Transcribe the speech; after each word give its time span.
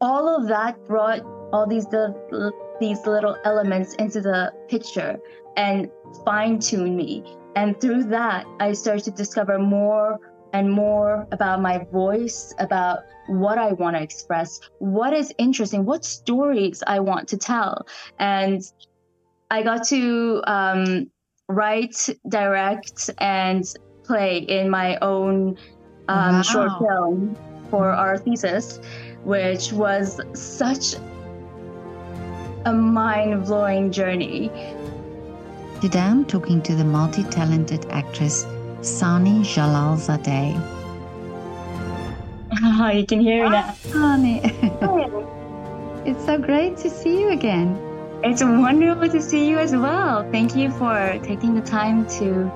all 0.00 0.28
of 0.28 0.48
that 0.48 0.82
brought 0.86 1.20
all 1.52 1.66
these 1.66 1.86
the, 1.86 2.52
these 2.80 3.06
little 3.06 3.36
elements 3.44 3.94
into 3.94 4.20
the 4.20 4.52
picture 4.68 5.18
and 5.56 5.90
fine 6.24 6.58
tune 6.58 6.96
me. 6.96 7.24
And 7.56 7.80
through 7.80 8.04
that, 8.04 8.46
I 8.60 8.72
started 8.72 9.04
to 9.04 9.10
discover 9.10 9.58
more 9.58 10.18
and 10.52 10.70
more 10.70 11.26
about 11.32 11.60
my 11.60 11.86
voice, 11.92 12.54
about 12.58 13.00
what 13.26 13.58
I 13.58 13.72
want 13.72 13.96
to 13.96 14.02
express, 14.02 14.60
what 14.78 15.12
is 15.12 15.32
interesting, 15.38 15.84
what 15.84 16.04
stories 16.04 16.82
I 16.86 17.00
want 17.00 17.28
to 17.28 17.36
tell. 17.36 17.86
And 18.18 18.62
I 19.50 19.62
got 19.62 19.86
to 19.88 20.42
um, 20.46 21.10
write, 21.48 22.08
direct, 22.28 23.10
and 23.18 23.64
play 24.04 24.38
in 24.38 24.70
my 24.70 24.96
own 25.02 25.58
um, 26.08 26.36
wow. 26.36 26.42
short 26.42 26.70
film 26.78 27.36
for 27.70 27.90
our 27.90 28.18
thesis, 28.18 28.80
which 29.24 29.72
was 29.72 30.20
such 30.34 30.94
a 32.64 32.72
mind 32.72 33.46
blowing 33.46 33.90
journey. 33.90 34.50
Today 35.80 36.00
I'm 36.00 36.24
talking 36.24 36.60
to 36.62 36.74
the 36.74 36.84
multi 36.84 37.24
talented 37.24 37.86
actress 37.90 38.46
Sani 38.82 39.40
Jalalzadeh. 39.40 40.60
Oh, 42.62 42.88
you 42.94 43.06
can 43.06 43.20
hear 43.20 43.44
me 43.44 43.50
now. 43.50 43.64
Ah, 43.66 43.72
Sani. 43.72 44.40
it's 46.04 46.24
so 46.24 46.38
great 46.38 46.76
to 46.78 46.90
see 46.90 47.20
you 47.20 47.30
again. 47.30 47.78
It's 48.22 48.42
wonderful 48.42 49.08
to 49.08 49.22
see 49.22 49.48
you 49.48 49.58
as 49.58 49.72
well. 49.72 50.30
Thank 50.30 50.54
you 50.54 50.70
for 50.72 51.18
taking 51.22 51.54
the 51.54 51.62
time 51.62 52.06
to. 52.18 52.50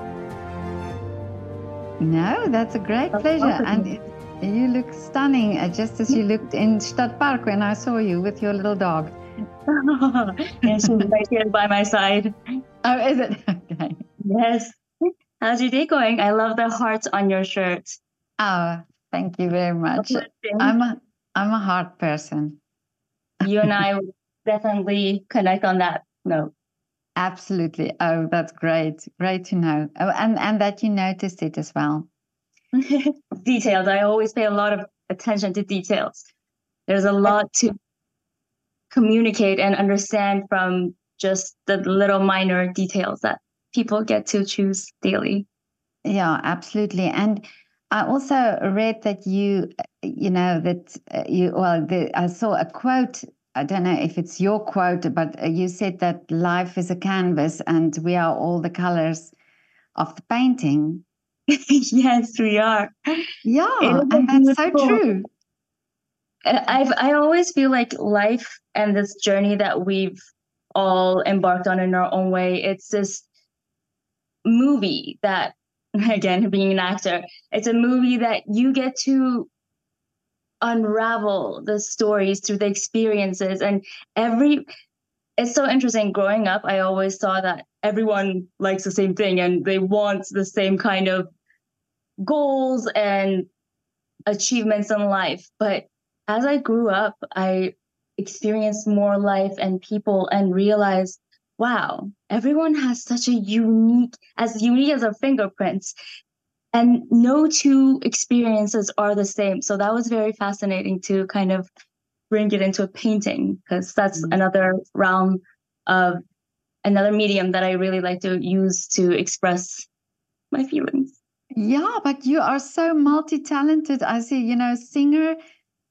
No, 1.99 2.47
that's 2.49 2.75
a 2.75 2.79
great 2.79 3.11
pleasure. 3.11 3.61
And 3.65 3.99
you 4.45 4.67
look 4.67 4.93
stunning, 4.93 5.57
uh, 5.57 5.69
just 5.69 5.99
as 5.99 6.13
you 6.13 6.23
looked 6.23 6.53
in 6.53 6.77
Stadtpark 6.79 7.45
when 7.45 7.61
I 7.61 7.73
saw 7.73 7.97
you 7.97 8.21
with 8.21 8.41
your 8.41 8.53
little 8.53 8.75
dog. 8.75 9.11
yes, 10.63 10.85
she's 10.85 11.05
right 11.09 11.27
here 11.29 11.45
by 11.45 11.67
my 11.67 11.83
side. 11.83 12.33
Oh, 12.83 13.07
is 13.07 13.19
it? 13.19 13.37
Okay. 13.71 13.95
Yes. 14.23 14.71
How's 15.41 15.61
your 15.61 15.69
day 15.69 15.85
going? 15.85 16.19
I 16.19 16.31
love 16.31 16.55
the 16.55 16.69
hearts 16.69 17.07
on 17.11 17.29
your 17.29 17.43
shirt. 17.43 17.89
Oh, 18.39 18.81
thank 19.11 19.39
you 19.39 19.49
very 19.49 19.75
much. 19.75 20.11
I'm 20.59 20.81
a 20.81 21.01
I'm 21.35 21.51
a 21.51 21.59
heart 21.59 21.99
person. 21.99 22.61
You 23.45 23.59
and 23.59 23.73
I 23.73 23.99
definitely 24.45 25.25
connect 25.29 25.65
on 25.65 25.79
that 25.79 26.03
note. 26.23 26.53
Absolutely. 27.15 27.93
Oh, 27.99 28.27
that's 28.31 28.51
great. 28.51 29.07
Great 29.19 29.45
to 29.45 29.55
know. 29.55 29.89
Oh, 29.99 30.09
and 30.09 30.39
and 30.39 30.61
that 30.61 30.83
you 30.83 30.89
noticed 30.89 31.43
it 31.43 31.57
as 31.57 31.73
well. 31.75 32.07
details. 33.43 33.87
I 33.87 34.01
always 34.01 34.33
pay 34.33 34.45
a 34.45 34.51
lot 34.51 34.73
of 34.73 34.85
attention 35.09 35.53
to 35.53 35.63
details. 35.63 36.23
There's 36.87 37.05
a 37.05 37.11
lot 37.11 37.51
to 37.61 37.73
communicate 38.91 39.59
and 39.59 39.75
understand 39.75 40.43
from 40.49 40.95
just 41.19 41.55
the 41.67 41.77
little 41.77 42.19
minor 42.19 42.71
details 42.71 43.21
that 43.21 43.39
people 43.73 44.03
get 44.03 44.25
to 44.27 44.45
choose 44.45 44.87
daily. 45.01 45.47
Yeah, 46.03 46.39
absolutely. 46.43 47.05
And 47.05 47.45
I 47.91 48.05
also 48.05 48.57
read 48.61 49.01
that 49.03 49.25
you, 49.25 49.69
you 50.01 50.29
know, 50.29 50.59
that 50.61 50.95
uh, 51.11 51.23
you, 51.27 51.51
well, 51.55 51.85
the, 51.85 52.11
I 52.17 52.27
saw 52.27 52.53
a 52.53 52.65
quote. 52.65 53.23
I 53.55 53.63
don't 53.63 53.83
know 53.83 53.97
if 53.97 54.17
it's 54.17 54.41
your 54.41 54.59
quote, 54.59 55.13
but 55.13 55.41
uh, 55.41 55.47
you 55.47 55.67
said 55.67 55.99
that 55.99 56.29
life 56.29 56.77
is 56.77 56.91
a 56.91 56.95
canvas 56.95 57.61
and 57.67 57.97
we 58.03 58.15
are 58.15 58.35
all 58.35 58.59
the 58.59 58.69
colors 58.69 59.31
of 59.95 60.15
the 60.15 60.21
painting. 60.23 61.03
yes, 61.69 62.39
we 62.39 62.57
are. 62.57 62.89
Yeah, 63.43 64.01
and 64.11 64.29
that's 64.29 64.57
so 64.57 64.71
true. 64.71 65.23
Uh, 66.43 66.63
I've 66.67 66.93
I 66.97 67.13
always 67.13 67.51
feel 67.51 67.71
like 67.71 67.93
life 67.97 68.59
and 68.73 68.95
this 68.95 69.15
journey 69.15 69.55
that 69.55 69.85
we've 69.85 70.21
all 70.73 71.21
embarked 71.21 71.67
on 71.67 71.79
in 71.79 71.93
our 71.95 72.13
own 72.13 72.31
way. 72.31 72.63
It's 72.63 72.89
this 72.89 73.23
movie 74.45 75.19
that 75.21 75.55
again 76.09 76.49
being 76.49 76.71
an 76.71 76.79
actor, 76.79 77.23
it's 77.51 77.67
a 77.67 77.73
movie 77.73 78.17
that 78.17 78.43
you 78.47 78.73
get 78.73 78.95
to 79.03 79.49
unravel 80.61 81.61
the 81.63 81.79
stories 81.79 82.39
through 82.39 82.57
the 82.57 82.65
experiences 82.65 83.61
and 83.61 83.83
every 84.15 84.65
it's 85.37 85.53
so 85.53 85.69
interesting 85.69 86.13
growing 86.13 86.47
up 86.47 86.61
i 86.63 86.79
always 86.79 87.19
saw 87.19 87.41
that 87.41 87.65
everyone 87.83 88.47
likes 88.57 88.83
the 88.83 88.89
same 88.89 89.13
thing 89.13 89.41
and 89.41 89.65
they 89.65 89.79
want 89.79 90.25
the 90.31 90.45
same 90.45 90.77
kind 90.77 91.09
of 91.09 91.27
goals 92.23 92.87
and 92.95 93.45
achievements 94.25 94.91
in 94.91 95.05
life. 95.05 95.49
But 95.59 95.85
as 96.27 96.45
i 96.45 96.57
grew 96.57 96.89
up 96.89 97.15
i 97.35 97.73
experienced 98.17 98.87
more 98.87 99.17
life 99.17 99.53
and 99.59 99.81
people 99.81 100.27
and 100.31 100.55
realized 100.55 101.19
wow 101.57 102.09
everyone 102.29 102.73
has 102.73 103.03
such 103.03 103.27
a 103.27 103.33
unique 103.33 104.15
as 104.37 104.61
unique 104.61 104.93
as 104.93 105.03
our 105.03 105.13
fingerprints. 105.13 105.93
And 106.73 107.03
no 107.09 107.47
two 107.47 108.01
experiences 108.03 108.91
are 108.97 109.15
the 109.15 109.23
same. 109.23 109.61
So 109.61 109.77
that 109.77 109.93
was 109.93 110.07
very 110.07 110.33
fascinating 110.33 110.99
to 111.03 111.25
kind 111.27 111.53
of 111.53 111.69
bring 112.29 112.51
it 112.51 112.61
into 112.61 112.83
a 112.83 112.87
painting 112.89 113.55
because 113.63 113.93
that's 113.93 114.21
mm-hmm. 114.21 114.33
another 114.33 114.73
realm 114.93 115.39
of 115.87 116.15
another 116.83 117.11
medium 117.11 117.51
that 117.51 117.63
i 117.63 117.71
really 117.71 118.01
like 118.01 118.21
to 118.21 118.37
use 118.43 118.87
to 118.87 119.11
express 119.11 119.87
my 120.51 120.63
feelings 120.65 121.14
yeah 121.55 121.99
but 122.03 122.25
you 122.25 122.39
are 122.39 122.59
so 122.59 122.93
multi-talented 122.93 124.03
i 124.03 124.19
see 124.19 124.41
you 124.41 124.55
know 124.55 124.75
singer 124.75 125.35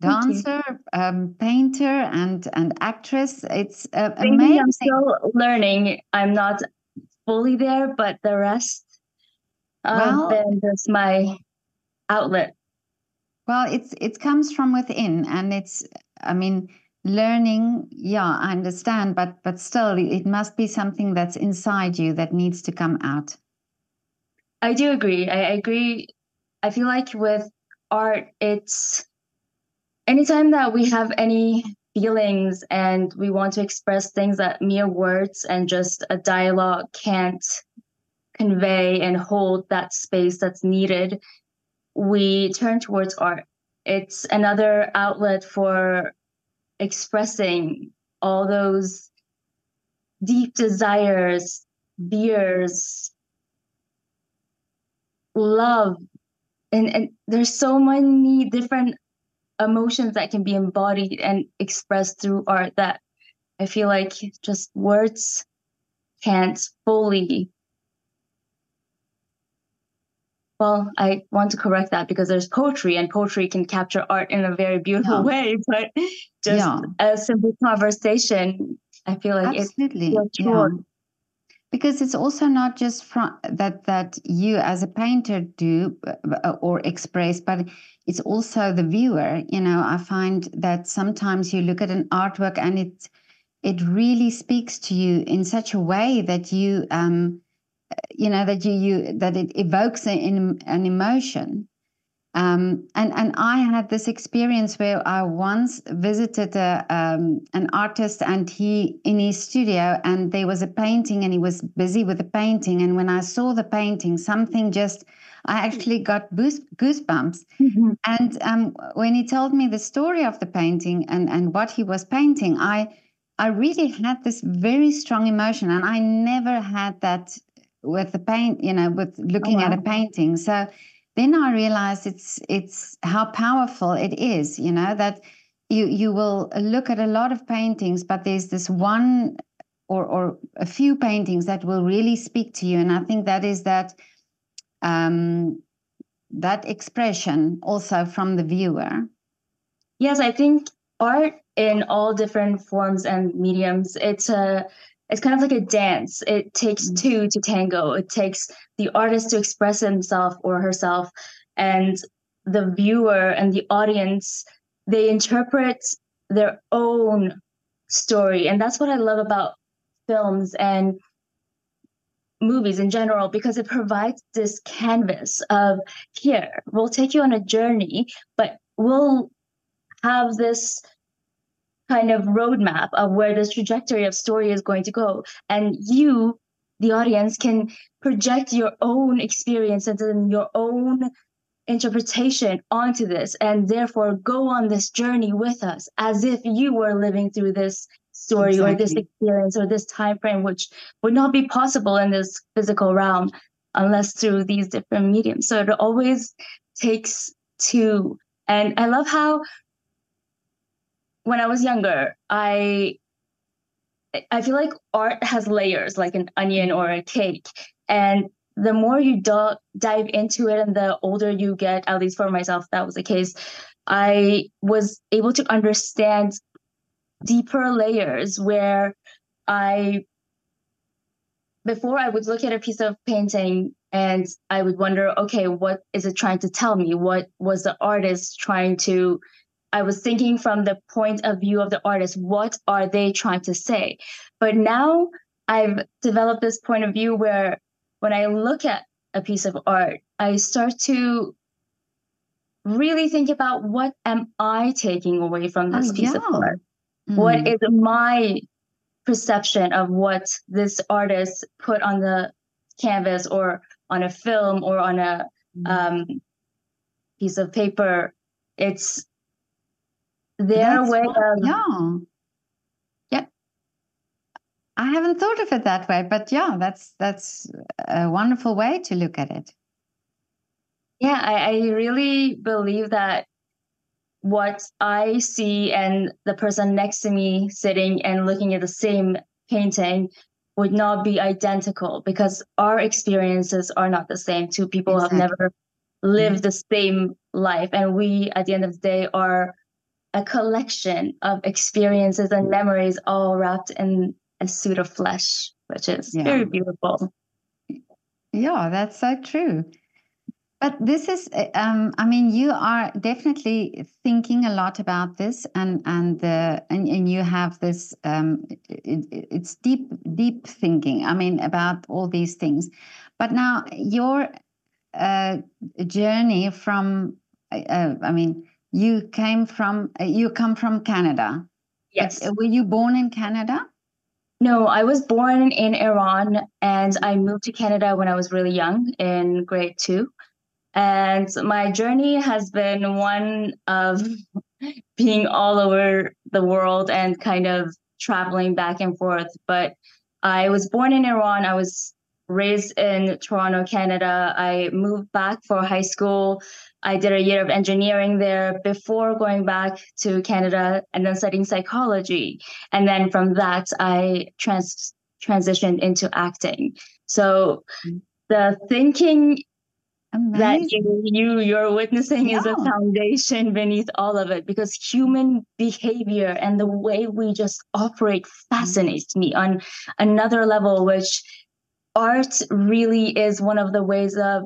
dancer, 0.05 0.63
um, 0.93 1.35
painter, 1.39 1.85
and 1.85 2.49
and 2.53 2.75
actress. 2.81 3.45
It's 3.51 3.87
uh, 3.93 4.11
amazing. 4.17 4.61
I'm 4.61 4.73
still 4.73 5.17
learning. 5.35 6.01
I'm 6.13 6.35
not 6.35 6.61
fully 7.27 7.57
there, 7.57 7.95
but 7.97 8.19
the 8.23 8.37
rest, 8.37 9.01
um, 9.85 9.99
well, 9.99 10.29
then 10.29 10.61
there's 10.63 10.89
my 10.89 11.37
outlet. 12.09 12.55
Well, 13.47 13.73
it's 13.73 13.95
it 14.01 14.21
comes 14.21 14.53
from 14.53 14.73
within, 14.73 15.27
and 15.27 15.53
it's. 15.53 15.85
I 16.21 16.33
mean, 16.33 16.69
learning. 17.05 17.89
Yeah, 17.91 18.39
I 18.39 18.53
understand, 18.53 19.15
but 19.15 19.43
but 19.43 19.59
still, 19.59 19.99
it 19.99 20.27
must 20.27 20.57
be 20.57 20.67
something 20.67 21.15
that's 21.15 21.37
inside 21.37 21.99
you 21.99 22.13
that 22.15 22.33
needs 22.33 22.63
to 22.63 22.73
come 22.73 22.99
out. 23.03 23.37
I 24.65 24.73
do 24.73 24.93
agree. 24.93 25.29
I, 25.29 25.53
agree. 25.53 26.09
I 26.63 26.71
feel 26.71 26.87
like 26.87 27.13
with 27.13 27.47
art, 27.91 28.29
it's 28.41 29.05
anytime 30.07 30.53
that 30.53 30.73
we 30.73 30.89
have 30.89 31.13
any 31.19 31.65
feelings 31.93 32.65
and 32.71 33.13
we 33.13 33.29
want 33.29 33.53
to 33.53 33.61
express 33.61 34.13
things 34.13 34.39
that 34.39 34.63
mere 34.63 34.89
words 34.89 35.45
and 35.45 35.69
just 35.69 36.03
a 36.09 36.17
dialogue 36.17 36.87
can't 36.95 37.45
convey 38.39 39.03
and 39.03 39.19
hold 39.19 39.69
that 39.69 39.93
space 39.93 40.39
that's 40.41 40.65
needed, 40.65 41.21
we 41.95 42.51
turn 42.55 42.81
towards 42.81 43.13
art. 43.17 43.45
It's 43.85 44.25
another 44.25 44.91
outlet 44.95 45.45
for 45.45 46.15
expressing 46.81 47.91
all 48.23 48.49
those 48.49 49.11
deep 50.25 50.55
desires, 50.55 51.67
fears, 52.11 53.14
love. 55.35 55.97
And, 56.73 56.89
and 56.89 57.11
there's 57.29 57.57
so 57.57 57.79
many 57.79 58.51
different 58.51 58.97
emotions 59.61 60.15
that 60.15 60.31
can 60.31 60.43
be 60.43 60.55
embodied 60.55 61.21
and 61.21 61.45
expressed 61.59 62.21
through 62.21 62.45
art 62.47 62.75
that 62.77 63.01
I 63.61 63.67
feel 63.67 63.89
like 63.89 64.13
just 64.43 64.71
words 64.75 65.45
can't 66.23 66.61
fully. 66.85 67.51
Well, 70.59 70.91
I 70.99 71.23
want 71.31 71.51
to 71.51 71.57
correct 71.57 71.91
that 71.91 72.09
because 72.09 72.29
there's 72.29 72.49
poetry 72.49 72.97
and 72.97 73.11
poetry 73.11 73.49
can 73.49 73.65
capture 73.65 74.07
art 74.09 74.31
in 74.31 74.45
a 74.45 74.55
very 74.55 74.79
beautiful 74.79 75.17
yeah. 75.17 75.23
way, 75.23 75.57
but 75.67 75.91
just 76.45 76.59
yeah. 76.59 76.81
a 76.99 77.17
simple 77.17 77.55
conversation, 77.63 78.79
I 79.07 79.17
feel 79.17 79.37
like 79.37 79.59
Absolutely. 79.59 80.15
it's 80.17 80.39
yeah 80.39 80.69
because 81.75 82.01
it's 82.01 82.15
also 82.15 82.47
not 82.47 82.77
just 82.77 83.05
from 83.05 83.37
that 83.43 83.83
that 83.83 84.17
you 84.23 84.59
as 84.59 84.85
a 84.85 84.87
painter 84.87 85.41
do 85.41 85.97
uh, 86.07 86.57
or 86.61 86.79
express 86.85 87.41
but 87.41 87.67
it's 88.07 88.21
also 88.21 88.73
the 88.73 88.85
viewer. 88.85 89.43
You 89.49 89.61
know 89.61 89.83
i 89.85 89.97
find 89.97 90.45
that 90.67 90.87
sometimes 90.87 91.53
you 91.53 91.63
look 91.63 91.81
at 91.83 91.91
an 91.91 92.05
artwork 92.11 92.59
and 92.59 92.79
it 92.79 93.09
it 93.65 93.81
really 93.81 94.31
speaks 94.31 94.79
to 94.87 94.95
you 94.95 95.25
in 95.27 95.45
such 95.45 95.75
a 95.75 95.81
way 95.81 96.23
that 96.23 96.53
you 96.53 96.87
um 96.93 97.41
you 98.13 98.31
know 98.31 98.45
that 98.47 98.65
you 98.65 98.73
you 98.73 99.19
that 99.19 99.37
it 99.37 99.51
evokes 99.57 100.07
an, 100.07 100.61
an 100.67 100.87
emotion 100.87 101.67
Um, 102.35 102.89
and 102.97 103.13
and 103.15 103.33
I 103.37 103.59
had 103.59 103.91
this 103.91 104.09
experience 104.09 104.77
where 104.77 105.07
I 105.07 105.23
once 105.23 105.81
visited 105.87 106.57
a, 106.57 106.85
um, 106.91 107.45
an 107.53 107.71
artist 107.73 108.23
and 108.23 108.51
he 108.51 108.99
in 109.05 109.21
his 109.21 109.41
studio 109.41 110.01
and 110.03 110.33
there 110.33 110.49
was 110.49 110.61
a 110.61 110.67
painting 110.67 111.23
and 111.23 111.33
he 111.33 111.39
was 111.39 111.63
busy 111.63 112.03
with 112.03 112.19
the 112.19 112.25
painting 112.25 112.83
and 112.83 112.97
when 112.97 113.09
I 113.09 113.21
saw 113.21 113.53
the 113.53 113.63
painting 113.63 114.19
something 114.19 114.73
just 114.73 115.05
I 115.45 115.65
actually 115.65 116.01
got 116.01 116.35
goosebumps 116.35 117.45
mm-hmm. 117.61 117.93
and 118.05 118.43
um, 118.43 118.77
when 118.95 119.15
he 119.15 119.25
told 119.25 119.55
me 119.55 119.69
the 119.69 119.79
story 119.79 120.25
of 120.25 120.41
the 120.41 120.47
painting 120.47 121.09
and 121.09 121.31
and 121.31 121.55
what 121.55 121.71
he 121.71 121.85
was 121.85 122.05
painting 122.05 122.57
I 122.59 122.99
I 123.39 123.49
really 123.49 123.87
had 123.87 124.25
this 124.25 124.41
very 124.41 124.91
strong 124.91 125.29
emotion 125.29 125.71
and 125.71 125.85
I 125.85 126.01
never 126.01 126.61
had 126.61 127.01
that 127.03 127.39
with 127.85 128.11
the 128.11 128.19
paint 128.19 128.65
you 128.65 128.73
know 128.73 128.91
with 128.91 129.17
looking 129.19 129.59
oh, 129.59 129.67
wow. 129.67 129.73
at 129.73 129.79
a 129.79 129.83
painting 129.83 130.37
so 130.37 130.67
then 131.17 131.35
I 131.35 131.53
realized 131.53 132.07
it's 132.07 132.41
it's 132.49 132.97
how 133.03 133.27
powerful 133.27 133.93
it 133.93 134.15
is, 134.19 134.59
you 134.59 134.73
know, 134.73 134.95
that 134.95 135.21
you 135.71 135.87
you 135.87 136.13
will 136.13 136.51
look 136.61 136.91
at 136.91 136.99
a 136.99 137.07
lot 137.07 137.33
of 137.33 137.47
paintings, 137.47 138.05
but 138.05 138.25
there's 138.25 138.49
this 138.49 138.69
one 138.69 139.37
or 139.89 140.05
or 140.05 140.39
a 140.57 140.67
few 140.67 140.97
paintings 140.97 141.47
that 141.47 141.65
will 141.65 141.85
really 141.85 142.17
speak 142.17 142.55
to 142.55 142.67
you. 142.67 142.79
And 142.79 142.93
I 142.93 143.01
think 143.05 143.27
that 143.27 143.45
is 143.45 143.63
that 143.63 143.95
um 144.83 145.63
that 146.31 146.69
expression 146.69 147.61
also 147.63 148.05
from 148.05 148.37
the 148.37 148.45
viewer. 148.45 149.07
Yes, 150.01 150.19
I 150.19 150.33
think 150.33 150.69
art 150.99 151.41
in 151.57 151.85
all 151.85 152.13
different 152.13 152.61
forms 152.61 153.07
and 153.07 153.35
mediums, 153.35 153.97
it's 153.97 154.29
a 154.29 154.67
it's 155.11 155.21
kind 155.21 155.35
of 155.35 155.41
like 155.41 155.53
a 155.53 155.65
dance. 155.65 156.23
It 156.27 156.55
takes 156.55 156.87
mm-hmm. 156.87 156.95
two 156.95 157.29
to 157.29 157.41
tango. 157.41 157.93
It 157.93 158.09
takes 158.09 158.51
the 158.79 158.91
artist 158.95 159.31
to 159.31 159.39
express 159.39 159.81
himself 159.81 160.35
or 160.43 160.61
herself, 160.61 161.11
and 161.57 161.97
the 162.45 162.73
viewer 162.77 163.31
and 163.31 163.53
the 163.53 163.67
audience 163.71 164.45
they 164.87 165.09
interpret 165.09 165.83
their 166.29 166.61
own 166.73 167.41
story, 167.89 168.49
and 168.49 168.61
that's 168.61 168.81
what 168.81 168.89
I 168.89 168.97
love 168.97 169.19
about 169.19 169.55
films 170.07 170.55
and 170.55 170.99
movies 172.41 172.79
in 172.79 172.91
general 172.91 173.29
because 173.29 173.57
it 173.57 173.67
provides 173.67 174.23
this 174.35 174.61
canvas 174.65 175.41
of 175.51 175.79
here 176.13 176.63
we'll 176.73 176.89
take 176.89 177.15
you 177.15 177.23
on 177.23 177.33
a 177.33 177.41
journey 177.41 178.07
but 178.37 178.57
we'll 178.77 179.31
have 180.03 180.37
this 180.37 180.83
kind 181.89 182.11
of 182.11 182.23
roadmap 182.23 182.89
of 182.95 183.13
where 183.13 183.35
this 183.35 183.53
trajectory 183.53 184.05
of 184.05 184.15
story 184.15 184.51
is 184.51 184.63
going 184.63 184.85
to 184.85 184.93
go. 184.93 185.25
And 185.49 185.77
you, 185.81 186.39
the 186.81 186.93
audience, 186.93 187.37
can 187.37 187.71
project 188.01 188.53
your 188.53 188.73
own 188.81 189.21
experience 189.21 189.87
and 189.87 190.31
your 190.31 190.49
own 190.55 191.11
interpretation 191.67 192.61
onto 192.71 193.07
this 193.07 193.35
and 193.37 193.69
therefore 193.69 194.15
go 194.17 194.49
on 194.49 194.69
this 194.69 194.91
journey 194.91 195.33
with 195.33 195.63
us 195.63 195.89
as 195.97 196.23
if 196.25 196.41
you 196.45 196.75
were 196.75 197.01
living 197.01 197.31
through 197.31 197.53
this 197.53 197.89
story 198.13 198.51
exactly. 198.51 198.75
or 198.75 198.77
this 198.77 198.93
experience 198.93 199.57
or 199.57 199.67
this 199.67 199.87
time 199.87 200.19
frame 200.19 200.43
which 200.43 200.69
would 201.03 201.15
not 201.15 201.33
be 201.33 201.47
possible 201.49 201.97
in 201.97 202.11
this 202.11 202.41
physical 202.55 202.93
realm 202.95 203.31
unless 203.75 204.13
through 204.13 204.45
these 204.45 204.69
different 204.69 205.07
mediums 205.07 205.49
so 205.49 205.63
it 205.63 205.71
always 205.71 206.35
takes 206.79 207.33
two 207.59 208.19
and 208.47 208.75
i 208.79 208.87
love 208.87 209.09
how 209.09 209.41
when 211.25 211.41
I 211.41 211.47
was 211.47 211.63
younger, 211.63 212.17
I 212.31 212.99
I 214.31 214.43
feel 214.43 214.55
like 214.55 214.73
art 214.93 215.25
has 215.25 215.49
layers, 215.49 215.99
like 215.99 216.15
an 216.15 216.31
onion 216.37 216.71
or 216.71 216.89
a 216.89 217.03
cake, 217.03 217.49
and 217.89 218.27
the 218.57 218.73
more 218.73 219.01
you 219.01 219.21
do- 219.21 219.57
dive 219.77 220.09
into 220.15 220.49
it, 220.49 220.61
and 220.61 220.77
the 220.77 220.97
older 221.03 221.31
you 221.31 221.57
get, 221.57 221.85
at 221.89 221.99
least 222.01 222.17
for 222.17 222.31
myself, 222.31 222.65
that 222.71 222.87
was 222.87 222.95
the 222.95 223.03
case. 223.03 223.35
I 223.87 224.51
was 224.63 225.01
able 225.11 225.33
to 225.33 225.53
understand 225.53 226.33
deeper 227.25 227.73
layers 227.73 228.39
where 228.39 228.95
I 229.49 230.05
before 231.65 231.99
I 231.99 232.11
would 232.11 232.27
look 232.27 232.45
at 232.45 232.53
a 232.53 232.59
piece 232.59 232.81
of 232.81 232.97
painting 233.07 233.75
and 233.91 234.27
I 234.51 234.63
would 234.63 234.79
wonder, 234.79 235.19
okay, 235.19 235.49
what 235.49 235.81
is 235.93 236.05
it 236.05 236.15
trying 236.15 236.39
to 236.41 236.51
tell 236.51 236.77
me? 236.77 236.95
What 236.95 237.29
was 237.39 237.63
the 237.63 237.77
artist 237.81 238.39
trying 238.39 238.77
to 238.79 239.21
I 239.75 239.83
was 239.83 240.01
thinking 240.03 240.39
from 240.39 240.63
the 240.63 240.79
point 240.89 241.23
of 241.25 241.41
view 241.41 241.61
of 241.61 241.69
the 241.69 241.81
artist, 241.85 242.17
what 242.17 242.57
are 242.69 242.89
they 242.89 243.11
trying 243.11 243.41
to 243.41 243.55
say? 243.55 243.99
But 244.39 244.55
now 244.55 245.09
I've 245.49 245.81
developed 246.01 246.41
this 246.41 246.61
point 246.61 246.85
of 246.85 246.95
view 246.95 247.17
where 247.17 247.61
when 247.99 248.13
I 248.13 248.27
look 248.27 248.65
at 248.65 248.85
a 249.15 249.21
piece 249.21 249.47
of 249.47 249.59
art, 249.67 249.99
I 250.17 250.37
start 250.37 250.79
to 250.83 251.35
really 252.65 253.09
think 253.09 253.31
about 253.31 253.65
what 253.65 253.95
am 254.05 254.33
I 254.39 254.75
taking 254.77 255.21
away 255.21 255.49
from 255.49 255.73
this 255.73 255.91
oh, 255.91 255.93
piece 255.93 256.13
yeah. 256.13 256.19
of 256.19 256.35
art? 256.35 256.61
Mm. 257.11 257.17
What 257.17 257.49
is 257.49 257.59
my 257.69 258.41
perception 259.05 259.73
of 259.73 259.91
what 259.91 260.29
this 260.47 260.81
artist 260.89 261.45
put 261.59 261.83
on 261.83 261.99
the 261.99 262.33
canvas 262.81 263.27
or 263.27 263.63
on 263.91 264.05
a 264.05 264.09
film 264.09 264.63
or 264.63 264.79
on 264.79 265.01
a 265.01 265.27
mm. 265.59 265.69
um, 265.69 266.23
piece 267.19 267.39
of 267.39 267.53
paper? 267.53 268.15
It's 268.57 269.05
their 270.39 270.79
That's 270.79 270.91
way 270.91 271.01
of 271.01 271.39
yeah 271.43 271.99
yeah 273.11 273.27
i 274.77 274.91
haven't 274.91 275.21
thought 275.21 275.41
of 275.41 275.53
it 275.53 275.65
that 275.65 275.89
way 275.89 276.07
but 276.09 276.33
yeah 276.33 276.57
that's 276.59 276.95
that's 276.99 277.51
a 277.87 278.11
wonderful 278.11 278.55
way 278.55 278.81
to 278.81 278.95
look 278.95 279.19
at 279.19 279.31
it 279.31 279.53
yeah 281.01 281.21
i, 281.23 281.35
I 281.35 281.71
really 281.71 282.35
believe 282.35 282.91
that 282.91 283.27
what 284.23 284.63
i 284.81 285.19
see 285.19 285.73
and 285.73 286.13
the 286.25 286.35
person 286.35 286.75
next 286.75 287.01
to 287.01 287.11
me 287.11 287.49
sitting 287.49 288.03
and 288.03 288.27
looking 288.27 288.55
at 288.55 288.61
the 288.61 288.69
same 288.69 289.17
painting 289.49 290.09
would 290.57 290.73
not 290.73 291.05
be 291.05 291.21
identical 291.21 292.01
because 292.01 292.43
our 292.59 292.79
experiences 292.79 293.71
are 293.77 293.91
not 293.91 294.09
the 294.09 294.17
same 294.17 294.49
two 294.49 294.69
people 294.69 294.97
exactly. 294.97 295.21
have 295.21 295.31
never 295.31 295.53
lived 296.03 296.37
mm-hmm. 296.37 296.43
the 296.43 296.63
same 296.73 297.17
life 297.33 297.71
and 297.73 297.95
we 297.95 298.31
at 298.35 298.47
the 298.47 298.55
end 298.55 298.65
of 298.65 298.73
the 298.73 298.79
day 298.79 299.09
are 299.13 299.55
a 300.15 300.23
collection 300.25 301.15
of 301.23 301.41
experiences 301.45 302.31
and 302.31 302.49
memories 302.49 302.99
all 303.07 303.37
wrapped 303.37 303.71
in 303.71 304.15
a 304.41 304.49
suit 304.49 304.79
of 304.79 304.89
flesh, 304.89 305.51
which 305.67 305.89
is 305.89 306.15
yeah. 306.15 306.23
very 306.23 306.45
beautiful. 306.45 307.13
Yeah, 308.33 308.69
that's 308.71 308.99
so 308.99 309.21
true. 309.23 309.65
But 310.61 310.77
this 310.81 311.09
is, 311.09 311.29
um, 311.55 311.93
I 311.99 312.07
mean, 312.07 312.31
you 312.31 312.51
are 312.51 312.91
definitely 312.99 313.85
thinking 314.03 314.47
a 314.47 314.55
lot 314.55 314.79
about 314.79 315.19
this, 315.19 315.47
and 315.55 315.83
and 315.85 316.19
the 316.21 316.65
and, 316.71 316.89
and 316.89 317.07
you 317.07 317.23
have 317.23 317.59
this. 317.59 317.93
Um, 318.03 318.45
it, 318.71 319.07
it's 319.11 319.57
deep, 319.57 319.93
deep 320.15 320.47
thinking. 320.47 321.05
I 321.05 321.13
mean, 321.13 321.39
about 321.41 321.85
all 321.89 322.09
these 322.09 322.37
things. 322.37 322.71
But 323.19 323.33
now 323.33 323.65
your 323.73 324.29
uh, 324.95 325.39
journey 325.87 326.51
from, 326.51 327.17
uh, 327.53 327.95
I 328.03 328.13
mean, 328.13 328.49
you 328.75 329.09
came 329.13 329.47
from 329.47 329.91
uh, 330.01 330.05
you 330.05 330.31
come 330.31 330.57
from 330.57 330.83
Canada. 330.83 331.47
Yes. 331.93 332.29
Were 332.37 332.43
you 332.43 332.65
born 332.65 332.97
in 332.97 333.09
Canada? 333.09 333.67
No, 334.41 334.67
I 334.67 334.83
was 334.83 335.03
born 335.03 335.53
in 335.53 335.75
Iran 335.77 336.41
and 336.61 336.97
I 337.01 337.15
moved 337.15 337.45
to 337.45 337.53
Canada 337.53 337.95
when 337.95 338.09
I 338.09 338.17
was 338.17 338.33
really 338.33 338.51
young 338.51 338.93
in 338.99 339.45
grade 339.45 339.77
2. 339.79 340.09
And 340.75 341.29
my 341.45 341.71
journey 341.71 342.17
has 342.17 342.51
been 342.51 342.97
one 342.97 343.53
of 343.69 344.03
being 344.97 345.29
all 345.29 345.61
over 345.61 346.13
the 346.33 346.45
world 346.45 346.91
and 346.91 347.19
kind 347.21 347.47
of 347.47 347.73
traveling 348.01 348.57
back 348.57 348.81
and 348.81 348.99
forth. 348.99 349.29
But 349.47 349.75
I 350.25 350.49
was 350.49 350.69
born 350.69 350.93
in 350.93 351.05
Iran. 351.05 351.45
I 351.45 351.55
was 351.55 351.95
raised 352.29 352.77
in 352.77 353.19
Toronto, 353.19 353.65
Canada. 353.65 354.35
I 354.37 354.71
moved 354.73 355.13
back 355.13 355.39
for 355.47 355.63
high 355.63 355.83
school 355.83 356.43
I 356.85 356.97
did 356.99 357.13
a 357.13 357.21
year 357.21 357.43
of 357.43 357.49
engineering 357.49 358.19
there 358.19 358.61
before 358.63 359.19
going 359.19 359.45
back 359.45 359.79
to 360.03 360.23
Canada 360.23 360.83
and 360.93 361.05
then 361.05 361.17
studying 361.17 361.45
psychology. 361.45 362.41
And 362.73 362.87
then 362.87 363.11
from 363.11 363.35
that, 363.35 363.69
I 363.81 364.29
trans- 364.39 364.95
transitioned 365.27 365.81
into 365.81 366.11
acting. 366.17 366.77
So 367.07 367.65
mm. 367.87 368.01
the 368.29 368.59
thinking 368.69 369.43
Amazing. 370.13 370.39
that 370.39 370.61
you, 370.71 371.01
you 371.05 371.41
you're 371.41 371.73
witnessing 371.73 372.29
yeah. 372.29 372.39
is 372.39 372.47
a 372.47 372.55
foundation 372.55 373.53
beneath 373.53 373.89
all 373.97 374.17
of 374.17 374.31
it 374.31 374.47
because 374.47 374.73
human 374.75 375.45
behavior 375.59 376.29
and 376.29 376.61
the 376.61 376.67
way 376.67 377.09
we 377.09 377.33
just 377.33 377.61
operate 377.75 378.25
mm. 378.25 378.31
fascinates 378.51 379.17
me 379.17 379.35
on 379.35 379.61
another 379.99 380.47
level 380.47 380.85
which 380.85 381.23
art 381.97 382.43
really 382.51 383.11
is 383.19 383.41
one 383.41 383.59
of 383.59 383.73
the 383.73 383.83
ways 383.83 384.17
of 384.17 384.45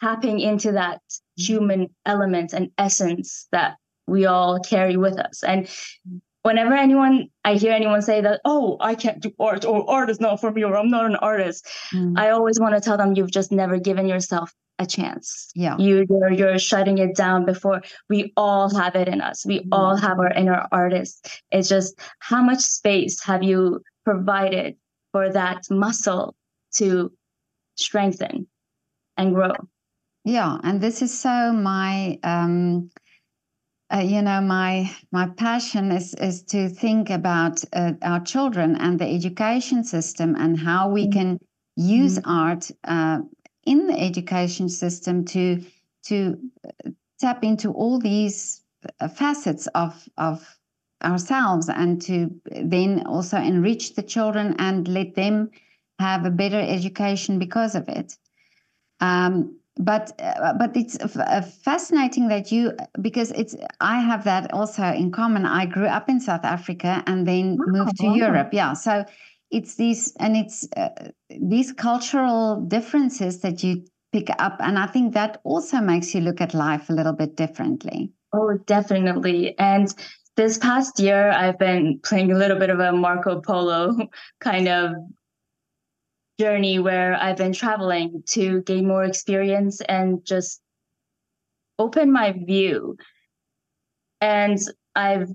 tapping 0.00 0.40
into 0.40 0.72
that 0.72 1.00
human 1.36 1.88
elements 2.04 2.52
and 2.52 2.70
essence 2.78 3.46
that 3.52 3.76
we 4.06 4.26
all 4.26 4.60
carry 4.60 4.96
with 4.96 5.18
us. 5.18 5.42
And 5.42 5.68
whenever 6.42 6.74
anyone 6.74 7.28
I 7.44 7.54
hear 7.54 7.72
anyone 7.72 8.02
say 8.02 8.20
that, 8.20 8.40
oh, 8.44 8.76
I 8.80 8.94
can't 8.94 9.20
do 9.20 9.32
art 9.40 9.64
or 9.64 9.88
art 9.90 10.10
is 10.10 10.20
not 10.20 10.40
for 10.40 10.50
me 10.52 10.64
or 10.64 10.76
I'm 10.76 10.90
not 10.90 11.06
an 11.06 11.16
artist, 11.16 11.66
mm. 11.92 12.18
I 12.18 12.30
always 12.30 12.60
want 12.60 12.74
to 12.74 12.80
tell 12.80 12.96
them 12.96 13.14
you've 13.14 13.32
just 13.32 13.52
never 13.52 13.78
given 13.78 14.06
yourself 14.06 14.52
a 14.78 14.86
chance. 14.86 15.50
Yeah. 15.54 15.76
You 15.78 16.06
you're, 16.08 16.32
you're 16.32 16.58
shutting 16.58 16.98
it 16.98 17.16
down 17.16 17.44
before 17.44 17.82
we 18.08 18.32
all 18.36 18.74
have 18.76 18.94
it 18.94 19.08
in 19.08 19.20
us. 19.20 19.44
We 19.44 19.60
mm-hmm. 19.60 19.72
all 19.72 19.96
have 19.96 20.18
our 20.18 20.32
inner 20.32 20.66
artists. 20.70 21.40
It's 21.50 21.68
just 21.68 21.98
how 22.20 22.42
much 22.42 22.60
space 22.60 23.22
have 23.24 23.42
you 23.42 23.82
provided 24.04 24.76
for 25.12 25.32
that 25.32 25.62
muscle 25.70 26.36
to 26.76 27.12
strengthen 27.76 28.46
and 29.16 29.34
grow? 29.34 29.54
Yeah, 30.26 30.58
and 30.64 30.80
this 30.80 31.02
is 31.02 31.16
so 31.16 31.52
my 31.52 32.18
um 32.24 32.90
uh, 33.94 33.98
you 33.98 34.22
know 34.22 34.40
my 34.40 34.90
my 35.12 35.28
passion 35.28 35.92
is 35.92 36.14
is 36.14 36.42
to 36.46 36.68
think 36.68 37.10
about 37.10 37.62
uh, 37.72 37.92
our 38.02 38.18
children 38.24 38.74
and 38.74 38.98
the 38.98 39.06
education 39.06 39.84
system 39.84 40.34
and 40.34 40.58
how 40.58 40.88
we 40.90 41.04
mm-hmm. 41.04 41.12
can 41.12 41.38
use 41.76 42.18
mm-hmm. 42.18 42.28
art 42.28 42.68
uh, 42.82 43.20
in 43.66 43.86
the 43.86 43.96
education 43.96 44.68
system 44.68 45.24
to 45.26 45.62
to 46.06 46.36
uh, 46.64 46.90
tap 47.20 47.44
into 47.44 47.70
all 47.70 48.00
these 48.00 48.62
uh, 48.98 49.06
facets 49.06 49.68
of 49.76 50.08
of 50.18 50.58
ourselves 51.04 51.68
and 51.68 52.02
to 52.02 52.34
then 52.64 53.06
also 53.06 53.36
enrich 53.36 53.94
the 53.94 54.02
children 54.02 54.56
and 54.58 54.88
let 54.88 55.14
them 55.14 55.50
have 56.00 56.26
a 56.26 56.30
better 56.30 56.60
education 56.60 57.38
because 57.38 57.76
of 57.76 57.88
it 57.88 58.18
um, 58.98 59.56
but 59.78 60.12
uh, 60.20 60.54
but 60.54 60.76
it's 60.76 60.98
uh, 60.98 61.42
fascinating 61.62 62.28
that 62.28 62.50
you 62.50 62.72
because 63.00 63.30
it's 63.32 63.54
I 63.80 64.00
have 64.00 64.24
that 64.24 64.52
also 64.52 64.82
in 64.82 65.12
common. 65.12 65.44
I 65.44 65.66
grew 65.66 65.86
up 65.86 66.08
in 66.08 66.20
South 66.20 66.44
Africa 66.44 67.02
and 67.06 67.26
then 67.26 67.58
moved 67.66 67.96
to 67.98 68.06
wow. 68.06 68.14
Europe. 68.14 68.48
Yeah, 68.52 68.72
so 68.72 69.04
it's 69.50 69.76
these 69.76 70.14
and 70.18 70.36
it's 70.36 70.66
uh, 70.76 70.88
these 71.28 71.72
cultural 71.72 72.60
differences 72.62 73.40
that 73.40 73.62
you 73.62 73.84
pick 74.12 74.28
up 74.38 74.56
and 74.60 74.78
i 74.78 74.86
think 74.86 75.14
that 75.14 75.40
also 75.44 75.80
makes 75.80 76.14
you 76.14 76.20
look 76.20 76.40
at 76.40 76.54
life 76.54 76.88
a 76.90 76.92
little 76.92 77.12
bit 77.12 77.36
differently 77.36 78.10
oh 78.32 78.58
definitely 78.66 79.58
and 79.58 79.94
this 80.36 80.58
past 80.58 80.98
year 80.98 81.30
i've 81.30 81.58
been 81.58 81.98
playing 82.02 82.32
a 82.32 82.36
little 82.36 82.58
bit 82.58 82.70
of 82.70 82.80
a 82.80 82.92
marco 82.92 83.40
polo 83.40 83.96
kind 84.40 84.68
of 84.68 84.92
journey 86.38 86.78
where 86.78 87.14
i've 87.16 87.36
been 87.36 87.52
traveling 87.52 88.22
to 88.26 88.62
gain 88.62 88.86
more 88.86 89.04
experience 89.04 89.80
and 89.82 90.24
just 90.24 90.60
open 91.78 92.12
my 92.12 92.32
view 92.32 92.96
and 94.20 94.58
i've 94.94 95.28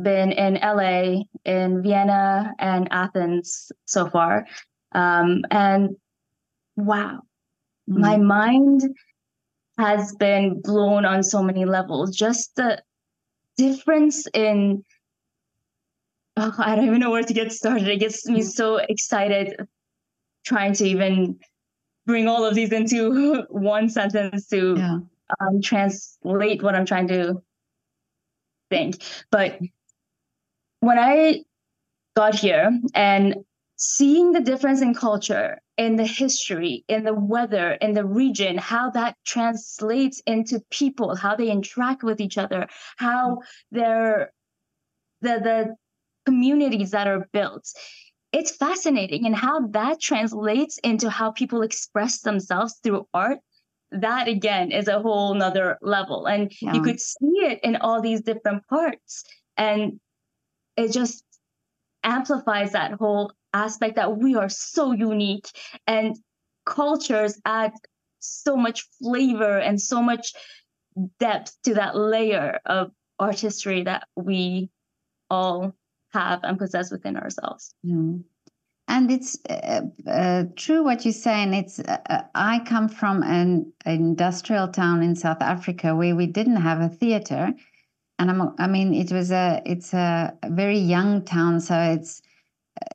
been 0.00 0.32
in 0.32 0.54
LA, 0.54 1.22
in 1.44 1.82
Vienna, 1.82 2.54
and 2.58 2.88
Athens 2.90 3.72
so 3.86 4.08
far. 4.08 4.46
Um, 4.92 5.44
and 5.50 5.96
wow, 6.76 7.22
mm-hmm. 7.90 8.00
my 8.00 8.16
mind 8.16 8.82
has 9.76 10.14
been 10.16 10.60
blown 10.60 11.04
on 11.04 11.22
so 11.22 11.42
many 11.42 11.64
levels. 11.64 12.16
Just 12.16 12.54
the 12.56 12.82
difference 13.56 14.26
in, 14.34 14.84
oh, 16.36 16.54
I 16.58 16.76
don't 16.76 16.86
even 16.86 17.00
know 17.00 17.10
where 17.10 17.22
to 17.22 17.34
get 17.34 17.52
started. 17.52 17.88
It 17.88 17.98
gets 17.98 18.26
me 18.26 18.42
so 18.42 18.76
excited 18.76 19.56
trying 20.48 20.72
to 20.72 20.84
even 20.84 21.38
bring 22.06 22.26
all 22.26 22.44
of 22.44 22.54
these 22.54 22.72
into 22.72 23.42
one 23.50 23.88
sentence 23.88 24.48
to 24.48 24.74
yeah. 24.76 24.98
um, 25.40 25.60
translate 25.62 26.62
what 26.62 26.74
I'm 26.74 26.86
trying 26.86 27.08
to 27.08 27.42
think. 28.70 29.02
But 29.30 29.60
when 30.80 30.98
I 30.98 31.44
got 32.16 32.34
here 32.34 32.80
and 32.94 33.36
seeing 33.76 34.32
the 34.32 34.40
difference 34.40 34.80
in 34.80 34.94
culture, 34.94 35.60
in 35.76 35.96
the 35.96 36.06
history, 36.06 36.84
in 36.88 37.04
the 37.04 37.14
weather, 37.14 37.72
in 37.72 37.92
the 37.92 38.04
region, 38.04 38.56
how 38.58 38.90
that 38.90 39.16
translates 39.24 40.20
into 40.26 40.60
people, 40.70 41.14
how 41.14 41.36
they 41.36 41.50
interact 41.50 42.02
with 42.02 42.20
each 42.20 42.38
other, 42.38 42.66
how 42.96 43.38
they're 43.70 44.32
the 45.20 45.40
the 45.40 45.76
communities 46.26 46.90
that 46.90 47.06
are 47.06 47.28
built. 47.32 47.70
It's 48.32 48.56
fascinating 48.56 49.24
and 49.26 49.34
how 49.34 49.68
that 49.68 50.00
translates 50.00 50.78
into 50.78 51.08
how 51.08 51.32
people 51.32 51.62
express 51.62 52.20
themselves 52.20 52.78
through 52.82 53.06
art 53.14 53.38
that 53.90 54.28
again 54.28 54.70
is 54.70 54.88
a 54.88 55.00
whole 55.00 55.34
nother 55.34 55.78
level 55.80 56.26
and 56.26 56.52
yeah. 56.60 56.74
you 56.74 56.82
could 56.82 57.00
see 57.00 57.38
it 57.40 57.60
in 57.62 57.76
all 57.76 58.02
these 58.02 58.20
different 58.20 58.66
parts 58.66 59.24
and 59.56 59.98
it 60.76 60.92
just 60.92 61.24
amplifies 62.04 62.72
that 62.72 62.92
whole 62.92 63.32
aspect 63.54 63.96
that 63.96 64.16
we 64.18 64.36
are 64.36 64.48
so 64.48 64.92
unique 64.92 65.48
and 65.86 66.16
cultures 66.66 67.40
add 67.46 67.72
so 68.18 68.56
much 68.56 68.86
flavor 69.02 69.58
and 69.58 69.80
so 69.80 70.02
much 70.02 70.34
depth 71.18 71.56
to 71.62 71.74
that 71.74 71.96
layer 71.96 72.60
of 72.66 72.90
artistry 73.18 73.84
that 73.84 74.06
we 74.16 74.68
all 75.30 75.74
have 76.12 76.40
and 76.42 76.58
possess 76.58 76.90
within 76.90 77.16
ourselves. 77.16 77.74
Mm. 77.84 78.22
And 78.88 79.10
it's 79.10 79.38
uh, 79.50 79.82
uh, 80.06 80.44
true 80.56 80.82
what 80.82 81.04
you 81.04 81.12
say. 81.12 81.42
And 81.42 81.54
it's 81.54 81.78
uh, 81.78 81.98
uh, 82.08 82.22
I 82.34 82.60
come 82.60 82.88
from 82.88 83.22
an 83.22 83.70
industrial 83.84 84.68
town 84.68 85.02
in 85.02 85.14
South 85.14 85.42
Africa 85.42 85.94
where 85.94 86.16
we 86.16 86.26
didn't 86.26 86.56
have 86.56 86.80
a 86.80 86.88
theater, 86.88 87.52
and 88.18 88.30
I'm, 88.30 88.54
I 88.58 88.66
mean, 88.66 88.94
it 88.94 89.12
was 89.12 89.30
a, 89.30 89.62
it's 89.64 89.94
a 89.94 90.36
very 90.46 90.78
young 90.78 91.24
town, 91.24 91.60
so 91.60 91.78
it's 91.78 92.20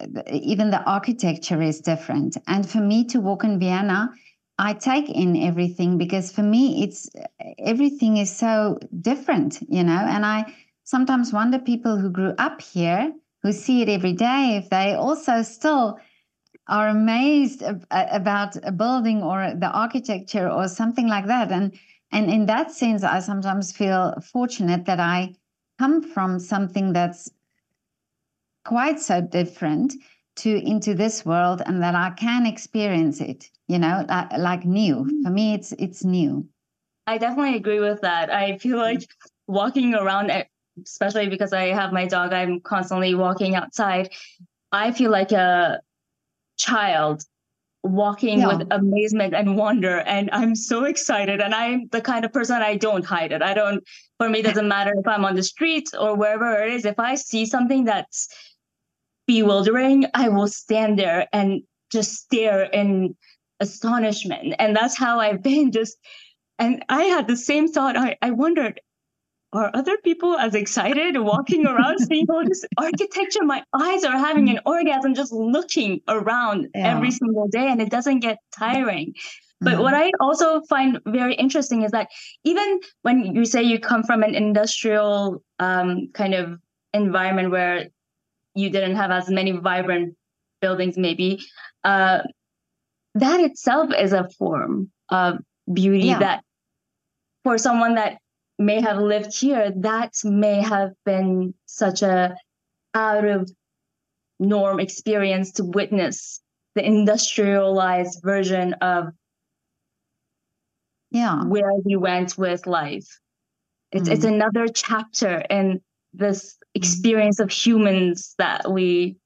uh, 0.01 0.21
even 0.31 0.71
the 0.71 0.83
architecture 0.83 1.61
is 1.61 1.79
different. 1.79 2.37
And 2.47 2.69
for 2.69 2.79
me 2.79 3.05
to 3.05 3.21
walk 3.21 3.43
in 3.43 3.59
Vienna, 3.59 4.09
I 4.57 4.73
take 4.73 5.09
in 5.09 5.35
everything 5.37 5.97
because 5.97 6.31
for 6.31 6.43
me, 6.43 6.83
it's 6.83 7.09
everything 7.59 8.17
is 8.17 8.35
so 8.35 8.79
different, 9.01 9.59
you 9.69 9.83
know. 9.83 9.97
And 9.97 10.25
I 10.25 10.53
sometimes 10.83 11.33
wonder 11.33 11.59
people 11.59 11.97
who 11.97 12.09
grew 12.09 12.33
up 12.37 12.61
here, 12.61 13.13
who 13.41 13.51
see 13.51 13.81
it 13.81 13.89
every 13.89 14.13
day, 14.13 14.57
if 14.57 14.69
they 14.69 14.93
also 14.93 15.41
still 15.41 15.99
are 16.67 16.87
amazed 16.87 17.63
about 17.91 18.55
a 18.63 18.71
building 18.71 19.21
or 19.21 19.53
the 19.55 19.69
architecture 19.69 20.49
or 20.49 20.67
something 20.67 21.07
like 21.07 21.25
that. 21.27 21.51
And 21.51 21.77
and 22.11 22.29
in 22.29 22.45
that 22.45 22.71
sense, 22.71 23.03
I 23.03 23.19
sometimes 23.19 23.71
feel 23.71 24.13
fortunate 24.31 24.85
that 24.85 24.99
I 24.99 25.33
come 25.79 26.03
from 26.03 26.39
something 26.39 26.93
that's 26.93 27.29
quite 28.65 28.99
so 28.99 29.19
different 29.19 29.93
to 30.35 30.49
into 30.63 30.93
this 30.93 31.25
world 31.25 31.61
and 31.65 31.81
that 31.81 31.95
I 31.95 32.11
can 32.11 32.45
experience 32.45 33.19
it, 33.19 33.49
you 33.67 33.79
know, 33.79 34.05
like, 34.07 34.37
like 34.37 34.65
new. 34.65 34.95
Mm-hmm. 34.95 35.23
For 35.23 35.29
me, 35.31 35.53
it's 35.53 35.71
it's 35.73 36.03
new. 36.03 36.47
I 37.07 37.17
definitely 37.17 37.55
agree 37.55 37.79
with 37.79 38.01
that. 38.01 38.31
I 38.31 38.57
feel 38.57 38.77
like 38.77 39.01
walking 39.47 39.93
around, 39.93 40.31
especially 40.81 41.27
because 41.29 41.53
I 41.53 41.67
have 41.67 41.93
my 41.93 42.07
dog, 42.07 42.33
I'm 42.33 42.59
constantly 42.61 43.15
walking 43.15 43.55
outside. 43.55 44.09
I 44.71 44.91
feel 44.91 45.11
like 45.11 45.31
a 45.31 45.81
child 46.57 47.23
walking 47.83 48.39
yeah. 48.39 48.47
with 48.47 48.67
amazement 48.71 49.33
and 49.35 49.57
wonder 49.57 49.99
and 49.99 50.29
i'm 50.31 50.55
so 50.55 50.85
excited 50.85 51.41
and 51.41 51.53
i'm 51.53 51.85
the 51.91 51.99
kind 51.99 52.23
of 52.23 52.31
person 52.31 52.61
i 52.61 52.77
don't 52.77 53.03
hide 53.03 53.33
it 53.33 53.41
i 53.41 53.53
don't 53.53 53.83
for 54.17 54.29
me 54.29 54.39
it 54.39 54.43
doesn't 54.43 54.69
matter 54.69 54.93
if 54.97 55.05
i'm 55.05 55.25
on 55.25 55.35
the 55.35 55.43
street 55.43 55.89
or 55.99 56.15
wherever 56.15 56.63
it 56.63 56.71
is 56.71 56.85
if 56.85 56.97
i 56.97 57.13
see 57.13 57.45
something 57.45 57.83
that's 57.83 58.29
bewildering 59.27 60.05
i 60.13 60.29
will 60.29 60.47
stand 60.47 60.97
there 60.97 61.27
and 61.33 61.61
just 61.91 62.13
stare 62.13 62.63
in 62.63 63.13
astonishment 63.59 64.55
and 64.59 64.73
that's 64.73 64.97
how 64.97 65.19
i've 65.19 65.43
been 65.43 65.69
just 65.69 65.97
and 66.59 66.85
i 66.87 67.03
had 67.03 67.27
the 67.27 67.35
same 67.35 67.67
thought 67.67 67.97
i, 67.97 68.15
I 68.21 68.31
wondered 68.31 68.79
are 69.53 69.71
other 69.73 69.97
people 70.03 70.37
as 70.37 70.55
excited 70.55 71.17
walking 71.17 71.65
around 71.65 71.99
seeing 72.07 72.25
all 72.29 72.43
this 72.43 72.65
architecture? 72.77 73.43
My 73.43 73.63
eyes 73.73 74.03
are 74.03 74.17
having 74.17 74.49
an 74.49 74.59
orgasm 74.65 75.13
just 75.13 75.31
looking 75.31 76.01
around 76.07 76.67
yeah. 76.75 76.95
every 76.95 77.11
single 77.11 77.47
day, 77.47 77.67
and 77.67 77.81
it 77.81 77.89
doesn't 77.89 78.19
get 78.19 78.39
tiring. 78.51 79.13
But 79.61 79.79
what 79.79 79.93
mm-hmm. 79.93 80.03
I 80.03 80.11
also 80.19 80.61
find 80.63 80.99
very 81.05 81.35
interesting 81.35 81.83
is 81.83 81.91
that 81.91 82.09
even 82.43 82.79
when 83.03 83.33
you 83.33 83.45
say 83.45 83.63
you 83.63 83.79
come 83.79 84.03
from 84.03 84.21
an 84.23 84.35
industrial 84.35 85.41
um, 85.59 86.09
kind 86.13 86.33
of 86.33 86.59
environment 86.93 87.49
where 87.51 87.87
you 88.55 88.69
didn't 88.69 88.97
have 88.97 89.11
as 89.11 89.29
many 89.29 89.51
vibrant 89.51 90.17
buildings, 90.59 90.97
maybe, 90.97 91.39
uh, 91.85 92.19
that 93.15 93.39
itself 93.39 93.91
is 93.97 94.11
a 94.11 94.27
form 94.37 94.91
of 95.09 95.37
beauty 95.71 96.07
yeah. 96.07 96.19
that 96.19 96.43
for 97.43 97.57
someone 97.57 97.95
that 97.95 98.17
may 98.65 98.81
have 98.81 98.97
lived 98.97 99.37
here, 99.37 99.71
that 99.77 100.13
may 100.23 100.61
have 100.61 100.91
been 101.05 101.53
such 101.65 102.01
a 102.01 102.35
out 102.93 103.25
of 103.25 103.51
norm 104.39 104.79
experience 104.79 105.53
to 105.53 105.63
witness 105.63 106.41
the 106.75 106.85
industrialized 106.85 108.21
version 108.23 108.73
of 108.81 109.09
yeah 111.11 111.43
where 111.43 111.73
we 111.85 111.95
went 111.95 112.37
with 112.37 112.65
life. 112.67 113.19
It's 113.91 114.09
mm. 114.09 114.13
it's 114.13 114.25
another 114.25 114.67
chapter 114.67 115.43
in 115.49 115.81
this 116.13 116.57
experience 116.75 117.39
of 117.39 117.51
humans 117.51 118.35
that 118.37 118.71
we 118.71 119.17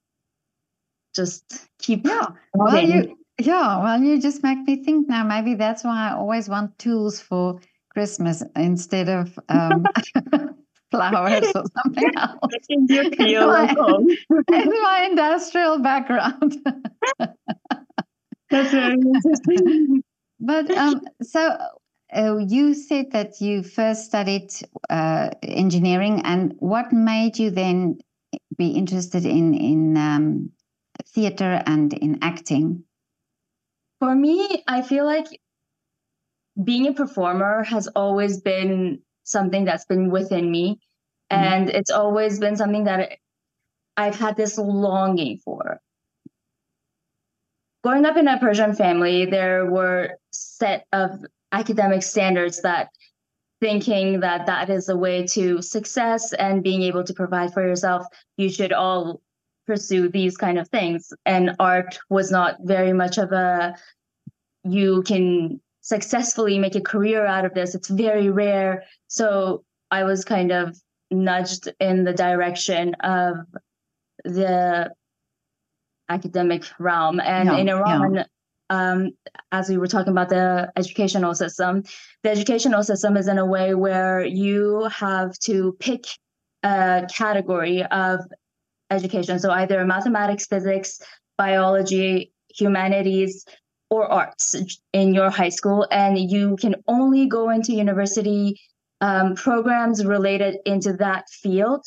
just 1.15 1.43
keep 1.79 2.05
yeah 2.05 2.27
well 2.53 2.81
you 2.81 3.17
Yeah, 3.39 3.83
well, 3.83 4.01
you 4.01 4.19
just 4.19 4.41
make 4.41 4.59
me 4.65 4.83
think 4.83 5.07
now. 5.07 5.23
Maybe 5.23 5.53
that's 5.53 5.83
why 5.83 6.09
I 6.09 6.13
always 6.13 6.49
want 6.49 6.77
tools 6.79 7.21
for 7.21 7.61
Christmas 7.97 8.43
instead 8.55 9.09
of 9.09 9.39
um, 9.49 9.83
flowers 10.91 11.51
or 11.55 11.63
something 11.81 12.11
else. 12.15 12.37
it's 12.51 12.67
my 14.83 15.07
industrial 15.09 15.79
background. 15.79 16.57
That's 18.51 18.71
very 18.71 18.93
interesting. 18.93 20.03
But 20.39 20.69
um, 20.69 21.01
so 21.23 21.57
uh, 22.15 22.37
you 22.37 22.75
said 22.75 23.09
that 23.13 23.41
you 23.41 23.63
first 23.63 24.05
studied 24.05 24.51
uh, 24.91 25.31
engineering, 25.41 26.21
and 26.23 26.53
what 26.59 26.93
made 26.93 27.39
you 27.39 27.49
then 27.49 27.97
be 28.59 28.73
interested 28.73 29.25
in 29.25 29.55
in 29.55 29.97
um, 29.97 30.51
theater 31.15 31.63
and 31.65 31.93
in 31.93 32.19
acting? 32.21 32.83
For 33.99 34.13
me, 34.13 34.63
I 34.67 34.83
feel 34.83 35.05
like 35.05 35.25
being 36.63 36.87
a 36.87 36.93
performer 36.93 37.63
has 37.63 37.87
always 37.87 38.41
been 38.41 38.99
something 39.23 39.65
that's 39.65 39.85
been 39.85 40.09
within 40.09 40.49
me, 40.51 40.79
mm-hmm. 41.31 41.43
and 41.43 41.69
it's 41.69 41.91
always 41.91 42.39
been 42.39 42.55
something 42.55 42.85
that 42.85 43.17
I've 43.95 44.15
had 44.15 44.37
this 44.37 44.57
longing 44.57 45.39
for 45.43 45.81
growing 47.87 48.05
up 48.05 48.17
in 48.17 48.27
a 48.27 48.37
Persian 48.37 48.75
family, 48.75 49.25
there 49.25 49.65
were 49.65 50.17
set 50.31 50.85
of 50.91 51.23
academic 51.53 52.03
standards 52.03 52.61
that 52.61 52.89
thinking 53.61 54.19
that 54.19 54.45
that 54.45 54.69
is 54.69 54.89
a 54.89 54.97
way 54.97 55.25
to 55.25 55.61
success 55.61 56.33
and 56.33 56.63
being 56.63 56.83
able 56.83 57.03
to 57.05 57.13
provide 57.13 57.53
for 57.53 57.65
yourself, 57.65 58.05
you 58.35 58.49
should 58.49 58.73
all 58.73 59.21
pursue 59.65 60.09
these 60.09 60.35
kind 60.35 60.59
of 60.59 60.67
things. 60.67 61.13
And 61.25 61.55
art 61.59 61.97
was 62.09 62.29
not 62.29 62.57
very 62.61 62.91
much 62.91 63.17
of 63.17 63.31
a 63.31 63.75
you 64.65 65.01
can 65.03 65.61
successfully 65.87 66.59
make 66.59 66.75
a 66.75 66.81
career 66.81 67.25
out 67.25 67.45
of 67.45 67.53
this. 67.53 67.73
It's 67.73 67.87
very 67.87 68.29
rare. 68.29 68.83
So 69.07 69.63
I 69.89 70.03
was 70.03 70.25
kind 70.25 70.51
of 70.51 70.77
nudged 71.09 71.69
in 71.79 72.03
the 72.03 72.11
direction 72.11 72.93
of 72.95 73.37
the 74.25 74.91
academic 76.09 76.65
realm. 76.77 77.21
And 77.21 77.47
yeah, 77.47 77.57
in 77.57 77.69
Iran, 77.69 78.15
yeah. 78.15 78.23
um, 78.69 79.11
as 79.53 79.69
we 79.69 79.77
were 79.77 79.87
talking 79.87 80.11
about 80.11 80.27
the 80.27 80.69
educational 80.75 81.33
system, 81.33 81.83
the 82.21 82.31
educational 82.31 82.83
system 82.83 83.15
is 83.15 83.29
in 83.29 83.37
a 83.37 83.45
way 83.45 83.73
where 83.73 84.25
you 84.25 84.89
have 84.91 85.39
to 85.39 85.77
pick 85.79 86.03
a 86.63 87.07
category 87.15 87.83
of 87.83 88.19
education. 88.91 89.39
So 89.39 89.51
either 89.51 89.85
mathematics, 89.85 90.47
physics, 90.47 90.99
biology, 91.37 92.33
humanities, 92.49 93.45
or 93.89 94.05
arts 94.11 94.55
in 94.93 95.13
your 95.13 95.29
high 95.29 95.49
school, 95.49 95.87
and 95.91 96.17
you 96.31 96.57
can 96.57 96.75
only 96.87 97.27
go 97.27 97.49
into 97.49 97.73
university 97.73 98.59
um, 99.01 99.35
programs 99.35 100.03
related 100.05 100.57
into 100.65 100.93
that 100.93 101.29
field, 101.29 101.85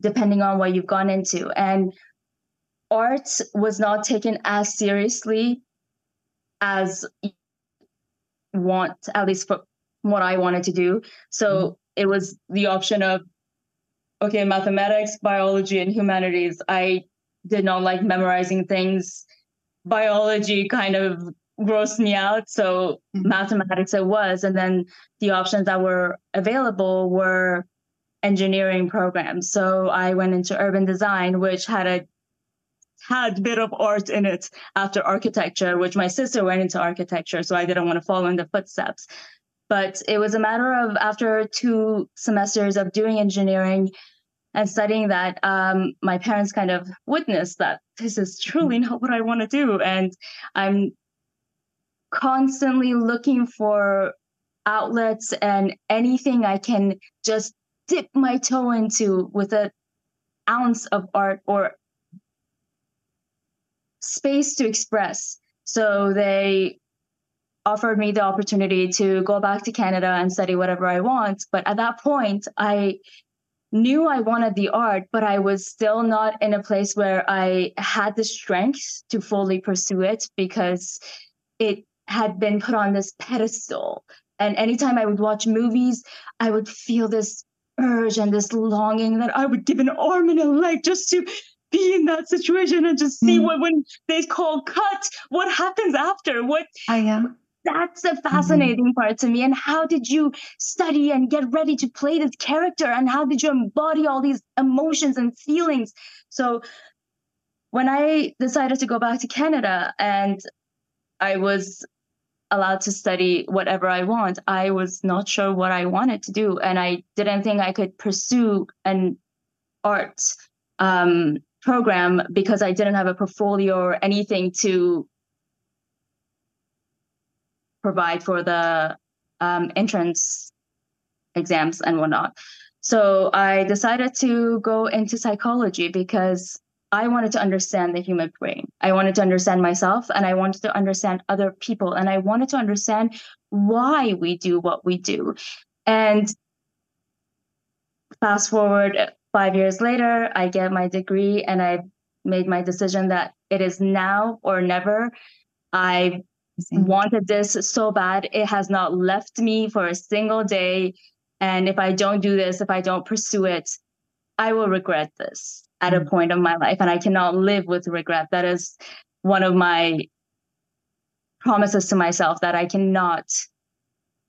depending 0.00 0.42
on 0.42 0.58
what 0.58 0.74
you've 0.74 0.86
gone 0.86 1.08
into. 1.08 1.50
And 1.50 1.92
art 2.90 3.28
was 3.54 3.80
not 3.80 4.04
taken 4.04 4.38
as 4.44 4.76
seriously 4.76 5.62
as 6.60 7.06
want 8.52 8.96
at 9.14 9.26
least 9.26 9.48
for 9.48 9.60
what 10.02 10.22
I 10.22 10.36
wanted 10.36 10.64
to 10.64 10.72
do. 10.72 11.02
So 11.30 11.46
mm-hmm. 11.48 11.74
it 11.96 12.06
was 12.06 12.38
the 12.48 12.66
option 12.66 13.02
of 13.02 13.22
okay, 14.20 14.44
mathematics, 14.44 15.18
biology, 15.20 15.80
and 15.80 15.92
humanities. 15.92 16.62
I 16.68 17.04
did 17.46 17.64
not 17.64 17.82
like 17.82 18.02
memorizing 18.04 18.66
things. 18.66 19.26
Biology 19.84 20.68
kind 20.68 20.96
of 20.96 21.34
grossed 21.60 21.98
me 21.98 22.14
out. 22.14 22.48
So 22.48 23.00
mm-hmm. 23.16 23.28
mathematics 23.28 23.94
it 23.94 24.06
was. 24.06 24.44
And 24.44 24.56
then 24.56 24.86
the 25.20 25.30
options 25.30 25.66
that 25.66 25.80
were 25.80 26.18
available 26.34 27.10
were 27.10 27.66
engineering 28.22 28.88
programs. 28.88 29.50
So 29.50 29.88
I 29.88 30.14
went 30.14 30.34
into 30.34 30.58
urban 30.58 30.84
design, 30.84 31.40
which 31.40 31.66
had 31.66 31.86
a 31.86 32.06
had 33.08 33.38
a 33.38 33.40
bit 33.40 33.58
of 33.58 33.74
art 33.76 34.10
in 34.10 34.24
it 34.24 34.48
after 34.76 35.02
architecture, 35.02 35.76
which 35.76 35.96
my 35.96 36.06
sister 36.06 36.44
went 36.44 36.62
into 36.62 36.80
architecture, 36.80 37.42
so 37.42 37.56
I 37.56 37.64
didn't 37.64 37.86
want 37.86 37.96
to 37.96 38.06
follow 38.06 38.26
in 38.26 38.36
the 38.36 38.46
footsteps. 38.46 39.08
But 39.68 40.00
it 40.06 40.18
was 40.18 40.34
a 40.34 40.38
matter 40.38 40.72
of 40.72 40.96
after 40.96 41.44
two 41.44 42.08
semesters 42.14 42.76
of 42.76 42.92
doing 42.92 43.18
engineering 43.18 43.90
and 44.54 44.68
studying 44.68 45.08
that, 45.08 45.38
um, 45.42 45.92
my 46.02 46.18
parents 46.18 46.52
kind 46.52 46.70
of 46.70 46.88
witnessed 47.06 47.58
that 47.58 47.80
this 47.98 48.18
is 48.18 48.38
truly 48.38 48.78
not 48.78 49.00
what 49.00 49.12
I 49.12 49.20
want 49.20 49.40
to 49.40 49.46
do. 49.46 49.80
And 49.80 50.12
I'm 50.54 50.92
constantly 52.10 52.94
looking 52.94 53.46
for 53.46 54.14
outlets 54.66 55.32
and 55.34 55.74
anything 55.88 56.44
I 56.44 56.58
can 56.58 56.98
just 57.24 57.54
dip 57.88 58.08
my 58.14 58.38
toe 58.38 58.70
into 58.70 59.30
with 59.32 59.52
an 59.52 59.70
ounce 60.48 60.86
of 60.86 61.08
art 61.14 61.40
or 61.46 61.72
space 64.00 64.54
to 64.56 64.66
express. 64.66 65.38
So 65.64 66.12
they 66.12 66.78
offered 67.64 67.98
me 67.98 68.12
the 68.12 68.22
opportunity 68.22 68.88
to 68.88 69.22
go 69.22 69.40
back 69.40 69.62
to 69.62 69.72
Canada 69.72 70.08
and 70.08 70.32
study 70.32 70.56
whatever 70.56 70.86
I 70.86 71.00
want. 71.00 71.46
But 71.52 71.66
at 71.66 71.76
that 71.76 72.00
point, 72.00 72.48
I 72.56 72.98
knew 73.72 74.06
I 74.06 74.20
wanted 74.20 74.54
the 74.54 74.68
art, 74.68 75.04
but 75.12 75.24
I 75.24 75.38
was 75.38 75.66
still 75.66 76.02
not 76.02 76.40
in 76.42 76.54
a 76.54 76.62
place 76.62 76.94
where 76.94 77.24
I 77.28 77.72
had 77.78 78.16
the 78.16 78.24
strength 78.24 79.02
to 79.10 79.20
fully 79.20 79.60
pursue 79.60 80.02
it 80.02 80.24
because 80.36 81.00
it 81.58 81.84
had 82.06 82.38
been 82.38 82.60
put 82.60 82.74
on 82.74 82.92
this 82.92 83.12
pedestal. 83.18 84.04
And 84.38 84.56
anytime 84.56 84.98
I 84.98 85.06
would 85.06 85.18
watch 85.18 85.46
movies, 85.46 86.04
I 86.40 86.50
would 86.50 86.68
feel 86.68 87.08
this 87.08 87.44
urge 87.80 88.18
and 88.18 88.32
this 88.32 88.52
longing 88.52 89.18
that 89.18 89.36
I 89.36 89.46
would 89.46 89.64
give 89.64 89.78
an 89.78 89.88
arm 89.88 90.28
and 90.28 90.38
a 90.38 90.44
leg 90.44 90.84
just 90.84 91.08
to 91.10 91.26
be 91.70 91.94
in 91.94 92.04
that 92.04 92.28
situation 92.28 92.84
and 92.84 92.98
just 92.98 93.18
see 93.18 93.38
mm. 93.38 93.44
what 93.44 93.60
when 93.60 93.84
they 94.08 94.22
call 94.22 94.62
cut, 94.62 95.08
what 95.30 95.52
happens 95.52 95.94
after? 95.94 96.44
What 96.44 96.66
I 96.88 96.98
am. 96.98 97.38
That's 97.64 98.02
the 98.02 98.10
mm-hmm. 98.10 98.28
fascinating 98.28 98.94
part 98.94 99.18
to 99.18 99.28
me. 99.28 99.42
And 99.42 99.54
how 99.54 99.86
did 99.86 100.08
you 100.08 100.32
study 100.58 101.10
and 101.12 101.30
get 101.30 101.50
ready 101.52 101.76
to 101.76 101.88
play 101.88 102.18
this 102.18 102.34
character? 102.38 102.86
And 102.86 103.08
how 103.08 103.24
did 103.24 103.42
you 103.42 103.50
embody 103.50 104.06
all 104.06 104.20
these 104.20 104.42
emotions 104.58 105.16
and 105.16 105.36
feelings? 105.38 105.92
So 106.28 106.62
when 107.70 107.88
I 107.88 108.34
decided 108.38 108.80
to 108.80 108.86
go 108.86 108.98
back 108.98 109.20
to 109.20 109.28
Canada 109.28 109.94
and 109.98 110.40
I 111.20 111.36
was 111.36 111.86
allowed 112.50 112.82
to 112.82 112.92
study 112.92 113.46
whatever 113.48 113.88
I 113.88 114.02
want, 114.02 114.38
I 114.46 114.70
was 114.70 115.02
not 115.02 115.26
sure 115.26 115.54
what 115.54 115.72
I 115.72 115.86
wanted 115.86 116.22
to 116.24 116.32
do. 116.32 116.58
And 116.58 116.78
I 116.78 117.02
didn't 117.16 117.44
think 117.44 117.60
I 117.60 117.72
could 117.72 117.96
pursue 117.96 118.66
an 118.84 119.16
art 119.84 120.20
um, 120.78 121.38
program 121.62 122.22
because 122.32 122.60
I 122.60 122.72
didn't 122.72 122.94
have 122.94 123.06
a 123.06 123.14
portfolio 123.14 123.76
or 123.76 124.04
anything 124.04 124.52
to 124.60 125.08
provide 127.82 128.22
for 128.22 128.42
the 128.42 128.96
um, 129.40 129.70
entrance 129.76 130.52
exams 131.34 131.80
and 131.80 131.98
whatnot. 131.98 132.36
So 132.80 133.30
I 133.32 133.64
decided 133.64 134.14
to 134.16 134.60
go 134.60 134.86
into 134.86 135.16
psychology 135.16 135.88
because 135.88 136.58
I 136.90 137.08
wanted 137.08 137.32
to 137.32 137.40
understand 137.40 137.96
the 137.96 138.02
human 138.02 138.32
brain. 138.38 138.68
I 138.80 138.92
wanted 138.92 139.14
to 139.14 139.22
understand 139.22 139.62
myself 139.62 140.10
and 140.14 140.26
I 140.26 140.34
wanted 140.34 140.62
to 140.62 140.76
understand 140.76 141.22
other 141.28 141.52
people 141.58 141.94
and 141.94 142.08
I 142.08 142.18
wanted 142.18 142.50
to 142.50 142.56
understand 142.56 143.20
why 143.50 144.14
we 144.14 144.36
do 144.36 144.60
what 144.60 144.84
we 144.84 144.98
do. 144.98 145.34
And 145.86 146.28
fast 148.20 148.50
forward 148.50 148.98
five 149.32 149.54
years 149.54 149.80
later, 149.80 150.30
I 150.34 150.48
get 150.48 150.70
my 150.70 150.88
degree 150.88 151.44
and 151.44 151.62
I 151.62 151.80
made 152.24 152.46
my 152.46 152.62
decision 152.62 153.08
that 153.08 153.34
it 153.48 153.60
is 153.60 153.80
now 153.80 154.38
or 154.42 154.60
never. 154.60 155.12
I 155.72 156.22
wanted 156.70 157.26
this 157.26 157.56
so 157.60 157.90
bad. 157.92 158.28
It 158.32 158.46
has 158.46 158.68
not 158.70 158.96
left 158.96 159.38
me 159.38 159.68
for 159.68 159.86
a 159.86 159.94
single 159.94 160.44
day. 160.44 160.94
And 161.40 161.68
if 161.68 161.78
I 161.78 161.92
don't 161.92 162.20
do 162.20 162.36
this, 162.36 162.60
if 162.60 162.70
I 162.70 162.80
don't 162.80 163.04
pursue 163.04 163.44
it, 163.44 163.68
I 164.38 164.52
will 164.52 164.68
regret 164.68 165.10
this 165.18 165.64
at 165.80 165.92
mm-hmm. 165.92 166.06
a 166.06 166.10
point 166.10 166.32
of 166.32 166.38
my 166.38 166.56
life. 166.56 166.78
And 166.80 166.90
I 166.90 166.98
cannot 166.98 167.34
live 167.34 167.66
with 167.66 167.86
regret. 167.88 168.28
That 168.30 168.44
is 168.44 168.76
one 169.22 169.42
of 169.42 169.54
my 169.54 170.00
promises 171.40 171.88
to 171.88 171.96
myself 171.96 172.40
that 172.40 172.54
I 172.54 172.66
cannot 172.66 173.24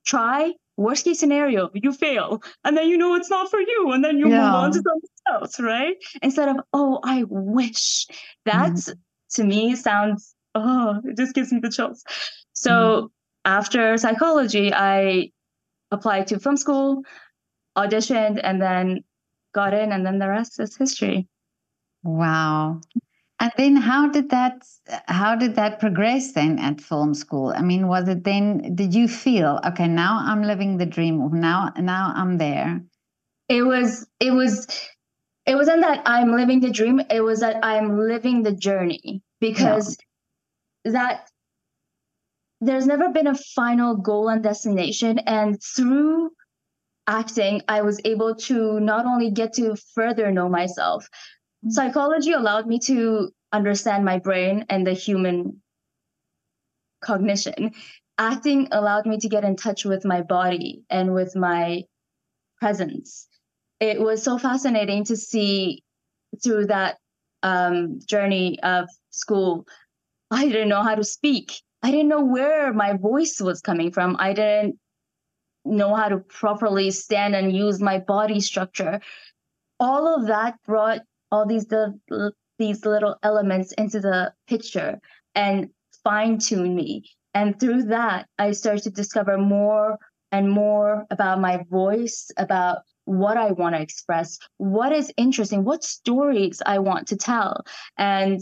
try 0.06 0.54
worst 0.78 1.06
case 1.06 1.20
scenario, 1.20 1.70
you 1.74 1.94
fail, 1.94 2.42
and 2.64 2.76
then 2.76 2.88
you 2.88 2.98
know 2.98 3.16
it's 3.16 3.30
not 3.30 3.50
for 3.50 3.60
you, 3.60 3.92
and 3.92 4.04
then 4.04 4.18
you 4.18 4.30
yeah. 4.30 4.42
move 4.42 4.56
on 4.56 4.72
to 4.72 4.82
something 4.82 5.10
else, 5.32 5.60
right? 5.60 5.96
Instead 6.22 6.50
of, 6.50 6.58
oh, 6.74 7.00
I 7.04 7.26
wish. 7.28 8.08
That 8.46 8.72
mm. 8.72 8.94
to 9.36 9.44
me 9.44 9.76
sounds, 9.76 10.36
oh, 10.56 11.02
it 11.04 11.18
just 11.18 11.34
gives 11.34 11.52
me 11.52 11.60
the 11.60 11.70
chills. 11.70 12.04
So 12.54 12.72
mm. 12.72 13.10
after 13.46 13.98
psychology, 13.98 14.74
I 14.74 15.32
applied 15.92 16.28
to 16.28 16.40
film 16.40 16.58
school, 16.58 17.04
auditioned, 17.78 18.40
and 18.44 18.62
then 18.62 19.04
got 19.54 19.74
in, 19.74 19.92
and 19.92 20.06
then 20.06 20.20
the 20.20 20.30
rest 20.30 20.60
is 20.60 20.76
history. 20.76 21.28
Wow. 22.04 22.82
And 23.40 23.52
then 23.58 23.76
how 23.76 24.08
did 24.10 24.30
that 24.30 24.64
how 25.08 25.36
did 25.36 25.56
that 25.56 25.80
progress 25.80 26.32
then 26.32 26.60
at 26.60 26.80
film 26.80 27.14
school? 27.14 27.54
I 27.56 27.62
mean, 27.62 27.88
was 27.88 28.08
it 28.08 28.24
then 28.24 28.76
did 28.76 28.94
you 28.94 29.08
feel, 29.08 29.60
okay, 29.66 29.88
now 29.88 30.22
I'm 30.24 30.44
living 30.44 30.78
the 30.78 30.86
dream 30.86 31.22
or 31.22 31.30
now 31.30 31.74
now 31.78 32.14
I'm 32.16 32.38
there? 32.38 32.82
It 33.50 33.64
was 33.64 34.08
it 34.20 34.32
was 34.32 34.68
it 35.46 35.56
wasn't 35.56 35.82
that 35.82 36.04
I'm 36.06 36.32
living 36.32 36.62
the 36.62 36.72
dream, 36.72 37.02
it 37.10 37.22
was 37.22 37.42
that 37.42 37.58
I'm 37.64 38.00
living 38.00 38.44
the 38.44 38.54
journey 38.54 39.22
because. 39.40 39.98
That 40.86 41.30
there's 42.62 42.86
never 42.86 43.10
been 43.10 43.28
a 43.28 43.36
final 43.36 43.96
goal 43.96 44.30
and 44.30 44.44
destination 44.44 45.20
and 45.20 45.62
through 45.76 46.32
acting 47.08 47.62
i 47.68 47.82
was 47.82 48.00
able 48.06 48.34
to 48.36 48.80
not 48.80 49.06
only 49.06 49.30
get 49.30 49.54
to 49.54 49.76
further 49.94 50.32
know 50.32 50.48
myself 50.48 51.08
psychology 51.68 52.32
allowed 52.32 52.68
me 52.68 52.80
to 52.80 53.30
understand 53.52 54.04
my 54.04 54.20
brain 54.20 54.66
and 54.70 54.86
the 54.86 54.94
human 54.94 55.62
cognition. 57.04 57.72
Acting 58.18 58.68
allowed 58.72 59.06
me 59.06 59.18
to 59.20 59.30
get 59.30 59.44
in 59.44 59.56
touch 59.56 59.86
with 59.86 60.04
my 60.06 60.22
body 60.22 60.84
and 60.90 61.14
with 61.14 61.36
my 61.36 61.84
presence. 62.60 63.28
It 63.80 64.00
was 64.00 64.24
so 64.24 64.38
fascinating 64.38 65.04
to 65.06 65.16
see 65.16 65.84
through 66.44 66.68
that 66.68 66.98
um, 67.44 68.00
journey 68.08 68.60
of 68.64 68.88
school. 69.10 69.66
I 70.34 70.48
didn't 70.48 70.70
know 70.70 70.82
how 70.82 70.96
to 70.96 71.04
speak. 71.04 71.62
I 71.84 71.92
didn't 71.92 72.08
know 72.08 72.26
where 72.26 72.74
my 72.74 72.98
voice 72.98 73.40
was 73.40 73.62
coming 73.62 73.92
from. 73.92 74.16
I 74.20 74.34
didn't 74.34 74.80
know 75.64 75.94
how 75.94 76.10
to 76.10 76.18
properly 76.18 76.90
stand 76.92 77.36
and 77.36 77.56
use 77.56 77.80
my 77.80 78.00
body 78.00 78.40
structure. 78.40 79.00
All 79.80 80.08
of 80.08 80.28
that 80.28 80.56
brought 80.66 81.02
all 81.32 81.46
these 81.46 81.68
the, 81.68 82.00
these 82.58 82.86
little 82.86 83.18
elements 83.22 83.74
into 83.74 84.00
the 84.00 84.34
picture 84.48 85.00
and 85.36 85.70
fine 86.04 86.40
tune 86.40 86.76
me. 86.76 87.04
And 87.34 87.60
through 87.60 87.84
that, 87.84 88.28
I 88.40 88.52
started 88.52 88.84
to 88.84 88.90
discover 88.90 89.38
more 89.38 89.98
and 90.32 90.50
more 90.50 91.06
about 91.12 91.42
my 91.42 91.64
voice, 91.70 92.32
about 92.38 92.80
what 93.06 93.38
I 93.38 93.52
want 93.52 93.76
to 93.76 93.82
express, 93.82 94.40
what 94.58 94.92
is 94.92 95.12
interesting, 95.18 95.64
what 95.64 95.84
stories 95.84 96.62
I 96.66 96.80
want 96.80 97.08
to 97.10 97.18
tell. 97.18 97.66
And 97.98 98.42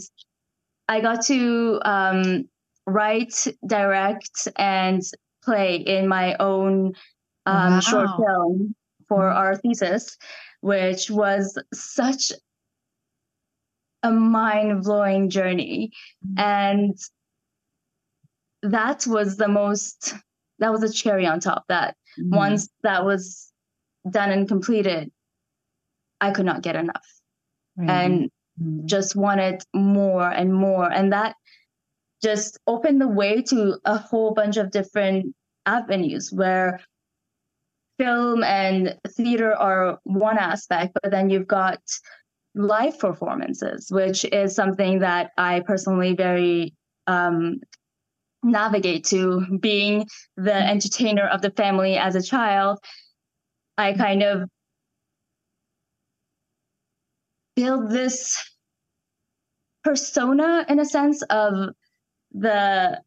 I 0.92 1.00
got 1.00 1.24
to 1.26 1.80
um, 1.86 2.48
write, 2.86 3.46
direct, 3.66 4.48
and 4.56 5.00
play 5.42 5.76
in 5.76 6.06
my 6.06 6.36
own 6.38 6.92
um, 7.46 7.72
wow. 7.72 7.80
short 7.80 8.08
film 8.18 8.74
for 9.08 9.22
mm-hmm. 9.22 9.38
our 9.38 9.56
thesis, 9.56 10.18
which 10.60 11.10
was 11.10 11.58
such 11.72 12.30
a 14.02 14.10
mind 14.10 14.82
blowing 14.82 15.30
journey. 15.30 15.92
Mm-hmm. 16.26 16.38
And 16.38 16.98
that 18.62 19.06
was 19.06 19.38
the 19.38 19.48
most, 19.48 20.14
that 20.58 20.72
was 20.72 20.82
a 20.82 20.92
cherry 20.92 21.26
on 21.26 21.40
top. 21.40 21.64
That 21.68 21.96
mm-hmm. 22.20 22.36
once 22.36 22.68
that 22.82 23.06
was 23.06 23.50
done 24.10 24.30
and 24.30 24.46
completed, 24.46 25.10
I 26.20 26.32
could 26.32 26.44
not 26.44 26.60
get 26.60 26.76
enough 26.76 27.06
and 27.78 28.30
mm-hmm. 28.60 28.86
just 28.86 29.16
wanted 29.16 29.62
more 29.74 30.28
and 30.28 30.52
more. 30.52 30.90
And 30.90 31.12
that 31.12 31.36
just 32.22 32.58
opened 32.66 33.00
the 33.00 33.08
way 33.08 33.42
to 33.42 33.78
a 33.84 33.98
whole 33.98 34.32
bunch 34.32 34.56
of 34.56 34.70
different 34.70 35.34
avenues 35.66 36.32
where 36.32 36.80
film 37.98 38.42
and 38.42 38.96
theater 39.08 39.54
are 39.54 39.98
one 40.04 40.38
aspect, 40.38 40.96
but 41.02 41.10
then 41.10 41.30
you've 41.30 41.46
got 41.46 41.80
live 42.54 42.98
performances, 42.98 43.88
which 43.90 44.24
is 44.26 44.54
something 44.54 45.00
that 45.00 45.30
I 45.38 45.62
personally 45.66 46.14
very 46.14 46.74
um, 47.06 47.60
navigate 48.42 49.04
to. 49.06 49.58
Being 49.60 50.06
the 50.36 50.54
entertainer 50.54 51.26
of 51.26 51.42
the 51.42 51.50
family 51.50 51.96
as 51.96 52.14
a 52.14 52.22
child, 52.22 52.78
I 53.78 53.92
kind 53.94 54.22
of 54.22 54.48
build 57.56 57.90
this 57.90 58.38
persona 59.84 60.64
in 60.68 60.78
a 60.78 60.84
sense 60.84 61.22
of 61.22 61.70
the 62.32 63.00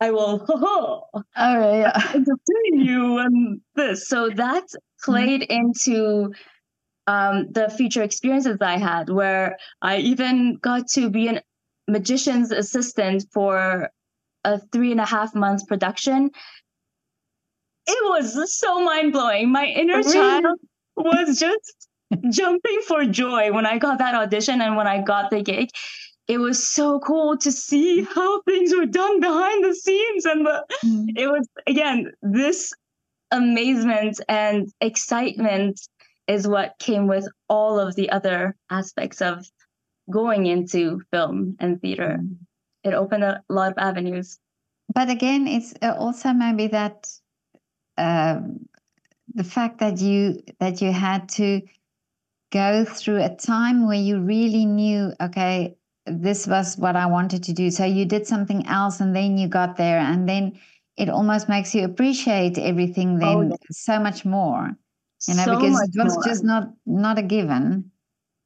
I 0.00 0.10
will 0.10 0.44
oh, 0.48 1.22
yeah. 1.36 1.92
entertain 2.12 2.80
you 2.80 3.18
and 3.18 3.60
this. 3.76 4.08
So 4.08 4.30
that 4.30 4.64
played 5.04 5.42
into 5.42 6.32
um, 7.06 7.52
the 7.52 7.70
future 7.70 8.02
experiences 8.02 8.58
I 8.60 8.78
had, 8.78 9.10
where 9.10 9.56
I 9.80 9.98
even 9.98 10.56
got 10.56 10.88
to 10.94 11.08
be 11.08 11.28
a 11.28 11.40
magician's 11.86 12.50
assistant 12.50 13.26
for 13.32 13.90
a 14.42 14.60
three 14.72 14.90
and 14.90 15.00
a 15.00 15.06
half 15.06 15.36
months 15.36 15.64
production. 15.64 16.30
It 17.86 18.10
was 18.10 18.58
so 18.58 18.84
mind 18.84 19.12
blowing. 19.12 19.52
My 19.52 19.66
inner 19.66 19.98
really? 19.98 20.12
child 20.12 20.58
was 20.96 21.38
just 21.38 21.88
jumping 22.30 22.80
for 22.86 23.04
joy 23.04 23.52
when 23.52 23.66
I 23.66 23.78
got 23.78 23.98
that 23.98 24.14
audition 24.14 24.60
and 24.60 24.76
when 24.76 24.86
I 24.86 25.02
got 25.02 25.30
the 25.30 25.42
gig. 25.42 25.70
It 26.28 26.38
was 26.38 26.66
so 26.66 27.00
cool 27.00 27.36
to 27.38 27.50
see 27.50 28.02
how 28.02 28.42
things 28.42 28.72
were 28.74 28.86
done 28.86 29.20
behind 29.20 29.64
the 29.64 29.74
scenes. 29.74 30.24
And 30.24 30.46
the, 30.46 30.64
mm. 30.84 31.08
it 31.16 31.26
was, 31.26 31.48
again, 31.66 32.12
this 32.22 32.72
amazement 33.30 34.20
and 34.28 34.68
excitement 34.80 35.80
is 36.28 36.46
what 36.46 36.78
came 36.78 37.08
with 37.08 37.26
all 37.48 37.80
of 37.80 37.96
the 37.96 38.10
other 38.10 38.56
aspects 38.70 39.20
of 39.20 39.44
going 40.10 40.46
into 40.46 41.00
film 41.10 41.56
and 41.58 41.80
theater. 41.80 42.18
Mm. 42.20 42.36
It 42.84 42.94
opened 42.94 43.24
a 43.24 43.42
lot 43.48 43.72
of 43.72 43.78
avenues. 43.78 44.38
But 44.94 45.10
again, 45.10 45.46
it's 45.46 45.74
uh, 45.82 45.94
also 45.98 46.32
maybe 46.32 46.68
that 46.68 47.08
um, 47.98 48.68
the 49.34 49.44
fact 49.44 49.78
that 49.78 49.98
you 50.00 50.42
that 50.58 50.80
you 50.82 50.92
had 50.92 51.28
to 51.30 51.62
go 52.52 52.84
through 52.84 53.22
a 53.22 53.34
time 53.34 53.86
where 53.86 53.98
you 54.00 54.20
really 54.20 54.66
knew, 54.66 55.12
okay, 55.20 55.74
this 56.06 56.46
was 56.46 56.76
what 56.76 56.96
I 56.96 57.06
wanted 57.06 57.42
to 57.44 57.52
do. 57.52 57.70
So 57.70 57.84
you 57.84 58.04
did 58.04 58.26
something 58.26 58.66
else, 58.66 59.00
and 59.00 59.16
then 59.16 59.38
you 59.38 59.48
got 59.48 59.76
there, 59.76 59.98
and 59.98 60.28
then 60.28 60.60
it 60.96 61.08
almost 61.08 61.48
makes 61.48 61.74
you 61.74 61.84
appreciate 61.84 62.58
everything 62.58 63.18
then 63.18 63.52
oh, 63.52 63.56
so 63.70 63.98
much 63.98 64.24
more 64.24 64.70
you 65.28 65.34
know 65.34 65.44
so 65.44 65.56
because 65.56 65.80
it 65.80 66.02
was 66.02 66.14
more. 66.14 66.24
just 66.24 66.44
not 66.44 66.68
not 66.86 67.18
a 67.18 67.22
given 67.22 67.90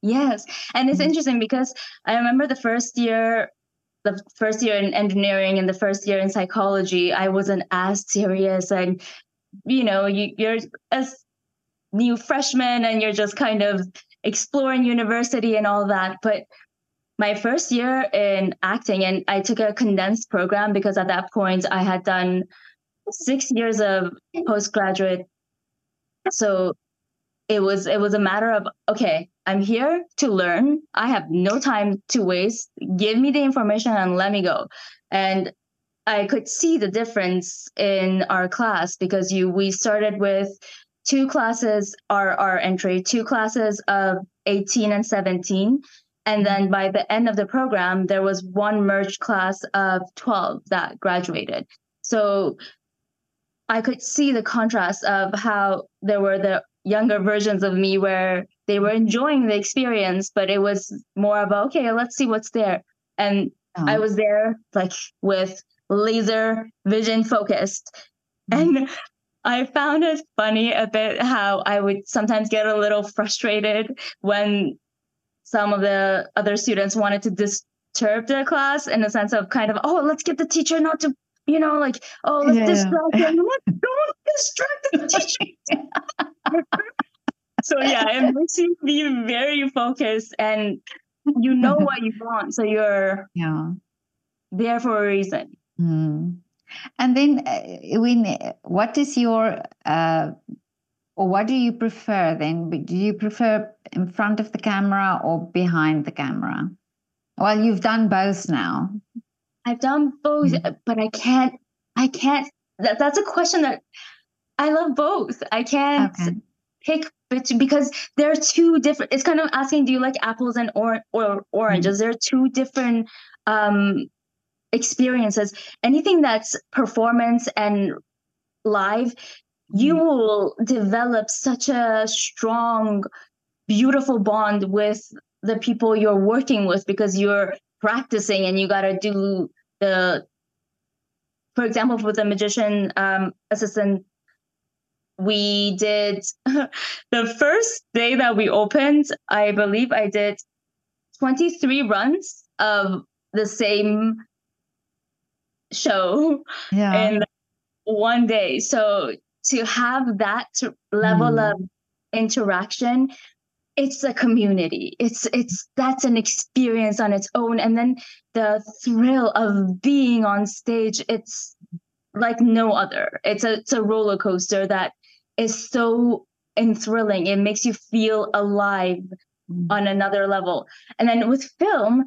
yes 0.01 0.45
and 0.73 0.89
it's 0.89 0.99
mm-hmm. 0.99 1.07
interesting 1.09 1.39
because 1.39 1.73
i 2.05 2.15
remember 2.15 2.47
the 2.47 2.55
first 2.55 2.97
year 2.97 3.51
the 4.03 4.21
first 4.35 4.61
year 4.61 4.75
in 4.75 4.93
engineering 4.93 5.57
and 5.57 5.67
the 5.67 5.73
first 5.73 6.07
year 6.07 6.19
in 6.19 6.29
psychology 6.29 7.11
i 7.11 7.27
wasn't 7.27 7.63
as 7.71 8.09
serious 8.09 8.71
and 8.71 9.01
you 9.65 9.83
know 9.83 10.05
you, 10.05 10.33
you're 10.37 10.57
a 10.91 11.05
new 11.97 12.17
freshman 12.17 12.85
and 12.85 13.01
you're 13.01 13.11
just 13.11 13.35
kind 13.35 13.61
of 13.61 13.81
exploring 14.23 14.83
university 14.83 15.55
and 15.55 15.67
all 15.67 15.87
that. 15.87 16.17
But 16.21 16.43
my 17.19 17.33
first 17.33 17.71
year 17.71 18.05
in 18.13 18.53
acting 18.61 19.03
and 19.03 19.23
i 19.27 19.41
took 19.41 19.59
a 19.59 19.73
condensed 19.73 20.29
program 20.29 20.73
because 20.73 20.97
at 20.97 21.07
that 21.07 21.31
point 21.33 21.65
i 21.71 21.81
had 21.81 22.03
done 22.03 22.43
six 23.09 23.49
years 23.51 23.79
of 23.79 24.13
postgraduate. 24.45 25.25
So 26.29 26.73
it 27.47 27.61
was 27.61 27.87
it 27.87 27.99
was 27.99 28.13
a 28.13 28.19
matter 28.19 28.51
of 28.51 28.67
okay 28.89 29.29
i'm 29.45 29.61
here 29.61 30.03
to 30.17 30.27
learn. 30.27 30.81
I 30.93 31.07
have 31.07 31.29
no 31.29 31.59
time 31.59 32.01
to 32.09 32.21
waste. 32.21 32.69
Give 32.97 33.17
me 33.17 33.31
the 33.31 33.41
information 33.41 33.93
and 33.93 34.15
let 34.15 34.31
me 34.31 34.41
go. 34.41 34.67
And 35.11 35.51
i 36.05 36.25
could 36.25 36.47
see 36.47 36.77
the 36.77 36.89
difference 36.89 37.67
in 37.77 38.23
our 38.29 38.47
class 38.47 38.97
because 38.97 39.31
you 39.31 39.49
we 39.49 39.71
started 39.71 40.19
with 40.19 40.49
two 41.07 41.27
classes 41.27 41.95
are 42.09 42.31
our 42.33 42.57
entry 42.57 43.01
two 43.01 43.23
classes 43.23 43.81
of 43.87 44.17
18 44.45 44.91
and 44.91 45.05
17 45.05 45.81
and 46.25 46.45
then 46.45 46.69
by 46.69 46.91
the 46.91 47.09
end 47.11 47.29
of 47.29 47.35
the 47.35 47.45
program 47.45 48.05
there 48.05 48.21
was 48.21 48.43
one 48.43 48.85
merged 48.85 49.19
class 49.19 49.61
of 49.73 50.01
12 50.15 50.61
that 50.69 50.99
graduated 50.99 51.65
so 52.01 52.57
I 53.69 53.81
could 53.81 54.01
see 54.01 54.31
the 54.31 54.43
contrast 54.43 55.03
of 55.03 55.37
how 55.37 55.87
there 56.01 56.21
were 56.21 56.37
the 56.37 56.63
younger 56.83 57.19
versions 57.19 57.63
of 57.63 57.73
me 57.73 57.97
where 57.97 58.45
they 58.65 58.79
were 58.79 58.91
enjoying 58.91 59.47
the 59.47 59.55
experience, 59.55 60.31
but 60.33 60.49
it 60.49 60.61
was 60.61 61.03
more 61.15 61.41
about, 61.41 61.67
okay, 61.67 61.91
let's 61.91 62.15
see 62.15 62.27
what's 62.27 62.51
there. 62.51 62.83
And 63.17 63.51
oh. 63.77 63.85
I 63.85 63.99
was 63.99 64.15
there 64.15 64.57
like 64.73 64.93
with 65.21 65.61
laser 65.89 66.69
vision 66.85 67.23
focused. 67.23 67.93
Mm-hmm. 68.51 68.77
And 68.77 68.89
I 69.47 69.65
found 69.65 70.03
it 70.03 70.19
funny 70.35 70.73
a 70.73 70.87
bit 70.87 71.21
how 71.21 71.63
I 71.65 71.79
would 71.79 72.05
sometimes 72.07 72.49
get 72.49 72.67
a 72.67 72.77
little 72.77 73.01
frustrated 73.01 73.97
when 74.19 74.77
some 75.45 75.71
of 75.71 75.79
the 75.79 76.29
other 76.35 76.57
students 76.57 76.97
wanted 76.97 77.21
to 77.21 77.31
disturb 77.31 78.27
their 78.27 78.43
class 78.43 78.87
in 78.87 78.99
the 79.01 79.09
sense 79.09 79.31
of 79.31 79.47
kind 79.49 79.71
of, 79.71 79.77
oh, 79.85 80.01
let's 80.03 80.23
get 80.23 80.37
the 80.37 80.45
teacher 80.45 80.81
not 80.81 80.99
to 80.99 81.13
you 81.45 81.59
know, 81.59 81.79
like, 81.79 82.03
oh, 82.25 82.43
let's 82.45 82.57
yeah. 82.57 82.65
distract 82.65 83.13
them. 83.13 83.37
Like, 83.37 83.63
don't 83.67 84.15
distract 84.25 84.87
the 84.91 85.07
teacher. 85.07 85.53
so 87.63 87.79
yeah, 87.79 88.05
it 88.09 88.33
makes 88.33 88.57
you 88.57 88.75
be 88.83 89.23
very 89.25 89.69
focused. 89.69 90.35
And 90.37 90.81
you 91.39 91.55
know 91.55 91.75
what 91.79 92.01
you 92.01 92.11
want, 92.19 92.53
so 92.53 92.63
you're 92.63 93.29
yeah 93.33 93.71
there 94.51 94.81
for 94.81 95.05
a 95.05 95.07
reason. 95.07 95.55
Mm. 95.79 96.39
And 96.99 97.15
then, 97.15 97.47
uh, 97.47 97.99
when 97.99 98.53
what 98.63 98.97
is 98.97 99.17
your 99.17 99.61
uh, 99.85 100.31
or 101.17 101.27
what 101.27 101.47
do 101.47 101.55
you 101.55 101.73
prefer 101.73 102.35
then? 102.39 102.69
Do 102.69 102.95
you 102.95 103.13
prefer 103.13 103.73
in 103.91 104.07
front 104.07 104.39
of 104.39 104.51
the 104.51 104.59
camera 104.59 105.19
or 105.23 105.47
behind 105.51 106.05
the 106.05 106.11
camera? 106.11 106.69
Well, 107.37 107.59
you've 107.59 107.81
done 107.81 108.07
both 108.07 108.47
now. 108.49 108.89
I've 109.65 109.79
done 109.79 110.13
both, 110.23 110.51
mm. 110.51 110.77
but 110.85 110.99
I 110.99 111.09
can't. 111.09 111.59
I 111.95 112.07
can't. 112.07 112.47
That, 112.79 112.99
that's 112.99 113.17
a 113.17 113.23
question 113.23 113.63
that 113.63 113.81
I 114.57 114.69
love 114.69 114.95
both. 114.95 115.41
I 115.51 115.63
can't 115.63 116.13
okay. 116.21 116.37
pick 116.81 117.11
because 117.57 117.91
there 118.15 118.31
are 118.31 118.35
two 118.35 118.79
different. 118.79 119.11
It's 119.11 119.23
kind 119.23 119.39
of 119.39 119.49
asking, 119.51 119.85
do 119.85 119.91
you 119.91 119.99
like 119.99 120.15
apples 120.21 120.55
and 120.55 120.71
or, 120.75 121.01
or 121.11 121.43
oranges? 121.51 121.97
Mm. 121.97 121.99
There 121.99 122.09
are 122.11 122.19
two 122.21 122.49
different 122.49 123.09
um, 123.45 124.09
experiences. 124.77 125.53
Anything 125.83 126.21
that's 126.21 126.55
performance 126.71 127.49
and 127.57 127.93
live, 128.63 129.13
you 129.73 129.95
mm. 129.95 129.99
will 129.99 130.55
develop 130.63 131.29
such 131.29 131.67
a 131.69 132.07
strong, 132.07 133.03
beautiful 133.67 134.19
bond 134.19 134.65
with 134.65 135.01
the 135.43 135.57
people 135.57 135.95
you're 135.95 136.15
working 136.33 136.65
with 136.65 136.85
because 136.85 137.19
you're 137.19 137.53
practicing 137.81 138.45
and 138.45 138.59
you 138.59 138.67
got 138.67 138.81
to 138.81 138.97
do 138.97 139.49
the 139.79 140.25
for 141.55 141.63
example 141.63 141.97
with 141.97 142.15
the 142.15 142.25
magician 142.25 142.91
um, 142.97 143.31
assistant 143.51 144.03
we 145.19 145.75
did 145.77 146.23
the 146.45 147.35
first 147.39 147.83
day 147.93 148.15
that 148.15 148.35
we 148.35 148.49
opened 148.49 149.05
i 149.29 149.51
believe 149.51 149.91
i 149.91 150.07
did 150.07 150.39
23 151.19 151.83
runs 151.83 152.43
of 152.59 153.03
the 153.33 153.45
same 153.45 154.17
show 155.71 156.43
yeah. 156.71 157.09
in 157.09 157.23
one 157.85 158.27
day 158.27 158.59
so 158.59 159.13
to 159.43 159.65
have 159.65 160.17
that 160.17 160.47
level 160.91 161.31
mm. 161.31 161.51
of 161.51 161.69
interaction 162.13 163.09
it's 163.75 164.03
a 164.03 164.13
community 164.13 164.95
it's 164.99 165.27
it's 165.33 165.69
that's 165.77 166.03
an 166.03 166.17
experience 166.17 166.99
on 166.99 167.13
its 167.13 167.29
own 167.35 167.59
and 167.59 167.77
then 167.77 167.95
the 168.33 168.61
thrill 168.83 169.29
of 169.31 169.81
being 169.81 170.25
on 170.25 170.45
stage 170.45 171.03
it's 171.07 171.55
like 172.13 172.41
no 172.41 172.71
other 172.71 173.19
it's 173.23 173.43
a 173.43 173.53
it's 173.53 173.73
a 173.73 173.81
roller 173.81 174.17
coaster 174.17 174.65
that 174.65 174.93
is 175.37 175.69
so 175.69 176.25
enthralling 176.57 177.27
it 177.27 177.37
makes 177.37 177.63
you 177.63 177.73
feel 177.73 178.29
alive 178.33 179.03
mm. 179.49 179.67
on 179.69 179.87
another 179.87 180.27
level 180.27 180.67
and 180.97 181.07
then 181.07 181.29
with 181.29 181.43
film 181.59 182.05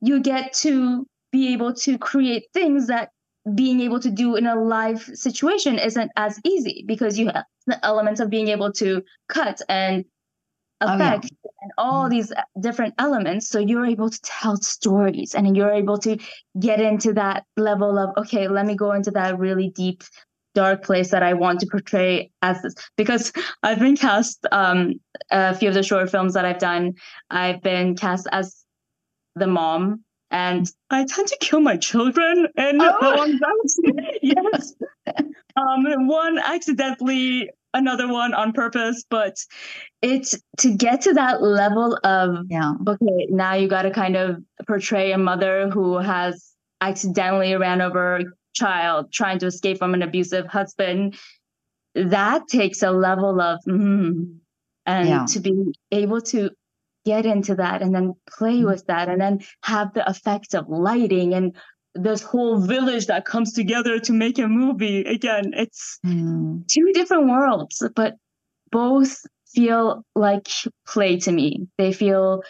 you 0.00 0.20
get 0.20 0.52
to 0.52 1.04
be 1.32 1.52
able 1.52 1.74
to 1.74 1.98
create 1.98 2.46
things 2.52 2.86
that 2.86 3.10
being 3.54 3.80
able 3.80 4.00
to 4.00 4.10
do 4.10 4.36
in 4.36 4.46
a 4.46 4.54
live 4.54 5.02
situation 5.14 5.78
isn't 5.78 6.10
as 6.16 6.40
easy 6.44 6.84
because 6.86 7.18
you 7.18 7.26
have 7.26 7.44
the 7.66 7.84
elements 7.84 8.20
of 8.20 8.30
being 8.30 8.48
able 8.48 8.72
to 8.72 9.02
cut 9.28 9.60
and 9.68 10.04
effect 10.80 11.24
oh, 11.24 11.38
yeah. 11.44 11.50
and 11.62 11.72
all 11.76 12.02
mm-hmm. 12.04 12.10
these 12.10 12.32
different 12.60 12.94
elements 12.98 13.48
so 13.48 13.58
you're 13.58 13.86
able 13.86 14.08
to 14.08 14.20
tell 14.22 14.56
stories 14.56 15.34
and 15.34 15.56
you're 15.56 15.72
able 15.72 15.98
to 15.98 16.16
get 16.60 16.80
into 16.80 17.12
that 17.12 17.44
level 17.56 17.98
of 17.98 18.10
okay 18.16 18.48
let 18.48 18.64
me 18.64 18.76
go 18.76 18.92
into 18.92 19.10
that 19.10 19.38
really 19.38 19.70
deep 19.70 20.04
dark 20.54 20.84
place 20.84 21.10
that 21.10 21.22
i 21.22 21.34
want 21.34 21.58
to 21.58 21.66
portray 21.66 22.30
as 22.42 22.62
this 22.62 22.74
because 22.96 23.32
i've 23.62 23.80
been 23.80 23.96
cast 23.96 24.46
um 24.52 24.94
a 25.30 25.54
few 25.54 25.68
of 25.68 25.74
the 25.74 25.82
short 25.82 26.08
films 26.10 26.34
that 26.34 26.44
i've 26.44 26.58
done 26.58 26.94
i've 27.30 27.60
been 27.60 27.96
cast 27.96 28.28
as 28.30 28.64
the 29.34 29.46
mom 29.46 30.04
and 30.30 30.70
I 30.90 31.04
tend 31.04 31.28
to 31.28 31.36
kill 31.40 31.60
my 31.60 31.76
children. 31.76 32.48
And 32.56 32.80
oh. 32.82 33.16
one 33.16 33.40
yes, 34.22 34.74
um, 35.56 36.06
one 36.06 36.38
accidentally, 36.38 37.50
another 37.74 38.08
one 38.08 38.34
on 38.34 38.52
purpose, 38.52 39.04
but 39.08 39.36
it's 40.02 40.38
to 40.58 40.74
get 40.74 41.02
to 41.02 41.14
that 41.14 41.42
level 41.42 41.98
of 42.04 42.46
yeah. 42.48 42.74
okay, 42.86 43.26
now 43.30 43.54
you 43.54 43.68
got 43.68 43.82
to 43.82 43.90
kind 43.90 44.16
of 44.16 44.42
portray 44.66 45.12
a 45.12 45.18
mother 45.18 45.70
who 45.70 45.98
has 45.98 46.52
accidentally 46.80 47.54
ran 47.54 47.80
over 47.80 48.16
a 48.16 48.24
child 48.54 49.12
trying 49.12 49.38
to 49.38 49.46
escape 49.46 49.78
from 49.78 49.94
an 49.94 50.02
abusive 50.02 50.46
husband. 50.46 51.16
That 51.94 52.48
takes 52.48 52.82
a 52.82 52.90
level 52.90 53.40
of 53.40 53.60
mm, 53.66 54.36
and 54.86 55.08
yeah. 55.08 55.26
to 55.26 55.40
be 55.40 55.72
able 55.90 56.20
to 56.20 56.50
get 57.08 57.24
into 57.26 57.54
that 57.54 57.82
and 57.82 57.94
then 57.94 58.14
play 58.38 58.64
with 58.64 58.84
that 58.86 59.08
and 59.08 59.20
then 59.20 59.40
have 59.62 59.92
the 59.94 60.04
effects 60.08 60.54
of 60.54 60.68
lighting 60.68 61.32
and 61.34 61.56
this 61.94 62.22
whole 62.22 62.58
village 62.60 63.06
that 63.06 63.24
comes 63.24 63.52
together 63.52 63.98
to 63.98 64.12
make 64.12 64.38
a 64.38 64.46
movie 64.46 65.00
again. 65.16 65.52
It's 65.54 65.98
mm. 66.04 66.66
two 66.68 66.92
different 66.92 67.28
worlds 67.28 67.82
but 67.96 68.14
both 68.70 69.16
feel 69.54 70.04
like 70.14 70.48
play 70.86 71.18
to 71.20 71.32
me. 71.32 71.66
They 71.78 71.92
feel 71.92 72.42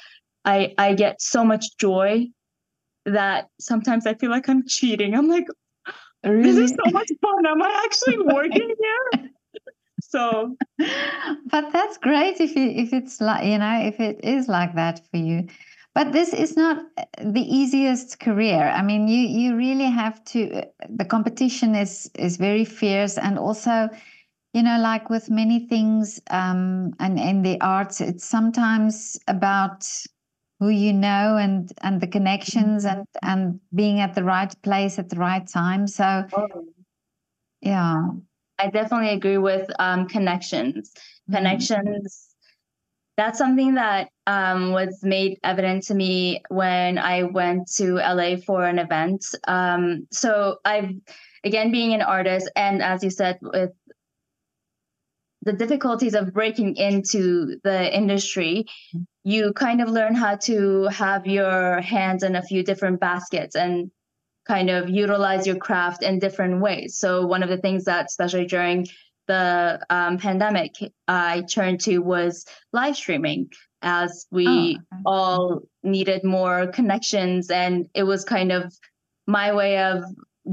i 0.45 0.75
i 0.79 0.95
get 0.95 1.21
so 1.21 1.45
much 1.45 1.65
joy 1.79 2.27
that 3.05 3.49
sometimes 3.61 4.07
i 4.07 4.15
feel 4.15 4.31
like 4.31 4.49
i'm 4.49 4.65
cheating. 4.67 5.15
I'm 5.15 5.29
like 5.29 5.47
really? 6.25 6.43
this 6.43 6.57
is 6.57 6.71
so 6.71 6.91
much 6.91 7.11
fun. 7.23 7.47
Am 7.47 7.63
i 7.63 7.83
actually 7.87 8.19
working 8.19 8.75
here 8.85 9.31
so 10.09 10.57
but 10.79 11.71
that's 11.73 11.99
great 11.99 12.41
if 12.41 12.57
you 12.57 12.71
if 12.71 12.93
it's 12.93 13.21
like 13.21 13.45
you 13.45 13.59
know 13.59 13.81
if 13.81 14.01
it 14.01 14.19
is 14.25 14.49
like 14.49 14.75
that 14.75 15.01
for 15.11 15.19
you 15.19 15.47
but 15.95 16.13
this 16.13 16.33
is 16.33 16.57
not 16.57 16.85
the 17.23 17.43
easiest 17.43 18.19
career 18.19 18.73
i 18.75 18.83
mean 18.83 19.07
you 19.07 19.21
you 19.21 19.55
really 19.55 19.91
have 19.91 20.23
to 20.25 20.61
uh, 20.61 20.65
the 20.89 21.05
competition 21.05 21.75
is 21.75 22.11
is 22.15 22.37
very 22.37 22.65
fierce 22.65 23.19
and 23.19 23.39
also 23.39 23.89
you 24.55 24.63
know 24.63 24.79
like 24.81 25.11
with 25.11 25.31
many 25.31 25.67
things 25.67 26.21
um 26.31 26.95
and 27.01 27.19
in 27.19 27.43
the 27.43 27.61
arts 27.61 28.01
it's 28.01 28.25
sometimes 28.25 29.19
about 29.29 29.87
who 30.59 30.71
you 30.71 30.93
know 30.93 31.37
and 31.37 31.73
and 31.83 32.01
the 32.01 32.07
connections 32.07 32.85
mm-hmm. 32.85 32.99
and 32.99 33.07
and 33.23 33.61
being 33.75 34.01
at 34.01 34.15
the 34.15 34.25
right 34.25 34.55
place 34.63 34.99
at 34.99 35.11
the 35.11 35.17
right 35.17 35.47
time 35.47 35.87
so 35.87 36.25
oh. 36.33 36.65
yeah 37.61 38.09
I 38.59 38.71
definitely 38.71 39.11
agree 39.11 39.39
with 39.39 39.71
um, 39.79 40.07
connections. 40.09 40.91
Mm-hmm. 40.91 41.37
Connections. 41.37 42.25
That's 43.17 43.39
something 43.39 43.75
that 43.75 44.11
um, 44.27 44.73
was 44.73 45.03
made 45.03 45.39
evident 45.43 45.85
to 45.85 45.95
me 45.95 46.43
when 46.51 46.99
I 46.99 47.25
went 47.25 47.71
to 47.77 47.95
LA 47.95 48.37
for 48.37 48.65
an 48.65 48.79
event. 48.79 49.25
Um, 49.49 50.07
so 50.13 50.59
I've, 50.65 50.93
again, 51.43 51.73
being 51.73 51.95
an 51.95 52.03
artist, 52.03 52.49
and 52.55 52.81
as 52.81 53.03
you 53.03 53.11
said, 53.11 53.39
with 53.43 53.73
the 55.43 55.53
difficulties 55.53 56.15
of 56.15 56.33
breaking 56.33 56.77
into 56.77 57.59
the 57.65 57.97
industry, 57.97 58.67
mm-hmm. 58.95 59.03
you 59.25 59.53
kind 59.53 59.81
of 59.81 59.89
learn 59.89 60.15
how 60.15 60.37
to 60.37 60.85
have 60.85 61.27
your 61.27 61.81
hands 61.81 62.23
in 62.23 62.37
a 62.37 62.43
few 62.43 62.63
different 62.63 63.01
baskets 63.01 63.57
and 63.57 63.91
kind 64.49 64.71
of 64.71 64.89
utilize 64.89 65.47
your 65.47 65.57
craft 65.57 66.03
in 66.03 66.19
different 66.19 66.61
ways. 66.61 66.99
So 66.99 67.27
one 67.27 67.43
of 67.43 67.51
the 67.51 67.59
things 67.59 67.85
that, 67.85 68.07
especially 68.07 68.47
during 68.47 68.87
the 69.27 69.85
um, 69.91 70.17
pandemic, 70.19 70.73
I 71.07 71.43
turned 71.43 71.81
to 71.83 71.99
was 71.99 72.47
live 72.73 72.97
streaming 72.97 73.51
as 73.83 74.27
we 74.31 74.81
oh, 74.93 74.97
all 75.05 75.61
needed 75.83 76.25
more 76.25 76.67
connections. 76.69 77.51
And 77.51 77.89
it 77.95 78.05
was 78.05 78.25
kind 78.25 78.51
of 78.51 78.75
my 79.27 79.55
way 79.55 79.79
of 79.79 80.03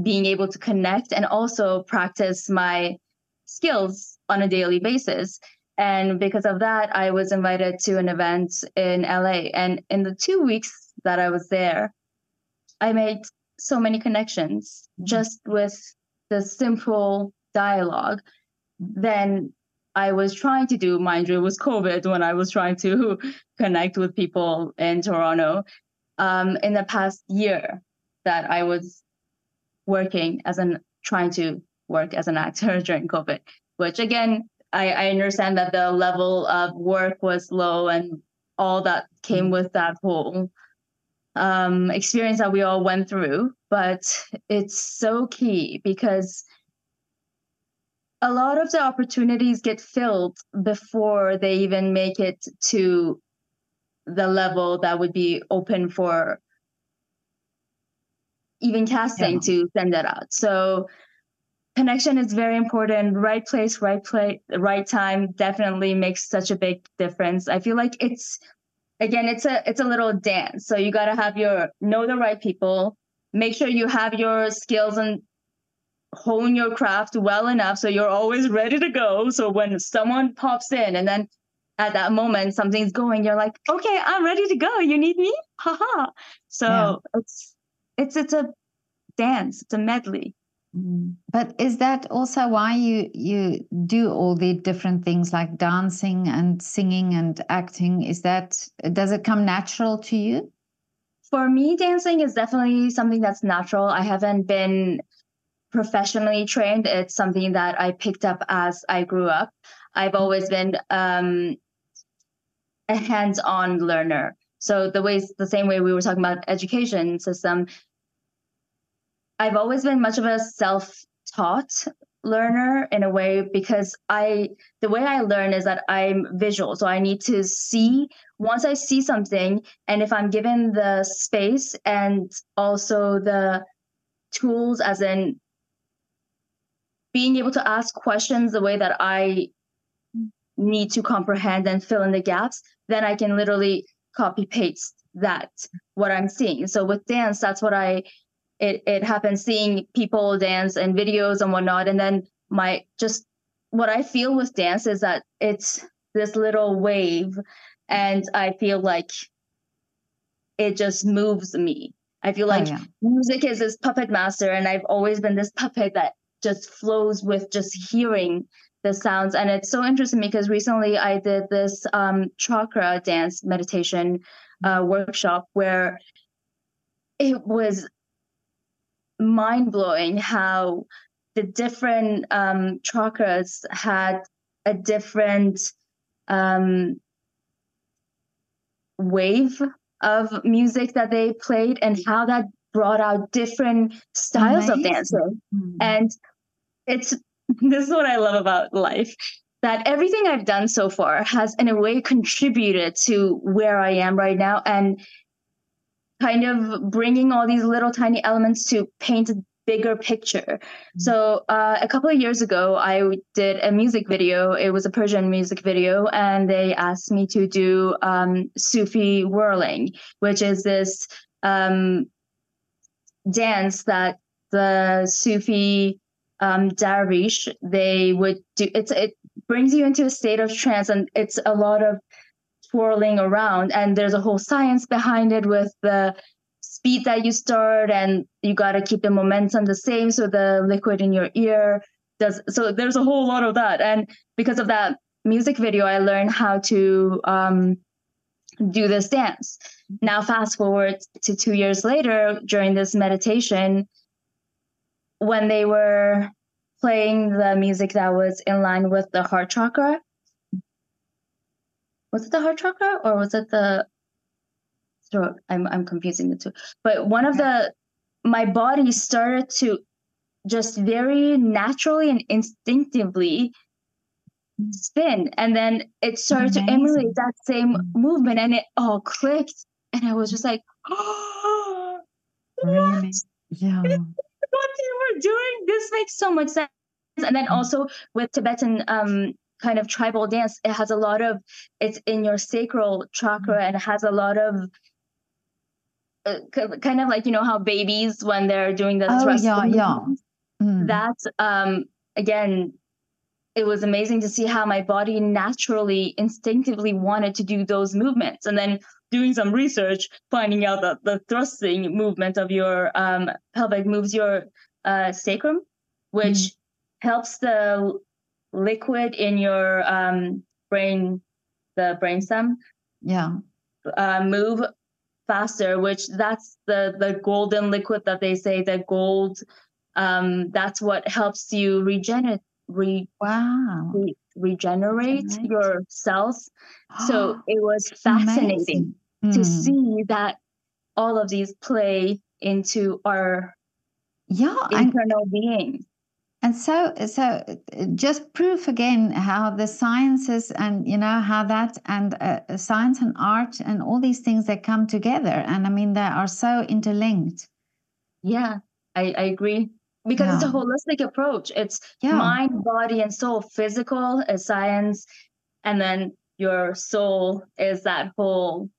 being 0.02 0.26
able 0.26 0.46
to 0.48 0.58
connect 0.58 1.12
and 1.12 1.24
also 1.24 1.82
practice 1.82 2.50
my 2.50 2.98
skills 3.46 4.18
on 4.28 4.42
a 4.42 4.48
daily 4.48 4.78
basis. 4.78 5.40
And 5.78 6.20
because 6.20 6.44
of 6.44 6.60
that, 6.60 6.94
I 6.94 7.10
was 7.10 7.32
invited 7.32 7.78
to 7.80 7.98
an 7.98 8.08
event 8.08 8.52
in 8.76 9.02
LA. 9.02 9.50
And 9.54 9.82
in 9.88 10.02
the 10.02 10.14
two 10.14 10.42
weeks 10.42 10.92
that 11.04 11.18
I 11.18 11.30
was 11.30 11.48
there, 11.48 11.94
I 12.80 12.92
made 12.92 13.18
so 13.58 13.80
many 13.80 13.98
connections 13.98 14.88
mm-hmm. 15.00 15.06
just 15.06 15.40
with 15.46 15.76
the 16.30 16.42
simple 16.42 17.32
dialogue 17.54 18.20
then 18.78 19.52
I 19.94 20.12
was 20.12 20.34
trying 20.34 20.66
to 20.68 20.76
do. 20.76 20.98
Mind 20.98 21.28
you, 21.28 21.36
it 21.36 21.42
was 21.42 21.58
COVID 21.58 22.06
when 22.06 22.22
I 22.22 22.34
was 22.34 22.50
trying 22.50 22.76
to 22.76 23.18
connect 23.58 23.96
with 23.96 24.14
people 24.14 24.72
in 24.78 25.00
Toronto. 25.00 25.64
Um, 26.18 26.56
in 26.62 26.72
the 26.72 26.84
past 26.84 27.22
year 27.28 27.82
that 28.24 28.50
I 28.50 28.62
was 28.62 29.02
working 29.86 30.40
as 30.46 30.58
an 30.58 30.80
trying 31.04 31.30
to 31.30 31.62
work 31.88 32.14
as 32.14 32.26
an 32.26 32.36
actor 32.36 32.80
during 32.86 33.06
COVID, 33.06 33.40
which 33.76 33.98
again, 33.98 34.48
I, 34.72 34.90
I 34.90 35.10
understand 35.10 35.58
that 35.58 35.72
the 35.72 35.92
level 35.92 36.46
of 36.46 36.74
work 36.74 37.22
was 37.22 37.52
low 37.52 37.88
and 37.88 38.22
all 38.58 38.82
that 38.82 39.06
came 39.22 39.44
mm-hmm. 39.44 39.52
with 39.52 39.72
that 39.74 39.96
whole 40.02 40.50
um, 41.36 41.90
experience 41.90 42.38
that 42.38 42.52
we 42.52 42.62
all 42.62 42.82
went 42.82 43.08
through, 43.08 43.52
but 43.70 44.02
it's 44.48 44.78
so 44.78 45.26
key 45.26 45.80
because 45.84 46.44
a 48.22 48.32
lot 48.32 48.60
of 48.60 48.70
the 48.70 48.80
opportunities 48.80 49.60
get 49.60 49.80
filled 49.80 50.38
before 50.62 51.36
they 51.36 51.56
even 51.56 51.92
make 51.92 52.18
it 52.18 52.44
to 52.60 53.20
the 54.06 54.26
level 54.26 54.78
that 54.78 54.98
would 54.98 55.12
be 55.12 55.42
open 55.50 55.90
for 55.90 56.40
even 58.60 58.86
casting 58.86 59.34
yeah. 59.34 59.40
to 59.40 59.68
send 59.76 59.92
that 59.92 60.06
out. 60.06 60.32
So 60.32 60.88
connection 61.76 62.16
is 62.16 62.32
very 62.32 62.56
important. 62.56 63.16
Right 63.16 63.44
place, 63.46 63.82
right 63.82 64.02
place, 64.02 64.40
right 64.56 64.86
time 64.86 65.32
definitely 65.32 65.92
makes 65.92 66.28
such 66.28 66.50
a 66.50 66.56
big 66.56 66.88
difference. 66.98 67.48
I 67.48 67.60
feel 67.60 67.76
like 67.76 67.96
it's 68.00 68.40
again, 69.00 69.28
it's 69.28 69.44
a 69.44 69.62
it's 69.68 69.80
a 69.80 69.84
little 69.84 70.12
dance. 70.12 70.66
So 70.66 70.76
you 70.76 70.90
got 70.90 71.06
to 71.06 71.14
have 71.14 71.36
your 71.36 71.70
know 71.80 72.06
the 72.06 72.16
right 72.16 72.40
people. 72.40 72.96
Make 73.32 73.54
sure 73.54 73.68
you 73.68 73.86
have 73.86 74.14
your 74.14 74.50
skills 74.50 74.96
and 74.96 75.22
hone 76.14 76.56
your 76.56 76.74
craft 76.74 77.16
well 77.16 77.46
enough 77.48 77.78
so 77.78 77.88
you're 77.88 78.08
always 78.08 78.48
ready 78.48 78.78
to 78.78 78.90
go. 78.90 79.30
So 79.30 79.50
when 79.50 79.78
someone 79.78 80.34
pops 80.34 80.72
in 80.72 80.96
and 80.96 81.06
then 81.06 81.28
at 81.78 81.92
that 81.92 82.12
moment 82.12 82.54
something's 82.54 82.92
going, 82.92 83.24
you're 83.24 83.36
like, 83.36 83.58
okay, 83.68 84.00
I'm 84.04 84.24
ready 84.24 84.46
to 84.48 84.56
go. 84.56 84.78
You 84.78 84.98
need 84.98 85.16
me? 85.16 85.34
Haha. 85.60 86.10
So 86.48 86.66
yeah. 86.66 86.94
it's 87.14 87.54
it's 87.98 88.16
it's 88.16 88.32
a 88.32 88.46
dance, 89.16 89.62
it's 89.62 89.74
a 89.74 89.78
medley. 89.78 90.34
But 91.32 91.54
is 91.58 91.78
that 91.78 92.06
also 92.10 92.48
why 92.48 92.74
you 92.74 93.10
you 93.14 93.66
do 93.86 94.10
all 94.10 94.34
the 94.34 94.54
different 94.54 95.04
things 95.04 95.32
like 95.32 95.56
dancing 95.56 96.28
and 96.28 96.60
singing 96.60 97.14
and 97.14 97.42
acting? 97.48 98.02
Is 98.02 98.20
that 98.22 98.68
does 98.92 99.10
it 99.10 99.24
come 99.24 99.46
natural 99.46 99.98
to 99.98 100.16
you? 100.16 100.52
For 101.30 101.48
me, 101.48 101.76
dancing 101.76 102.20
is 102.20 102.34
definitely 102.34 102.90
something 102.90 103.22
that's 103.22 103.42
natural. 103.42 103.86
I 103.86 104.02
haven't 104.02 104.42
been 104.42 105.00
professionally 105.72 106.44
trained. 106.44 106.86
It's 106.86 107.14
something 107.14 107.52
that 107.52 107.80
I 107.80 107.92
picked 107.92 108.26
up 108.26 108.44
as 108.48 108.84
I 108.88 109.04
grew 109.04 109.28
up. 109.28 109.50
I've 109.94 110.14
always 110.14 110.50
been 110.50 110.76
um, 110.90 111.56
a 112.88 112.96
hands-on 112.96 113.78
learner. 113.78 114.36
So 114.58 114.90
the 114.90 115.02
ways, 115.02 115.32
the 115.38 115.46
same 115.46 115.68
way 115.68 115.80
we 115.80 115.92
were 115.92 116.02
talking 116.02 116.24
about 116.24 116.44
education 116.48 117.18
system, 117.18 117.66
I've 119.38 119.56
always 119.56 119.84
been 119.84 120.00
much 120.00 120.18
of 120.18 120.24
a 120.24 120.38
self-taught 120.38 121.86
learner 122.24 122.88
in 122.90 123.02
a 123.04 123.10
way 123.10 123.48
because 123.52 123.94
I 124.08 124.48
the 124.80 124.88
way 124.88 125.04
I 125.04 125.20
learn 125.20 125.52
is 125.52 125.64
that 125.64 125.84
I'm 125.88 126.26
visual. 126.34 126.74
So 126.74 126.86
I 126.86 126.98
need 126.98 127.20
to 127.22 127.44
see 127.44 128.08
once 128.38 128.64
I 128.64 128.74
see 128.74 129.00
something 129.00 129.62
and 129.86 130.02
if 130.02 130.12
I'm 130.12 130.30
given 130.30 130.72
the 130.72 131.04
space 131.04 131.76
and 131.84 132.30
also 132.56 133.20
the 133.20 133.64
tools 134.32 134.80
as 134.80 135.00
in 135.02 135.40
being 137.14 137.36
able 137.36 137.52
to 137.52 137.66
ask 137.66 137.94
questions 137.94 138.52
the 138.52 138.60
way 138.60 138.76
that 138.76 138.96
I 139.00 139.48
need 140.56 140.90
to 140.92 141.02
comprehend 141.02 141.66
and 141.68 141.82
fill 141.82 142.02
in 142.02 142.12
the 142.12 142.22
gaps, 142.22 142.60
then 142.88 143.04
I 143.04 143.14
can 143.14 143.36
literally 143.36 143.86
copy 144.16 144.46
paste 144.46 144.94
that 145.14 145.50
what 145.94 146.10
I'm 146.10 146.28
seeing. 146.28 146.66
So 146.66 146.84
with 146.84 147.04
dance, 147.06 147.40
that's 147.40 147.62
what 147.62 147.72
I 147.72 148.02
it 148.58 148.82
it 148.86 149.04
happens 149.04 149.44
seeing 149.44 149.86
people 149.94 150.38
dance 150.38 150.76
and 150.76 150.94
videos 150.94 151.40
and 151.40 151.52
whatnot. 151.52 151.88
And 151.88 151.98
then 151.98 152.26
my 152.48 152.84
just 152.98 153.26
what 153.70 153.88
I 153.88 154.02
feel 154.02 154.34
with 154.34 154.54
dance 154.54 154.86
is 154.86 155.00
that 155.00 155.24
it's 155.40 155.84
this 156.14 156.36
little 156.36 156.78
wave 156.80 157.36
and 157.88 158.24
I 158.34 158.52
feel 158.52 158.80
like 158.80 159.10
it 160.58 160.76
just 160.76 161.04
moves 161.04 161.54
me. 161.54 161.92
I 162.22 162.32
feel 162.32 162.46
oh, 162.46 162.50
like 162.50 162.68
oh, 162.68 162.70
yeah. 162.70 162.80
music 163.02 163.44
is 163.44 163.58
this 163.58 163.76
puppet 163.76 164.10
master 164.10 164.50
and 164.50 164.66
I've 164.66 164.84
always 164.88 165.20
been 165.20 165.36
this 165.36 165.50
puppet 165.50 165.94
that 165.94 166.14
just 166.42 166.70
flows 166.70 167.22
with 167.22 167.50
just 167.50 167.90
hearing 167.90 168.46
the 168.82 168.94
sounds. 168.94 169.34
And 169.34 169.50
it's 169.50 169.70
so 169.70 169.84
interesting 169.84 170.20
because 170.20 170.48
recently 170.48 170.96
I 170.96 171.18
did 171.18 171.44
this 171.50 171.84
um, 171.92 172.30
chakra 172.38 173.00
dance 173.04 173.44
meditation 173.44 174.20
uh, 174.64 174.82
workshop 174.84 175.46
where 175.52 175.98
it 177.18 177.46
was 177.46 177.88
mind 179.18 179.72
blowing 179.72 180.16
how 180.16 180.86
the 181.34 181.42
different 181.42 182.26
um, 182.30 182.80
chakras 182.80 183.64
had 183.70 184.22
a 184.64 184.74
different 184.74 185.60
um, 186.28 187.00
wave 188.98 189.60
of 190.02 190.44
music 190.44 190.94
that 190.94 191.10
they 191.10 191.32
played 191.32 191.78
and 191.82 191.98
how 192.06 192.26
that 192.26 192.44
brought 192.72 193.00
out 193.00 193.30
different 193.32 193.94
styles 194.14 194.68
Amazing. 194.68 194.86
of 194.86 194.92
dancing. 194.92 195.42
Mm-hmm. 195.54 195.76
And 195.80 196.10
it's 196.86 197.14
this 197.60 197.84
is 197.84 197.90
what 197.90 198.06
I 198.06 198.16
love 198.16 198.34
about 198.34 198.74
life 198.74 199.14
that 199.62 199.86
everything 199.86 200.26
I've 200.26 200.44
done 200.44 200.68
so 200.68 200.88
far 200.88 201.24
has 201.24 201.54
in 201.58 201.68
a 201.68 201.74
way 201.74 202.00
contributed 202.00 202.94
to 203.06 203.40
where 203.42 203.80
I 203.80 203.92
am 203.92 204.16
right 204.16 204.36
now 204.36 204.62
and 204.64 205.00
kind 206.20 206.44
of 206.44 206.90
bringing 206.90 207.32
all 207.32 207.46
these 207.46 207.64
little 207.64 207.90
tiny 207.90 208.22
elements 208.24 208.64
to 208.70 208.88
paint 209.00 209.30
a 209.30 209.36
bigger 209.66 209.96
picture. 209.96 210.38
Mm-hmm. 210.46 210.98
So 210.98 211.44
uh, 211.48 211.78
a 211.80 211.88
couple 211.88 212.08
of 212.08 212.16
years 212.16 212.40
ago, 212.40 212.76
I 212.76 213.18
did 213.34 213.58
a 213.62 213.72
music 213.72 214.08
video. 214.08 214.52
It 214.52 214.70
was 214.70 214.86
a 214.86 214.90
Persian 214.90 215.28
music 215.28 215.60
video, 215.60 216.06
and 216.06 216.48
they 216.48 216.74
asked 216.74 217.10
me 217.10 217.26
to 217.28 217.46
do 217.46 217.96
um, 218.02 218.50
Sufi 218.56 219.24
whirling, 219.24 219.90
which 220.20 220.42
is 220.42 220.62
this 220.62 221.06
um, 221.42 222.06
dance 223.30 223.84
that 223.84 224.18
the 224.52 225.06
Sufi 225.06 226.00
um, 226.40 226.68
dervish 226.68 227.48
they 227.62 228.12
would 228.12 228.38
do. 228.56 228.68
It's 228.74 228.90
it 228.90 229.14
brings 229.48 229.74
you 229.74 229.84
into 229.84 230.04
a 230.04 230.10
state 230.10 230.40
of 230.40 230.54
trance, 230.54 230.88
and 230.88 231.08
it's 231.14 231.38
a 231.44 231.54
lot 231.54 231.82
of 231.82 231.98
twirling 232.70 233.18
around 233.18 233.72
and 233.72 233.96
there's 233.96 234.14
a 234.14 234.20
whole 234.20 234.38
science 234.38 234.86
behind 234.86 235.32
it 235.32 235.46
with 235.46 235.72
the 235.82 236.14
speed 236.60 237.04
that 237.04 237.24
you 237.24 237.32
start 237.32 237.90
and 237.90 238.26
you 238.42 238.54
got 238.54 238.72
to 238.72 238.82
keep 238.82 239.02
the 239.02 239.10
momentum 239.10 239.64
the 239.64 239.74
same 239.74 240.10
so 240.10 240.26
the 240.26 240.62
liquid 240.66 241.00
in 241.00 241.12
your 241.12 241.30
ear 241.34 241.82
does 242.18 242.40
so 242.48 242.72
there's 242.72 242.96
a 242.96 243.02
whole 243.02 243.26
lot 243.26 243.44
of 243.44 243.54
that. 243.54 243.80
And 243.80 244.08
because 244.36 244.58
of 244.58 244.66
that 244.68 244.98
music 245.24 245.58
video 245.58 245.86
i 245.86 245.98
learned 245.98 246.30
how 246.30 246.58
to 246.60 247.20
um, 247.24 247.76
do 248.70 248.88
this 248.88 249.08
dance. 249.08 249.58
Now 250.02 250.22
fast 250.22 250.56
forward 250.56 250.96
to 251.22 251.36
two 251.36 251.54
years 251.54 251.84
later 251.84 252.40
during 252.44 252.74
this 252.74 252.94
meditation 252.94 253.88
when 255.18 255.48
they 255.48 255.64
were 255.64 256.30
playing 256.80 257.30
the 257.30 257.56
music 257.56 257.92
that 257.92 258.14
was 258.14 258.42
in 258.46 258.62
line 258.62 258.90
with 258.90 259.06
the 259.12 259.22
heart 259.22 259.50
chakra 259.50 260.00
was 262.12 262.26
it 262.26 262.32
the 262.32 262.40
heart 262.40 262.58
chakra 262.58 262.98
or 263.04 263.16
was 263.16 263.34
it 263.34 263.50
the 263.50 263.86
throat? 265.10 265.36
I'm 265.48 265.66
I'm 265.66 265.84
confusing 265.84 266.30
the 266.30 266.36
two. 266.36 266.52
But 266.82 267.08
one 267.08 267.24
of 267.24 267.36
the 267.36 267.72
my 268.24 268.44
body 268.44 268.92
started 268.92 269.50
to 269.58 269.78
just 270.46 270.78
very 270.78 271.36
naturally 271.36 272.10
and 272.10 272.24
instinctively 272.28 273.52
spin 274.70 275.30
and 275.36 275.54
then 275.54 275.82
it 276.00 276.18
started 276.18 276.56
Amazing. 276.56 276.66
to 276.66 276.72
emulate 276.72 277.14
that 277.16 277.32
same 277.44 277.76
movement 277.94 278.38
and 278.38 278.54
it 278.54 278.64
all 278.76 279.00
clicked 279.00 279.66
and 279.92 280.06
i 280.06 280.14
was 280.14 280.30
just 280.30 280.44
like 280.44 280.62
oh 280.88 282.00
really? 282.64 283.12
yeah 283.50 283.82
what 283.82 284.70
you 284.78 285.00
were 285.02 285.20
doing 285.20 285.66
this 285.66 285.90
makes 285.92 286.16
so 286.16 286.32
much 286.32 286.48
sense 286.48 286.70
and 287.18 287.36
then 287.36 287.46
mm. 287.46 287.50
also 287.50 287.86
with 288.14 288.32
tibetan 288.32 288.82
um 288.88 289.34
kind 289.60 289.78
of 289.78 289.88
tribal 289.88 290.26
dance 290.26 290.60
it 290.64 290.72
has 290.72 290.90
a 290.90 290.96
lot 290.96 291.22
of 291.22 291.38
it's 291.80 292.00
in 292.06 292.24
your 292.24 292.38
sacral 292.38 293.04
chakra 293.12 293.54
mm-hmm. 293.54 293.62
and 293.62 293.76
it 293.76 293.80
has 293.80 294.02
a 294.02 294.10
lot 294.10 294.36
of 294.36 294.54
uh, 296.26 296.40
kind 296.80 297.00
of 297.00 297.08
like 297.08 297.26
you 297.26 297.32
know 297.32 297.44
how 297.44 297.58
babies 297.58 298.22
when 298.24 298.46
they're 298.46 298.72
doing 298.72 298.98
the 298.98 299.06
oh, 299.08 299.30
yeah 299.36 299.64
yeah 299.64 299.98
mm. 300.62 300.86
that's 300.86 301.26
um 301.38 301.84
again 302.16 302.72
it 303.54 303.66
was 303.66 303.82
amazing 303.82 304.20
to 304.20 304.28
see 304.28 304.44
how 304.44 304.66
my 304.66 304.82
body 304.82 305.18
naturally 305.18 306.14
instinctively 306.18 306.92
wanted 306.92 307.34
to 307.36 307.42
do 307.42 307.64
those 307.64 307.94
movements 307.94 308.44
and 308.44 308.58
then 308.58 308.78
doing 309.10 309.32
some 309.32 309.52
research 309.52 310.08
finding 310.30 310.66
out 310.66 310.82
that 310.82 311.02
the 311.04 311.20
thrusting 311.28 311.96
movement 311.96 312.36
of 312.36 312.50
your 312.50 312.90
um, 312.94 313.30
pelvic 313.54 313.86
moves 313.86 314.12
your 314.12 314.44
uh, 314.84 315.10
sacrum 315.10 315.60
which 316.10 316.36
mm. 316.36 316.54
helps 317.00 317.38
the 317.38 317.98
liquid 318.56 319.14
in 319.14 319.38
your 319.38 319.86
um, 319.86 320.42
brain, 320.70 321.20
the 321.76 321.98
brainstem, 322.02 322.56
yeah, 323.02 323.36
uh, 323.96 324.24
move 324.24 324.62
faster. 325.26 325.78
Which 325.78 326.08
that's 326.08 326.56
the 326.66 326.94
the 326.98 327.20
golden 327.22 327.70
liquid 327.70 328.02
that 328.06 328.20
they 328.20 328.34
say 328.34 328.62
the 328.62 328.84
gold. 328.88 329.38
Um, 329.94 330.50
that's 330.50 330.82
what 330.82 331.08
helps 331.08 331.52
you 331.52 331.82
regenerate. 331.82 332.40
Re, 332.68 333.08
wow. 333.20 333.92
Re, 333.94 334.16
regenerate 334.34 335.38
your 335.40 335.82
cells. 335.88 336.50
so 337.06 337.40
it 337.46 337.62
was 337.62 337.88
fascinating 338.02 338.94
mm. 339.24 339.32
to 339.32 339.38
hmm. 339.38 339.44
see 339.44 340.02
that 340.08 340.36
all 340.96 341.18
of 341.18 341.28
these 341.28 341.54
play 341.54 342.20
into 342.40 343.00
our 343.04 343.54
yeah 344.28 344.56
internal 344.72 345.24
being 345.26 345.84
and 346.46 346.54
so 346.54 346.94
so 347.06 347.42
just 347.96 348.32
proof 348.32 348.68
again 348.68 349.10
how 349.10 349.50
the 349.50 349.66
sciences 349.66 350.52
and 350.52 350.86
you 350.86 350.96
know 350.96 351.20
how 351.20 351.42
that 351.42 351.76
and 351.86 352.14
uh, 352.20 352.56
science 352.56 353.00
and 353.00 353.16
art 353.18 353.58
and 353.58 353.82
all 353.82 354.00
these 354.00 354.20
things 354.20 354.46
that 354.46 354.62
come 354.62 354.86
together. 354.86 355.42
And 355.50 355.66
i 355.66 355.70
mean 355.70 355.92
they 355.94 356.10
are 356.20 356.28
so 356.28 356.62
interlinked. 356.68 357.48
Yeah 358.22 358.58
i, 358.94 359.12
I 359.18 359.24
agree. 359.34 359.70
Because 360.06 360.28
yeah. 360.28 360.34
it's 360.36 360.44
a 360.44 360.56
holistic 360.56 361.04
approach. 361.04 361.50
It's 361.56 361.80
yeah. 362.00 362.12
mind 362.12 362.62
body 362.62 363.00
and 363.00 363.12
soul. 363.12 363.40
Physical 363.40 364.20
is 364.28 364.46
science 364.46 365.04
and 365.64 365.80
then 365.80 366.12
your 366.38 366.76
soul 366.76 367.42
is 367.58 367.82
that 367.82 368.12
whole 368.16 368.70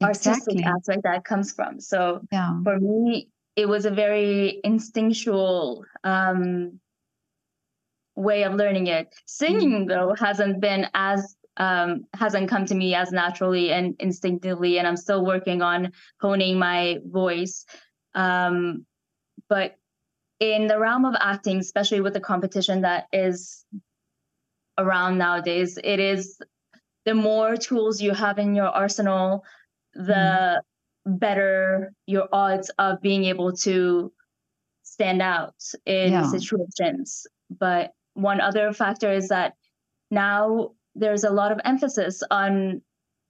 artistic 0.00 0.64
aspect 0.64 1.02
that 1.02 1.24
comes 1.24 1.52
from. 1.52 1.80
So 1.80 2.20
yeah. 2.30 2.62
for 2.62 2.78
me 2.78 3.30
it 3.58 3.68
was 3.68 3.86
a 3.86 3.90
very 3.90 4.60
instinctual 4.62 5.84
um, 6.04 6.78
way 8.14 8.44
of 8.44 8.54
learning 8.54 8.86
it. 8.86 9.12
Singing 9.26 9.84
mm. 9.84 9.88
though 9.88 10.14
hasn't 10.16 10.60
been 10.60 10.86
as 10.94 11.34
um, 11.56 12.04
hasn't 12.14 12.48
come 12.48 12.66
to 12.66 12.76
me 12.76 12.94
as 12.94 13.10
naturally 13.10 13.72
and 13.72 13.96
instinctively, 13.98 14.78
and 14.78 14.86
I'm 14.86 14.96
still 14.96 15.26
working 15.26 15.60
on 15.60 15.90
honing 16.20 16.56
my 16.56 16.98
voice. 17.04 17.66
Um, 18.14 18.86
but 19.48 19.74
in 20.38 20.68
the 20.68 20.78
realm 20.78 21.04
of 21.04 21.16
acting, 21.18 21.58
especially 21.58 22.00
with 22.00 22.14
the 22.14 22.20
competition 22.20 22.82
that 22.82 23.08
is 23.12 23.64
around 24.78 25.18
nowadays, 25.18 25.80
it 25.82 25.98
is 25.98 26.40
the 27.04 27.14
more 27.14 27.56
tools 27.56 28.00
you 28.00 28.12
have 28.14 28.38
in 28.38 28.54
your 28.54 28.68
arsenal, 28.68 29.42
the 29.94 30.12
mm 30.12 30.60
better 31.08 31.92
your 32.06 32.28
odds 32.32 32.70
of 32.78 33.00
being 33.00 33.24
able 33.24 33.52
to 33.56 34.12
stand 34.82 35.22
out 35.22 35.54
in 35.86 36.12
yeah. 36.12 36.30
situations. 36.30 37.26
But 37.50 37.92
one 38.14 38.40
other 38.40 38.72
factor 38.72 39.12
is 39.12 39.28
that 39.28 39.54
now 40.10 40.72
there's 40.94 41.24
a 41.24 41.30
lot 41.30 41.52
of 41.52 41.60
emphasis 41.64 42.22
on 42.30 42.82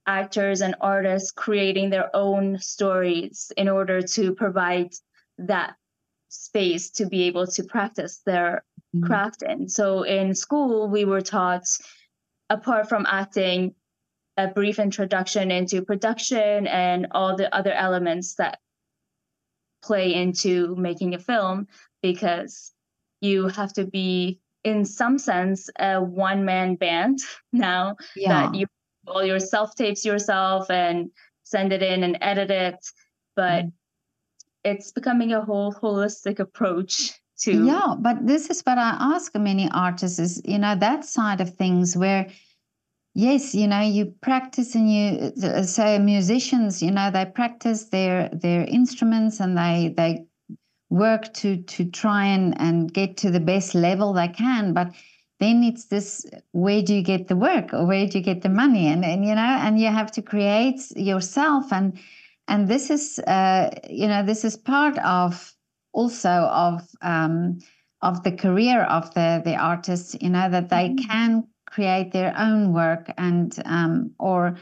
actors 0.07 0.61
and 0.61 0.75
artists 0.81 1.31
creating 1.31 1.89
their 1.89 2.09
own 2.15 2.57
stories 2.59 3.51
in 3.55 3.69
order 3.69 4.01
to 4.01 4.33
provide 4.33 4.91
that 5.37 5.75
space 6.29 6.89
to 6.91 7.05
be 7.05 7.23
able 7.23 7.45
to 7.45 7.63
practice 7.63 8.21
their 8.25 8.63
mm-hmm. 8.95 9.05
craft 9.05 9.43
in. 9.43 9.69
So 9.69 10.03
in 10.03 10.33
school, 10.33 10.89
we 10.89 11.05
were 11.05 11.21
taught, 11.21 11.65
apart 12.49 12.89
from 12.89 13.05
acting, 13.07 13.75
a 14.39 14.47
brief 14.47 14.79
introduction 14.79 15.51
into 15.51 15.81
production 15.81 16.65
and 16.67 17.07
all 17.11 17.35
the 17.35 17.53
other 17.53 17.73
elements 17.73 18.35
that 18.35 18.59
play 19.83 20.13
into 20.13 20.75
making 20.75 21.13
a 21.13 21.19
film 21.19 21.67
because 22.01 22.71
you 23.21 23.47
have 23.49 23.73
to 23.73 23.85
be 23.85 24.39
in 24.63 24.85
some 24.85 25.17
sense 25.17 25.69
a 25.79 26.01
one 26.01 26.45
man 26.45 26.75
band 26.75 27.19
now 27.53 27.95
yeah. 28.15 28.29
that 28.29 28.55
you 28.55 28.65
all 29.07 29.25
your 29.25 29.39
self 29.39 29.75
tapes 29.75 30.05
yourself 30.05 30.69
and 30.69 31.09
send 31.43 31.73
it 31.73 31.83
in 31.83 32.03
and 32.03 32.17
edit 32.21 32.51
it 32.51 32.79
but 33.35 33.65
mm. 33.65 33.71
it's 34.63 34.91
becoming 34.91 35.33
a 35.33 35.41
whole 35.41 35.73
holistic 35.73 36.39
approach 36.39 37.13
to 37.37 37.65
yeah 37.65 37.95
but 37.99 38.25
this 38.27 38.49
is 38.49 38.61
what 38.61 38.77
i 38.77 38.95
ask 38.99 39.35
many 39.35 39.69
artists 39.71 40.19
is 40.19 40.41
you 40.45 40.59
know 40.59 40.75
that 40.75 41.03
side 41.03 41.41
of 41.41 41.55
things 41.55 41.97
where 41.97 42.27
yes 43.19 43.53
you 43.53 43.67
know 43.67 43.81
you 43.81 44.05
practice 44.21 44.75
and 44.75 44.91
you 44.91 45.31
uh, 45.43 45.63
say 45.63 45.99
musicians 45.99 46.81
you 46.81 46.89
know 46.89 47.11
they 47.11 47.25
practice 47.25 47.85
their 47.85 48.29
their 48.29 48.63
instruments 48.63 49.39
and 49.41 49.57
they 49.57 49.93
they 49.97 50.25
work 50.89 51.33
to 51.33 51.57
to 51.63 51.83
try 51.85 52.25
and 52.25 52.59
and 52.61 52.93
get 52.93 53.17
to 53.17 53.29
the 53.29 53.39
best 53.39 53.75
level 53.75 54.13
they 54.13 54.27
can 54.27 54.73
but 54.73 54.93
then 55.39 55.63
it's 55.63 55.85
this 55.85 56.25
where 56.51 56.81
do 56.81 56.95
you 56.95 57.01
get 57.01 57.27
the 57.27 57.35
work 57.35 57.73
or 57.73 57.85
where 57.85 58.07
do 58.07 58.17
you 58.17 58.23
get 58.23 58.41
the 58.41 58.55
money 58.63 58.87
and 58.87 59.03
and 59.03 59.25
you 59.25 59.35
know 59.35 59.53
and 59.65 59.79
you 59.79 59.87
have 59.87 60.11
to 60.11 60.21
create 60.21 60.81
yourself 60.95 61.73
and 61.73 61.99
and 62.47 62.67
this 62.67 62.89
is 62.89 63.19
uh 63.27 63.69
you 63.89 64.07
know 64.07 64.23
this 64.23 64.45
is 64.45 64.55
part 64.55 64.97
of 64.99 65.53
also 65.91 66.29
of 66.29 66.87
um 67.01 67.59
of 68.01 68.23
the 68.23 68.31
career 68.31 68.83
of 68.83 69.13
the 69.13 69.41
the 69.43 69.55
artist 69.55 70.21
you 70.21 70.29
know 70.29 70.49
that 70.49 70.69
they 70.69 70.89
mm-hmm. 70.89 71.09
can 71.09 71.43
create 71.69 72.11
their 72.11 72.33
own 72.37 72.73
work 72.73 73.11
and 73.17 73.55
um, 73.65 74.11
or 74.19 74.57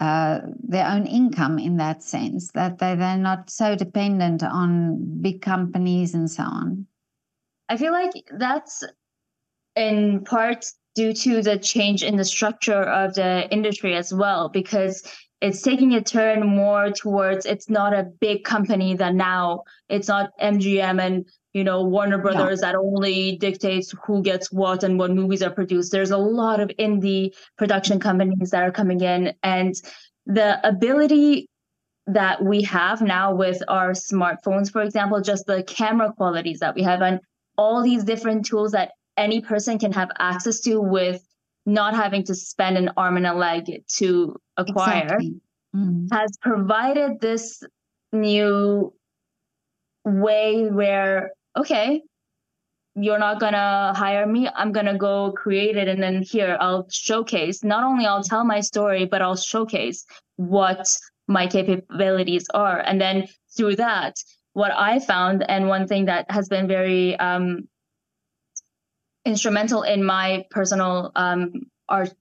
uh, 0.00 0.40
their 0.62 0.86
own 0.86 1.06
income 1.06 1.58
in 1.58 1.76
that 1.76 2.02
sense 2.02 2.50
that 2.52 2.78
they, 2.78 2.94
they're 2.94 3.16
not 3.16 3.50
so 3.50 3.76
dependent 3.76 4.42
on 4.42 5.20
big 5.20 5.42
companies 5.42 6.14
and 6.14 6.30
so 6.30 6.42
on? 6.42 6.86
I 7.68 7.76
feel 7.76 7.92
like 7.92 8.12
that's 8.38 8.82
in 9.76 10.24
part 10.24 10.66
due 10.94 11.12
to 11.12 11.42
the 11.42 11.58
change 11.58 12.02
in 12.02 12.16
the 12.16 12.24
structure 12.24 12.82
of 12.82 13.14
the 13.14 13.48
industry 13.50 13.94
as 13.94 14.12
well 14.12 14.48
because 14.48 15.06
it's 15.40 15.62
taking 15.62 15.94
a 15.94 16.02
turn 16.02 16.46
more 16.46 16.90
towards 16.90 17.46
it's 17.46 17.70
not 17.70 17.94
a 17.94 18.02
big 18.02 18.44
company 18.44 18.94
that 18.94 19.14
now. 19.14 19.62
It's 19.88 20.08
not 20.08 20.30
mgm 20.40 21.00
and 21.00 21.26
you 21.52 21.64
know 21.64 21.82
warner 21.82 22.18
brothers 22.18 22.60
yeah. 22.62 22.72
that 22.72 22.78
only 22.78 23.36
dictates 23.36 23.94
who 24.04 24.22
gets 24.22 24.52
what 24.52 24.82
and 24.82 24.98
what 24.98 25.10
movies 25.10 25.42
are 25.42 25.50
produced 25.50 25.92
there's 25.92 26.10
a 26.10 26.18
lot 26.18 26.60
of 26.60 26.68
indie 26.78 27.34
production 27.58 27.98
companies 27.98 28.50
that 28.50 28.62
are 28.62 28.70
coming 28.70 29.00
in 29.00 29.34
and 29.42 29.74
the 30.26 30.66
ability 30.66 31.48
that 32.06 32.42
we 32.42 32.62
have 32.62 33.02
now 33.02 33.34
with 33.34 33.62
our 33.68 33.92
smartphones 33.92 34.70
for 34.70 34.82
example 34.82 35.20
just 35.20 35.46
the 35.46 35.62
camera 35.64 36.12
qualities 36.12 36.60
that 36.60 36.74
we 36.74 36.82
have 36.82 37.02
and 37.02 37.20
all 37.58 37.82
these 37.82 38.04
different 38.04 38.44
tools 38.44 38.72
that 38.72 38.92
any 39.16 39.40
person 39.40 39.78
can 39.78 39.92
have 39.92 40.10
access 40.18 40.60
to 40.60 40.80
with 40.80 41.22
not 41.66 41.94
having 41.94 42.24
to 42.24 42.34
spend 42.34 42.78
an 42.78 42.90
arm 42.96 43.16
and 43.16 43.26
a 43.26 43.34
leg 43.34 43.82
to 43.86 44.34
acquire 44.56 45.02
exactly. 45.02 45.40
mm. 45.76 46.08
has 46.10 46.36
provided 46.40 47.20
this 47.20 47.62
new 48.12 48.92
way 50.04 50.70
where 50.70 51.32
okay, 51.56 52.02
you're 52.94 53.18
not 53.18 53.40
gonna 53.40 53.92
hire 53.96 54.26
me. 54.26 54.48
I'm 54.54 54.72
gonna 54.72 54.98
go 54.98 55.32
create 55.32 55.76
it 55.76 55.88
and 55.88 56.02
then 56.02 56.22
here 56.22 56.56
I'll 56.60 56.88
showcase. 56.90 57.62
Not 57.62 57.84
only 57.84 58.06
I'll 58.06 58.22
tell 58.22 58.44
my 58.44 58.60
story, 58.60 59.04
but 59.04 59.22
I'll 59.22 59.36
showcase 59.36 60.04
what 60.36 60.86
my 61.28 61.46
capabilities 61.46 62.46
are. 62.52 62.80
And 62.80 63.00
then 63.00 63.28
through 63.56 63.76
that, 63.76 64.16
what 64.52 64.72
I 64.72 64.98
found, 64.98 65.48
and 65.48 65.68
one 65.68 65.86
thing 65.86 66.06
that 66.06 66.28
has 66.30 66.48
been 66.48 66.66
very 66.66 67.16
um, 67.16 67.68
instrumental 69.24 69.82
in 69.82 70.04
my 70.04 70.44
personal 70.50 71.12
um, 71.14 71.52
art 71.88 72.12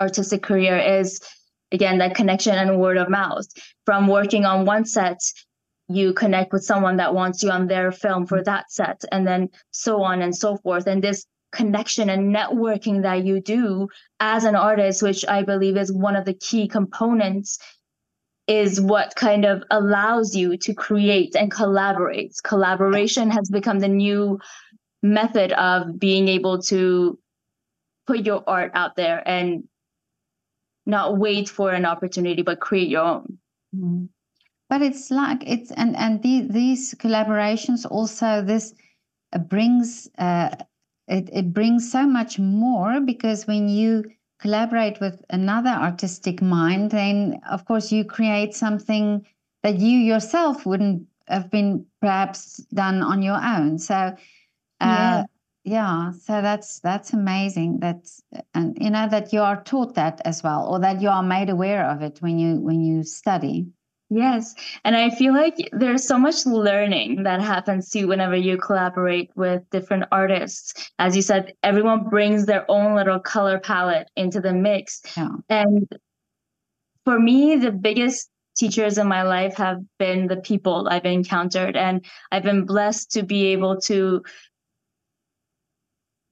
artistic 0.00 0.42
career 0.42 0.78
is 0.78 1.20
again 1.72 1.98
that 1.98 2.14
connection 2.14 2.54
and 2.54 2.78
word 2.78 2.96
of 2.96 3.08
mouth 3.08 3.46
from 3.84 4.06
working 4.06 4.44
on 4.44 4.64
one 4.64 4.84
set 4.84 5.18
you 5.88 6.12
connect 6.12 6.52
with 6.52 6.64
someone 6.64 6.96
that 6.98 7.14
wants 7.14 7.42
you 7.42 7.50
on 7.50 7.66
their 7.66 7.90
film 7.90 8.26
for 8.26 8.42
that 8.44 8.70
set 8.70 9.02
and 9.10 9.26
then 9.26 9.48
so 9.70 10.02
on 10.02 10.22
and 10.22 10.36
so 10.36 10.56
forth. 10.58 10.86
And 10.86 11.02
this 11.02 11.26
connection 11.50 12.10
and 12.10 12.34
networking 12.34 13.02
that 13.02 13.24
you 13.24 13.40
do 13.40 13.88
as 14.20 14.44
an 14.44 14.54
artist 14.54 15.02
which 15.02 15.24
i 15.28 15.42
believe 15.42 15.78
is 15.78 15.90
one 15.90 16.14
of 16.14 16.26
the 16.26 16.34
key 16.34 16.68
components 16.68 17.58
is 18.48 18.80
what 18.80 19.14
kind 19.14 19.44
of 19.44 19.62
allows 19.70 20.34
you 20.34 20.56
to 20.56 20.72
create 20.72 21.36
and 21.36 21.50
collaborate. 21.50 22.34
Collaboration 22.42 23.30
has 23.30 23.50
become 23.50 23.78
the 23.78 23.88
new 23.88 24.40
method 25.02 25.52
of 25.52 25.98
being 26.00 26.28
able 26.28 26.62
to 26.62 27.18
put 28.06 28.24
your 28.24 28.42
art 28.46 28.70
out 28.72 28.96
there 28.96 29.22
and 29.28 29.64
not 30.86 31.18
wait 31.18 31.46
for 31.46 31.70
an 31.72 31.84
opportunity 31.84 32.40
but 32.40 32.58
create 32.58 32.88
your 32.88 33.02
own. 33.02 33.38
Mm-hmm 33.76 34.06
but 34.68 34.82
it's 34.82 35.10
like 35.10 35.42
it's 35.46 35.70
and 35.72 35.96
and 35.96 36.22
the, 36.22 36.46
these 36.50 36.94
collaborations 36.94 37.86
also 37.90 38.42
this 38.42 38.74
uh, 39.32 39.38
brings 39.38 40.08
uh, 40.18 40.54
it, 41.06 41.30
it 41.32 41.52
brings 41.52 41.90
so 41.90 42.06
much 42.06 42.38
more 42.38 43.00
because 43.00 43.46
when 43.46 43.68
you 43.68 44.04
collaborate 44.40 45.00
with 45.00 45.22
another 45.30 45.70
artistic 45.70 46.40
mind 46.42 46.90
then 46.90 47.40
of 47.50 47.64
course 47.64 47.90
you 47.90 48.04
create 48.04 48.54
something 48.54 49.26
that 49.62 49.78
you 49.78 49.98
yourself 49.98 50.64
wouldn't 50.64 51.06
have 51.26 51.50
been 51.50 51.84
perhaps 52.00 52.58
done 52.72 53.02
on 53.02 53.22
your 53.22 53.42
own 53.42 53.78
so 53.78 53.94
uh, 53.94 54.14
yeah. 54.80 55.24
yeah 55.64 56.12
so 56.12 56.40
that's 56.40 56.78
that's 56.80 57.12
amazing 57.12 57.80
that's 57.80 58.22
and 58.54 58.78
you 58.80 58.90
know 58.90 59.08
that 59.08 59.32
you 59.32 59.40
are 59.40 59.62
taught 59.64 59.94
that 59.94 60.20
as 60.24 60.42
well 60.42 60.68
or 60.68 60.78
that 60.78 61.02
you 61.02 61.08
are 61.08 61.22
made 61.22 61.50
aware 61.50 61.84
of 61.90 62.00
it 62.00 62.18
when 62.20 62.38
you 62.38 62.60
when 62.60 62.80
you 62.80 63.02
study 63.02 63.66
Yes. 64.10 64.54
And 64.84 64.96
I 64.96 65.10
feel 65.10 65.34
like 65.34 65.68
there's 65.72 66.06
so 66.06 66.18
much 66.18 66.46
learning 66.46 67.24
that 67.24 67.42
happens 67.42 67.90
too 67.90 68.08
whenever 68.08 68.36
you 68.36 68.56
collaborate 68.56 69.30
with 69.36 69.68
different 69.70 70.04
artists. 70.10 70.90
As 70.98 71.14
you 71.14 71.20
said, 71.20 71.52
everyone 71.62 72.08
brings 72.08 72.46
their 72.46 72.64
own 72.70 72.94
little 72.94 73.20
color 73.20 73.58
palette 73.58 74.10
into 74.16 74.40
the 74.40 74.54
mix. 74.54 75.02
Yeah. 75.14 75.28
And 75.50 75.86
for 77.04 77.20
me, 77.20 77.56
the 77.56 77.70
biggest 77.70 78.30
teachers 78.56 78.96
in 78.96 79.06
my 79.06 79.22
life 79.22 79.56
have 79.56 79.78
been 79.98 80.26
the 80.26 80.36
people 80.36 80.88
I've 80.90 81.04
encountered. 81.04 81.76
And 81.76 82.04
I've 82.32 82.42
been 82.42 82.64
blessed 82.64 83.10
to 83.12 83.22
be 83.22 83.46
able 83.48 83.78
to 83.82 84.22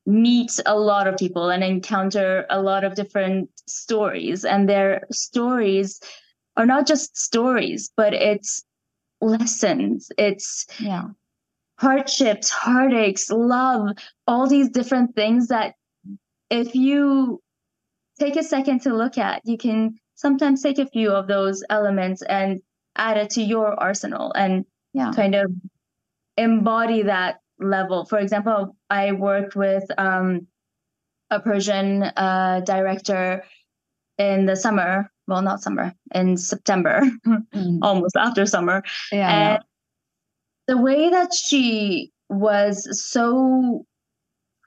meet 0.06 0.52
a 0.64 0.78
lot 0.78 1.06
of 1.08 1.16
people 1.18 1.50
and 1.50 1.62
encounter 1.62 2.46
a 2.48 2.62
lot 2.62 2.84
of 2.84 2.94
different 2.94 3.50
stories 3.66 4.44
and 4.44 4.68
their 4.68 5.04
stories 5.10 6.00
are 6.56 6.66
not 6.66 6.86
just 6.86 7.16
stories 7.16 7.90
but 7.96 8.14
it's 8.14 8.64
lessons 9.20 10.10
it's 10.18 10.66
yeah 10.80 11.04
hardships 11.78 12.50
heartaches 12.50 13.30
love 13.30 13.96
all 14.26 14.46
these 14.48 14.68
different 14.70 15.14
things 15.14 15.48
that 15.48 15.74
if 16.50 16.74
you 16.74 17.40
take 18.18 18.36
a 18.36 18.42
second 18.42 18.80
to 18.80 18.94
look 18.94 19.18
at 19.18 19.42
you 19.44 19.58
can 19.58 19.94
sometimes 20.14 20.62
take 20.62 20.78
a 20.78 20.86
few 20.86 21.10
of 21.10 21.26
those 21.26 21.62
elements 21.68 22.22
and 22.22 22.60
add 22.96 23.16
it 23.16 23.30
to 23.30 23.42
your 23.42 23.78
arsenal 23.78 24.32
and 24.32 24.64
yeah 24.94 25.12
kind 25.12 25.34
of 25.34 25.50
embody 26.36 27.02
that 27.02 27.40
level. 27.58 28.04
For 28.04 28.18
example, 28.18 28.76
I 28.90 29.12
worked 29.12 29.56
with 29.56 29.84
um, 29.98 30.46
a 31.30 31.40
Persian 31.40 32.02
uh, 32.02 32.60
director 32.64 33.44
in 34.18 34.46
the 34.46 34.56
summer. 34.56 35.10
Well, 35.26 35.42
not 35.42 35.62
summer, 35.62 35.92
in 36.14 36.36
September, 36.36 37.02
mm. 37.26 37.78
almost 37.82 38.16
after 38.16 38.46
summer. 38.46 38.82
Yeah, 39.10 39.54
and 39.54 39.64
the 40.68 40.76
way 40.76 41.10
that 41.10 41.34
she 41.34 42.12
was 42.28 42.88
so 43.10 43.84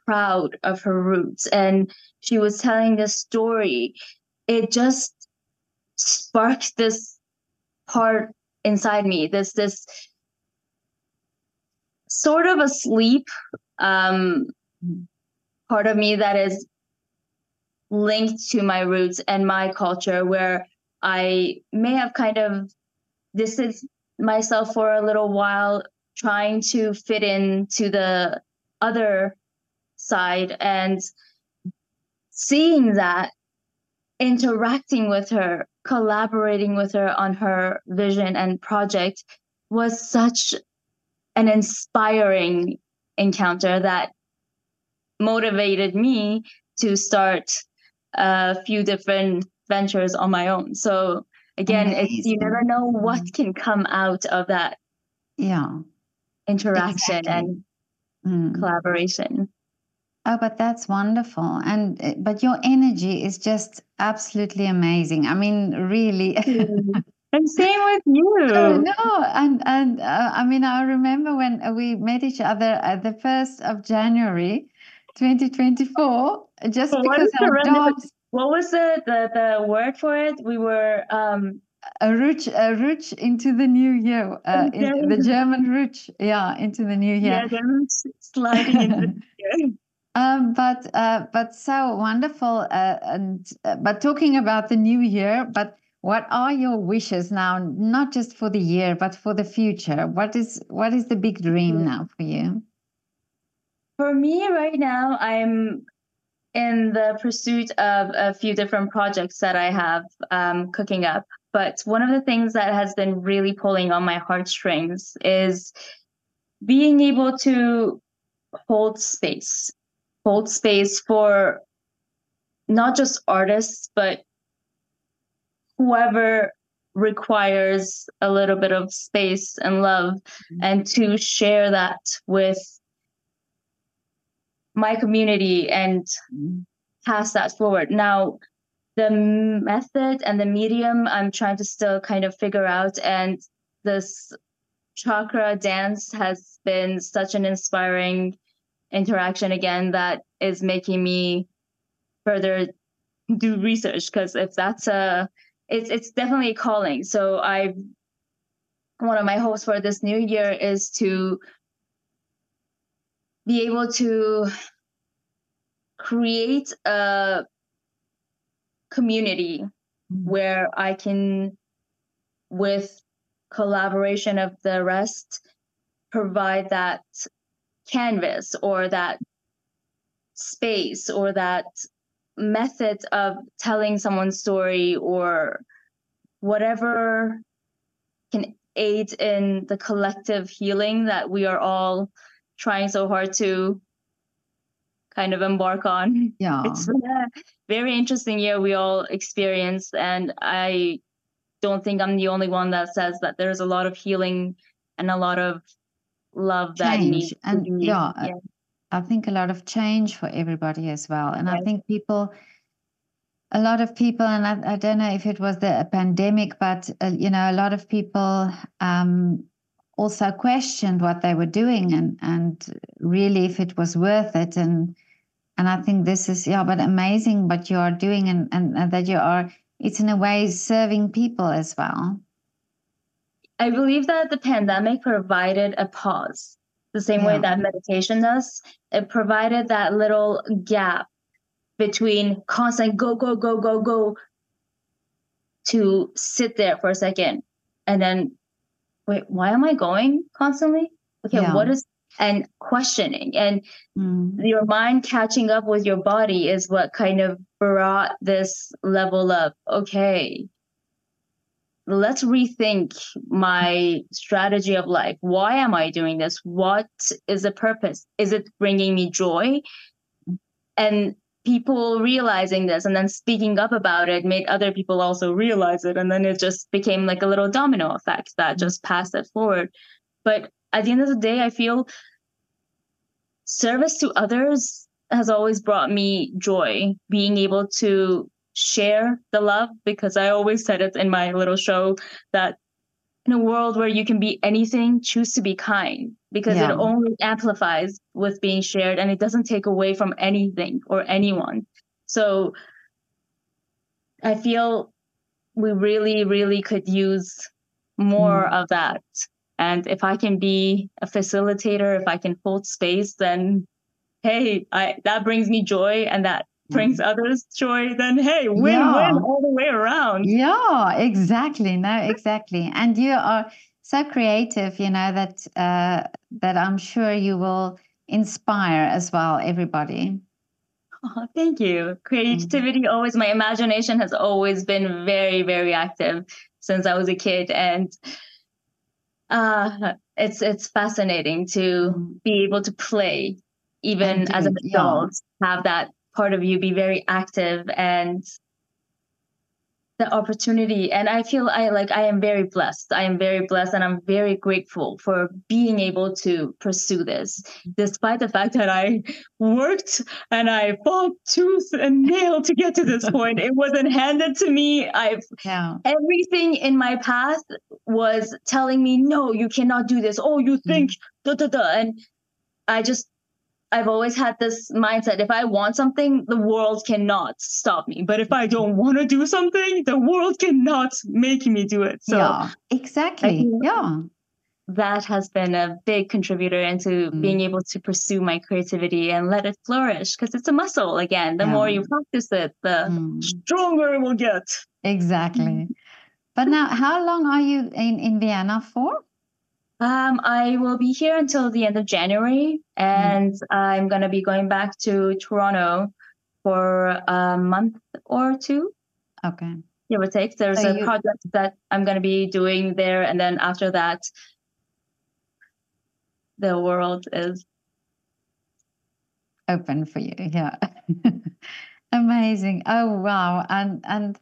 proud 0.05 0.57
of 0.64 0.82
her 0.82 1.01
roots 1.01 1.45
and 1.47 1.91
she 2.22 2.38
was 2.38 2.57
telling 2.57 2.95
this 2.95 3.16
story, 3.16 3.93
it 4.47 4.72
just 4.72 5.14
sparked 5.95 6.76
this 6.78 7.18
part 7.88 8.34
inside 8.64 9.05
me, 9.05 9.28
this 9.28 9.53
this 9.53 9.86
sort 12.10 12.47
of 12.47 12.60
asleep 12.60 13.28
um, 13.78 14.47
part 15.70 15.88
of 15.88 15.95
me 15.95 16.16
that 16.16 16.36
is 16.36 16.66
linked 17.92 18.50
to 18.50 18.62
my 18.62 18.82
roots 18.82 19.20
and 19.28 19.48
my 19.48 19.72
culture 19.72 20.26
where 20.26 20.68
I 21.02 21.62
may 21.72 21.94
have 21.94 22.14
kind 22.14 22.38
of 22.38 22.72
distanced 23.36 23.86
myself 24.18 24.74
for 24.74 24.94
a 24.94 25.06
little 25.06 25.32
while 25.32 25.84
trying 26.18 26.62
to 26.62 26.94
fit 26.94 27.24
into 27.24 27.90
the 27.90 28.42
other 28.82 29.36
side 29.96 30.56
and 30.60 31.00
seeing 32.32 32.94
that 32.94 33.32
interacting 34.20 35.10
with 35.10 35.30
her 35.30 35.66
collaborating 35.86 36.76
with 36.76 36.94
her 36.94 37.18
on 37.18 37.34
her 37.34 37.82
vision 37.88 38.36
and 38.36 38.62
project 38.62 39.24
was 39.70 40.10
such 40.10 40.54
an 41.36 41.48
inspiring 41.48 42.78
encounter 43.18 43.80
that 43.80 44.12
motivated 45.20 45.96
me 45.96 46.44
to 46.80 46.96
start 46.96 47.52
a 48.14 48.64
few 48.64 48.84
different 48.84 49.45
ventures 49.68 50.16
on 50.16 50.32
my 50.32 50.47
own. 50.49 50.76
So 50.76 51.26
again, 51.57 51.89
it's, 51.89 52.26
you 52.26 52.38
never 52.38 52.64
know 52.64 52.86
what 52.86 53.22
can 53.34 53.53
come 53.53 53.86
out 53.88 54.26
of 54.26 54.47
that 54.47 54.78
yeah 55.38 55.80
interaction 56.47 57.20
exactly. 57.20 57.32
and 57.32 57.64
mm. 58.26 58.60
collaboration. 58.60 59.49
Oh, 60.26 60.38
but 60.39 60.57
that's 60.57 60.88
wonderful. 60.88 61.62
And 61.64 61.97
eh, 62.01 62.16
but 62.18 62.43
your 62.43 62.57
energy 62.64 63.24
is 63.24 63.38
just 63.38 63.82
absolutely 63.99 64.66
amazing. 64.66 65.26
I 65.26 65.34
mean, 65.34 65.72
really. 65.72 66.38
And 67.32 67.47
same 67.47 67.80
with 67.84 68.01
you. 68.07 68.47
no, 68.49 69.24
and 69.36 69.62
and 69.64 70.01
uh, 70.01 70.32
I 70.34 70.43
mean, 70.45 70.64
I 70.64 70.82
remember 70.82 71.36
when 71.36 71.62
we 71.76 71.93
met 71.95 72.24
each 72.24 72.41
other 72.41 72.80
at 72.82 73.03
the 73.03 73.14
first 73.14 73.62
of 73.62 73.84
January, 73.84 74.68
2024, 75.16 76.47
just 76.70 76.93
well, 76.93 77.03
because 77.03 77.32
our 77.41 77.64
dogs. 77.64 78.12
What 78.32 78.49
was 78.49 78.70
the, 78.70 79.01
the 79.05 79.30
the 79.34 79.68
word 79.68 79.97
for 79.97 80.16
it? 80.16 80.36
We 80.43 80.57
were 80.57 81.03
um 81.10 81.62
a 82.01 82.14
root 82.16 82.47
a 82.47 82.76
root 82.76 83.12
into 83.14 83.55
the 83.55 83.68
new 83.68 83.91
year. 83.91 84.38
Uh, 84.45 84.70
in, 84.74 85.10
the 85.10 85.18
German 85.18 85.70
root, 85.70 86.07
yeah, 86.20 86.57
into 86.57 86.84
the 86.84 86.95
new 86.95 87.16
year. 87.16 87.47
Yeah, 87.49 87.60
sliding 88.20 88.82
into 88.82 88.95
the 88.95 89.07
new 89.07 89.22
year. 89.57 89.72
Um, 90.16 90.53
but 90.53 90.89
uh, 90.93 91.26
but 91.34 91.55
so 91.55 91.95
wonderful. 91.95 92.68
Uh, 92.70 92.97
and 93.01 93.49
uh, 93.64 93.76
but 93.78 94.01
talking 94.01 94.38
about 94.38 94.70
the 94.70 94.76
new 94.76 94.99
year, 94.99 95.47
but 95.51 95.80
what 96.01 96.26
are 96.30 96.53
your 96.53 96.78
wishes 96.78 97.32
now 97.32 97.57
not 97.60 98.14
just 98.14 98.36
for 98.36 98.49
the 98.49 98.60
year 98.60 98.95
but 98.95 99.14
for 99.16 99.34
the 99.34 99.43
future 99.43 100.07
what 100.07 100.36
is 100.36 100.62
what 100.70 100.93
is 100.93 101.07
the 101.07 101.16
big 101.16 101.41
dream 101.41 101.80
mm. 101.80 101.86
now 101.86 102.07
for 102.16 102.24
you 102.24 102.64
for 103.97 104.14
me 104.14 104.47
right 104.47 104.80
now 104.80 105.18
i'm 105.20 105.86
in 106.54 106.91
the 106.93 107.18
pursuit 107.22 107.70
of 107.72 108.12
a 108.14 108.34
few 108.34 108.56
different 108.56 108.91
projects 108.91 109.39
that 109.39 109.56
i 109.56 109.72
have 109.72 110.04
um, 110.32 110.72
cooking 110.72 111.06
up 111.06 111.26
but 111.52 111.82
one 111.86 112.02
of 112.02 112.10
the 112.10 112.22
things 112.22 112.54
that 112.54 112.74
has 112.74 112.93
been 112.93 113.22
really 113.22 113.54
pulling 113.54 113.91
on 113.91 114.04
my 114.04 114.18
heartstrings 114.18 115.18
is 115.22 115.74
being 116.66 117.00
able 117.02 117.38
to 117.38 118.02
hold 118.68 119.00
space 119.00 119.72
hold 120.26 120.50
space 120.50 121.00
for 121.00 121.62
not 122.68 122.95
just 122.95 123.22
artists 123.28 123.89
but 123.95 124.22
whoever 125.78 126.52
requires 126.95 128.10
a 128.22 128.32
little 128.32 128.56
bit 128.56 128.72
of 128.72 128.93
space 128.93 129.58
and 129.60 129.82
love 129.82 130.16
mm-hmm. 130.16 130.58
and 130.62 130.86
to 130.86 131.18
share 131.18 131.72
that 131.72 132.00
with 132.28 132.79
my 134.80 134.96
community 134.96 135.70
and 135.70 136.08
pass 137.06 137.34
that 137.34 137.58
forward 137.58 137.92
now 137.92 138.40
the 138.96 139.10
method 139.10 140.22
and 140.26 140.40
the 140.40 140.46
medium 140.46 141.08
i'm 141.08 141.32
trying 141.32 141.58
to 141.58 141.64
still 141.64 142.00
kind 142.00 142.26
of 142.26 142.36
figure 142.38 142.66
out 142.66 142.98
and 143.00 143.40
this 143.84 144.32
chakra 144.96 145.56
dance 145.56 146.12
has 146.12 146.60
been 146.66 147.00
such 147.00 147.36
an 147.36 147.46
inspiring 147.46 148.38
interaction 148.92 149.52
again 149.52 149.92
that 149.92 150.22
is 150.40 150.62
making 150.62 151.04
me 151.04 151.48
further 152.26 152.68
do 153.38 153.58
research 153.62 154.12
because 154.12 154.36
if 154.36 154.54
that's 154.56 154.88
a 154.88 155.30
it's 155.70 155.90
it's 155.90 156.12
definitely 156.12 156.50
a 156.50 156.56
calling. 156.56 157.04
So 157.04 157.38
I 157.38 157.76
one 158.98 159.18
of 159.18 159.26
my 159.26 159.38
hopes 159.38 159.64
for 159.64 159.80
this 159.80 160.04
new 160.04 160.18
year 160.18 160.52
is 160.52 160.90
to 160.92 161.40
be 163.50 163.66
able 163.66 163.91
to 163.91 164.45
create 165.97 166.72
a 166.86 167.43
community 168.91 169.64
mm-hmm. 169.64 170.30
where 170.30 170.70
I 170.78 170.93
can 170.93 171.58
with 172.52 173.02
collaboration 173.52 174.38
of 174.38 174.56
the 174.64 174.84
rest 174.84 175.41
provide 176.12 176.70
that 176.70 177.02
canvas 177.91 178.54
or 178.62 178.88
that 178.88 179.18
space 180.36 181.10
or 181.10 181.34
that 181.34 181.66
method 182.38 183.00
of 183.12 183.38
telling 183.58 183.97
someone's 183.97 184.39
story 184.39 184.95
or 184.95 185.62
whatever 186.39 187.41
can 188.32 188.54
aid 188.76 189.12
in 189.14 189.66
the 189.68 189.78
collective 189.78 190.52
healing 190.52 191.06
that 191.06 191.32
we 191.32 191.47
are 191.47 191.58
all 191.58 192.12
trying 192.60 192.89
so 192.89 193.07
hard 193.07 193.34
to 193.34 193.82
kind 195.16 195.34
of 195.34 195.41
embark 195.41 195.86
on. 195.86 196.34
Yeah. 196.39 196.62
It's 196.66 196.88
a 196.88 196.93
very 197.68 197.97
interesting 197.97 198.38
year 198.38 198.62
we 198.62 198.74
all 198.74 199.01
experienced. 199.01 199.95
And 199.95 200.34
I 200.41 200.99
don't 201.62 201.84
think 201.84 202.01
I'm 202.01 202.18
the 202.18 202.28
only 202.28 202.47
one 202.47 202.70
that 202.72 202.93
says 202.93 203.18
that 203.22 203.38
there's 203.38 203.60
a 203.60 203.66
lot 203.66 203.86
of 203.86 203.97
healing 203.97 204.55
and 204.97 205.10
a 205.10 205.18
lot 205.18 205.39
of 205.39 205.62
love 206.36 206.76
Change. 206.76 206.80
that 206.80 206.99
needs 206.99 207.34
and 207.43 207.82
yeah, 207.82 208.12
yeah, 208.24 208.34
I 208.91 209.01
think 209.01 209.28
a 209.28 209.32
lot 209.32 209.49
of 209.49 209.66
change 209.66 210.16
for 210.16 210.30
everybody 210.30 210.89
as 210.89 211.07
well. 211.10 211.34
And 211.34 211.47
right. 211.47 211.60
I 211.60 211.64
think 211.64 211.88
people, 211.88 212.34
a 213.51 213.62
lot 213.62 213.82
of 213.82 213.95
people, 213.95 214.26
and 214.26 214.45
I, 214.45 214.74
I, 214.74 214.76
don't 214.76 214.99
know 214.99 215.12
if 215.12 215.26
it 215.26 215.39
was 215.39 215.57
the 215.57 215.88
pandemic, 215.91 216.60
but 216.60 216.89
uh, 217.01 217.12
you 217.18 217.30
know, 217.30 217.49
a 217.49 217.53
lot 217.53 217.74
of 217.74 217.89
people 217.89 218.51
um, 218.80 219.43
also 220.00 220.32
questioned 220.32 221.02
what 221.02 221.22
they 221.22 221.36
were 221.36 221.45
doing 221.62 221.93
and 221.93 222.18
and 222.22 222.56
really 223.00 223.45
if 223.45 223.60
it 223.60 223.78
was 223.78 223.97
worth 223.97 224.36
it. 224.36 224.56
And 224.56 224.95
and 225.58 225.68
I 225.68 225.82
think 225.82 226.06
this 226.06 226.30
is 226.30 226.47
yeah, 226.47 226.64
but 226.64 226.80
amazing 226.80 227.47
what 227.50 227.70
you 227.70 227.78
are 227.78 227.91
doing 227.91 228.30
and 228.30 228.47
and, 228.52 228.78
and 228.78 228.91
that 228.91 229.08
you 229.08 229.18
are. 229.18 229.52
It's 229.80 230.00
in 230.00 230.10
a 230.10 230.18
way 230.18 230.50
serving 230.50 231.12
people 231.12 231.47
as 231.47 231.76
well. 231.78 232.20
I 233.60 233.70
believe 233.70 234.08
that 234.08 234.30
the 234.30 234.38
pandemic 234.38 235.02
provided 235.02 235.76
a 235.78 235.86
pause 235.86 236.58
the 236.93 237.02
same 237.02 237.22
yeah. 237.22 237.28
way 237.28 237.39
that 237.39 237.60
meditation 237.60 238.22
does. 238.22 238.62
It 238.91 239.10
provided 239.10 239.68
that 239.68 239.93
little 239.93 240.41
gap 240.64 241.08
between 241.78 242.41
constant 242.47 242.97
go, 242.97 243.16
go, 243.16 243.36
go, 243.36 243.58
go, 243.60 243.82
go 243.82 244.18
to 245.68 246.12
sit 246.16 246.58
there 246.58 246.78
for 246.78 246.89
a 246.89 246.95
second 246.95 247.43
and 247.86 248.02
then 248.02 248.38
wait, 249.10 249.24
why 249.28 249.49
am 249.49 249.64
I 249.64 249.74
going 249.74 250.24
constantly? 250.38 250.91
Okay, 251.26 251.41
yeah. 251.41 251.55
what 251.55 251.68
is 251.68 251.84
and 252.20 252.47
questioning 252.60 253.36
and 253.36 253.66
Mm. 253.97 254.36
your 254.43 254.66
mind 254.66 255.03
catching 255.03 255.49
up 255.49 255.66
with 255.66 255.86
your 255.86 255.97
body 255.97 256.49
is 256.49 256.70
what 256.70 256.91
kind 256.93 257.22
of 257.22 257.39
brought 257.60 258.12
this 258.22 258.72
level 258.84 259.32
of 259.32 259.53
okay 259.68 260.47
let's 261.86 262.24
rethink 262.24 262.97
my 263.28 264.01
strategy 264.12 264.76
of 264.76 264.86
life 264.88 265.18
why 265.22 265.55
am 265.55 265.74
i 265.74 265.89
doing 265.91 266.18
this 266.18 266.39
what 266.43 266.88
is 267.28 267.43
the 267.43 267.51
purpose 267.51 268.05
is 268.18 268.34
it 268.34 268.49
bringing 268.60 268.95
me 268.95 269.10
joy 269.10 269.62
and 270.78 271.16
people 271.50 272.00
realizing 272.00 272.68
this 272.68 272.86
and 272.86 272.95
then 272.95 273.10
speaking 273.10 273.58
up 273.60 273.72
about 273.72 274.10
it 274.10 274.24
made 274.24 274.45
other 274.47 274.72
people 274.72 275.02
also 275.02 275.34
realize 275.34 275.84
it. 275.84 275.97
And 275.97 276.12
then 276.12 276.26
it 276.26 276.39
just 276.39 276.70
became 276.72 277.06
like 277.06 277.24
a 277.24 277.28
little 277.28 277.50
domino 277.50 277.89
effect 277.89 278.34
that 278.38 278.52
mm-hmm. 278.52 278.66
just 278.66 278.84
passed 278.84 279.16
it 279.16 279.30
forward. 279.34 279.70
But 280.24 280.52
at 280.74 280.86
the 280.86 280.91
end 280.91 281.02
of 281.02 281.08
the 281.08 281.16
day 281.16 281.41
i 281.41 281.50
feel 281.50 281.88
service 283.45 283.97
to 283.97 284.12
others 284.16 284.88
has 285.12 285.30
always 285.30 285.62
brought 285.62 285.91
me 285.91 286.32
joy 286.38 286.93
being 287.10 287.38
able 287.38 287.68
to 287.68 288.30
share 288.54 289.20
the 289.32 289.41
love 289.41 289.70
because 289.86 290.18
i 290.18 290.30
always 290.30 290.66
said 290.66 290.82
it 290.82 290.95
in 290.95 291.10
my 291.10 291.32
little 291.32 291.56
show 291.56 291.95
that 292.34 292.58
in 293.26 293.34
a 293.34 293.38
world 293.38 293.76
where 293.76 293.88
you 293.88 294.06
can 294.06 294.20
be 294.20 294.39
anything 294.43 295.02
choose 295.02 295.34
to 295.34 295.41
be 295.41 295.56
kind 295.56 296.12
because 296.32 296.58
Yeah. 296.58 296.72
it 296.72 296.76
only 296.78 297.16
amplifies 297.22 298.00
with 298.14 298.40
being 298.42 298.62
shared 298.62 299.00
and 299.00 299.10
it 299.10 299.20
doesn't 299.20 299.44
take 299.44 299.66
away 299.66 299.94
from 299.94 300.14
anything 300.18 300.82
or 300.88 301.04
anyone 301.08 301.66
so 302.06 302.54
i 304.24 304.36
feel 304.36 304.92
we 305.56 305.72
really 305.72 306.24
really 306.24 306.62
could 306.62 306.88
use 306.88 307.36
more 307.98 308.48
mm. 308.50 308.54
of 308.54 308.68
that 308.70 309.02
and 309.58 309.88
if 309.88 310.04
i 310.04 310.16
can 310.16 310.38
be 310.40 310.90
a 311.02 311.08
facilitator 311.08 312.00
if 312.00 312.08
i 312.08 312.18
can 312.18 312.36
hold 312.44 312.66
space 312.66 313.16
then 313.16 313.66
hey 314.24 314.66
i 314.72 314.96
that 315.04 315.24
brings 315.24 315.50
me 315.50 315.64
joy 315.64 316.06
and 316.10 316.26
that 316.26 316.46
mm. 316.70 316.74
brings 316.74 317.00
others 317.00 317.46
joy 317.56 317.94
then 317.98 318.18
hey 318.18 318.48
win 318.50 318.74
Yeah. 318.74 318.96
win 318.96 319.24
all 319.24 319.42
the 319.42 319.50
way 319.50 319.68
around 319.68 320.26
Yeah, 320.26 320.96
exactly. 320.98 321.78
No, 321.78 321.98
exactly. 322.14 322.72
And 322.74 322.98
you 322.98 323.14
are 323.14 323.52
so 323.90 324.04
creative, 324.04 324.80
you 324.80 324.92
know, 324.92 325.12
that 325.12 325.48
uh, 325.56 326.08
that 326.42 326.58
I'm 326.58 326.78
sure 326.78 327.12
you 327.12 327.40
will 327.40 327.80
inspire 328.08 328.84
as 328.84 329.12
well 329.12 329.40
everybody. 329.42 330.20
Oh, 331.04 331.28
thank 331.34 331.60
you. 331.60 331.98
Creativity 332.04 332.86
always, 332.86 333.16
my 333.16 333.32
imagination 333.32 334.00
has 334.00 334.14
always 334.14 334.64
been 334.64 335.06
very, 335.06 335.42
very 335.42 335.74
active 335.74 336.26
since 336.60 336.86
I 336.86 336.94
was 336.94 337.10
a 337.10 337.16
kid. 337.16 337.50
And 337.50 337.92
uh, 339.32 339.94
it's 340.18 340.44
it's 340.44 340.68
fascinating 340.68 341.48
to 341.48 341.94
Mm. 341.98 342.22
be 342.24 342.44
able 342.44 342.62
to 342.62 342.72
play, 342.72 343.38
even 343.82 344.10
And 344.22 344.36
as 344.36 344.46
an 344.46 344.56
it, 344.58 344.66
yeah. 344.66 344.82
adult, 344.82 345.12
have 345.42 345.64
that 345.64 345.90
part 346.16 346.34
of 346.34 346.44
you 346.44 346.60
be 346.60 346.74
very 346.74 347.06
active 347.08 347.68
and 347.76 348.24
the 350.00 350.12
opportunity. 350.14 350.91
And 350.91 351.08
i 351.08 351.22
feel 351.22 351.50
i 351.50 351.70
like 351.70 351.91
i 351.91 352.04
am 352.08 352.20
very 352.20 352.43
blessed. 352.43 352.91
I 352.91 353.04
am 353.04 353.18
very 353.20 353.45
blessed 353.45 353.74
and 353.74 353.84
i'm 353.84 354.02
very 354.06 354.36
grateful 354.36 354.97
for 354.97 355.30
being 355.47 355.80
able 355.80 356.16
to 356.24 356.56
pursue 356.60 357.04
this 357.04 357.43
despite 357.76 358.20
the 358.20 358.30
fact 358.30 358.54
that 358.54 358.70
i 358.70 359.04
worked 359.39 360.02
and 360.32 360.50
i 360.50 360.78
fought 360.86 361.12
tooth 361.28 361.70
and 361.74 362.02
nail 362.04 362.41
to 362.41 362.56
get 362.56 362.76
to 362.76 362.86
this 362.86 363.10
point. 363.10 363.39
It 363.39 363.54
wasn't 363.54 363.91
handed 363.91 364.38
to 364.38 364.50
me. 364.50 364.89
I've 364.89 365.24
Yeah. 365.45 365.78
everything 365.86 366.56
in 366.56 366.78
my 366.78 366.95
path 366.95 367.43
was 367.86 368.36
telling 368.47 368.82
me 368.82 368.97
no 368.97 369.34
you 369.34 369.50
cannot 369.50 369.88
do 369.88 370.02
this. 370.02 370.18
Oh 370.18 370.39
you 370.39 370.58
mm. 370.58 370.64
think 370.64 370.91
da 371.26 371.34
da 371.36 371.47
da. 371.47 371.66
And 371.80 372.00
i 372.68 372.82
just 372.82 373.08
i've 373.72 373.88
always 373.88 374.16
had 374.16 374.36
this 374.40 374.72
mindset 374.72 375.20
if 375.20 375.30
i 375.32 375.44
want 375.44 375.76
something 375.76 376.26
the 376.28 376.38
world 376.38 376.84
cannot 376.86 377.40
stop 377.42 377.88
me 377.88 378.02
but 378.02 378.20
if 378.20 378.32
i 378.32 378.48
don't 378.48 378.76
want 378.76 378.98
to 378.98 379.06
do 379.06 379.26
something 379.26 379.84
the 379.86 379.98
world 379.98 380.38
cannot 380.40 380.92
make 381.06 381.46
me 381.46 381.66
do 381.66 381.84
it 381.84 382.02
so 382.04 382.18
yeah, 382.18 382.50
exactly. 382.72 383.48
Yeah. 383.64 384.02
that 384.68 385.04
has 385.06 385.30
been 385.30 385.56
a 385.56 385.78
big 385.86 386.10
contributor 386.10 386.62
into 386.62 386.90
Mm. 387.12 387.22
being 387.22 387.42
able 387.42 387.62
to 387.72 387.80
pursue 387.80 388.22
my 388.22 388.38
creativity 388.40 389.12
and 389.12 389.28
let 389.30 389.46
it 389.46 389.58
flourish 389.66 390.16
because 390.16 390.36
it's 390.36 390.48
a 390.48 390.52
muscle 390.52 390.98
again 390.98 391.38
the 391.38 391.46
more 391.48 391.70
you 391.70 391.84
practice 391.88 392.32
it 392.32 392.56
the 392.62 392.78
Mm, 392.90 393.24
stronger 393.24 393.94
it 393.96 394.02
will 394.02 394.14
get 394.16 394.44
exactly. 394.84 395.68
But 396.36 396.48
now, 396.48 396.68
how 396.68 397.06
long 397.06 397.26
are 397.26 397.42
you 397.42 397.60
in, 397.76 398.00
in 398.00 398.20
Vienna 398.20 398.62
for? 398.62 399.04
Um, 399.82 400.20
I 400.24 400.58
will 400.58 400.78
be 400.78 400.92
here 400.92 401.18
until 401.18 401.50
the 401.52 401.66
end 401.66 401.78
of 401.78 401.86
January, 401.86 402.60
and 402.76 403.34
I'm 403.50 403.88
going 403.88 404.02
to 404.02 404.10
be 404.10 404.22
going 404.22 404.50
back 404.50 404.78
to 404.80 405.16
Toronto 405.16 405.94
for 406.44 406.88
a 407.08 407.38
month 407.38 407.78
or 408.06 408.38
two, 408.38 408.74
Okay. 409.26 409.56
give 409.90 410.02
or 410.02 410.08
take. 410.08 410.36
There's 410.36 410.62
So 410.62 410.72
a 410.72 410.78
you- 410.80 410.84
project 410.84 411.20
that 411.32 411.56
I'm 411.72 411.86
going 411.86 411.96
to 411.96 412.02
be 412.02 412.28
doing 412.28 412.76
there, 412.76 413.04
and 413.04 413.18
then 413.20 413.38
after 413.40 413.72
that, 413.72 414.02
the 416.40 416.60
world 416.60 417.06
is 417.14 417.46
open 419.50 419.84
for 419.84 420.00
you 420.00 420.14
yeah 420.18 420.56
amazing 421.92 422.62
oh 422.68 422.94
wow 423.00 423.44
and 423.50 423.84
and 423.88 424.18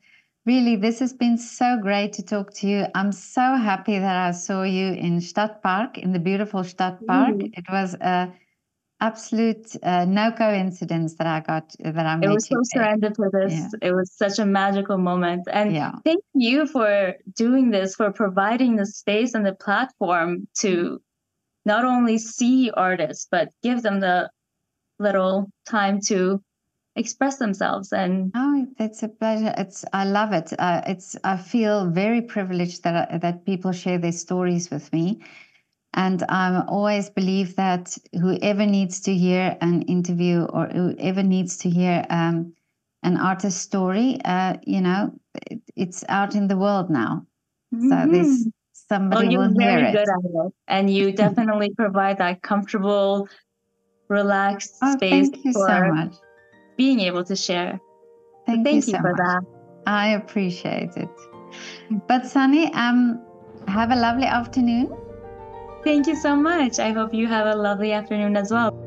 really 0.48 0.76
this 0.78 1.00
has 1.00 1.14
been 1.14 1.38
so 1.38 1.78
great 1.82 2.14
to 2.14 2.24
talk 2.24 2.54
to 2.54 2.68
you 2.68 2.86
i'm 2.96 3.12
so 3.12 3.56
happy 3.70 4.00
that 4.00 4.16
i 4.28 4.32
saw 4.32 4.64
you 4.64 4.88
in 4.94 5.20
stadtpark 5.20 5.98
in 5.98 6.14
the 6.14 6.20
beautiful 6.20 6.62
stadtpark 6.62 7.36
Mm. 7.38 7.52
it 7.60 7.66
was 7.70 7.94
a 7.96 8.32
absolute 9.00 9.76
uh, 9.84 10.06
no 10.06 10.32
coincidence 10.32 11.16
that 11.18 11.28
i 11.28 11.40
got 11.42 11.66
that 11.80 12.06
i 12.06 12.14
it 12.26 12.30
was 12.30 12.48
so 12.48 12.56
there. 12.74 12.96
serendipitous. 12.98 13.52
Yeah. 13.52 13.90
It 13.90 13.94
was 13.94 14.12
such 14.24 14.40
a 14.40 14.46
magical 14.46 14.98
moment, 14.98 15.44
and 15.52 15.72
yeah 15.76 15.92
thank 16.04 16.24
you 16.34 16.66
for 16.66 17.14
doing 17.36 17.70
this, 17.70 17.94
for 17.94 18.12
providing 18.12 18.76
the 18.76 18.88
space 18.88 19.36
and 19.36 19.46
the 19.46 19.54
platform 19.54 20.48
to 20.62 21.00
not 21.66 21.86
only 21.86 22.18
see 22.18 22.72
artists, 22.72 23.28
but 23.30 23.50
give 23.62 23.84
them 23.84 24.00
the 24.00 24.32
little 24.98 25.36
time 25.70 26.00
to 26.08 26.42
express 26.98 27.38
themselves. 27.38 27.94
And 27.94 28.32
Oh, 28.36 28.68
it's 28.80 29.04
a 29.04 29.08
pleasure. 29.08 29.54
It's 29.58 29.86
I 29.94 30.06
love 30.06 30.34
it. 30.34 30.54
Uh, 30.60 30.82
it's 30.88 31.16
I 31.24 31.38
feel 31.38 31.90
very 31.90 32.22
privileged 32.22 32.84
that 32.84 33.12
I- 33.12 33.18
that 33.20 33.46
people 33.46 33.72
share 33.72 33.98
their 33.98 34.12
stories 34.12 34.70
with 34.70 34.92
me, 34.92 35.22
and 35.94 36.24
I 36.30 36.64
always 36.68 37.10
believe 37.10 37.56
that 37.56 37.98
whoever 38.14 38.66
needs 38.66 39.00
to 39.02 39.14
hear 39.14 39.58
an 39.62 39.84
interview 39.84 40.44
or 40.44 40.68
whoever 40.68 41.24
needs 41.24 41.58
to 41.60 41.70
hear 41.70 42.06
um, 42.10 42.54
an 43.04 43.18
artist's 43.18 43.62
story, 43.62 44.20
uh, 44.26 44.58
you 44.66 44.82
know, 44.82 45.12
it, 45.50 45.62
it's 45.76 46.04
out 46.10 46.36
in 46.36 46.48
the 46.48 46.58
world 46.58 46.90
now. 46.90 47.26
So 47.72 48.08
there's 48.12 48.46
oh, 48.48 48.52
somebody 48.74 49.38
will 49.38 49.50
hear 49.50 49.70
very 49.70 49.84
it. 49.84 49.92
good 49.94 50.10
at 50.10 50.24
it. 50.24 50.54
And 50.68 50.90
you 50.90 51.12
definitely 51.24 51.74
provide 51.74 52.18
that 52.18 52.42
comfortable, 52.42 53.28
relaxed 54.10 54.76
Oh, 54.82 54.94
space 54.96 55.30
thank 55.30 55.46
you 55.46 55.54
for 55.54 55.68
so 55.68 55.86
much. 55.86 56.14
Being 56.78 57.00
able 57.02 57.24
to 57.26 57.36
share. 57.36 57.80
Thank, 58.46 58.66
thank 58.66 58.76
you 58.76 58.94
you 58.94 58.98
so 58.98 58.98
for 59.00 59.12
much. 59.12 59.18
that. 59.18 59.42
I 59.86 60.10
appreciate 60.10 60.96
it. 60.96 61.10
But 62.08 62.28
Sani, 62.28 62.72
um, 62.74 63.22
have 63.68 63.92
a 63.92 63.96
lovely 63.96 64.26
afternoon. 64.26 64.96
Thank 65.84 66.08
you 66.08 66.16
so 66.16 66.36
much. 66.36 66.80
I 66.80 66.92
hope 66.92 67.14
you 67.14 67.28
have 67.28 67.48
a 67.48 67.56
lovely 67.56 67.94
afternoon 67.94 68.36
as 68.38 68.52
well. 68.52 68.87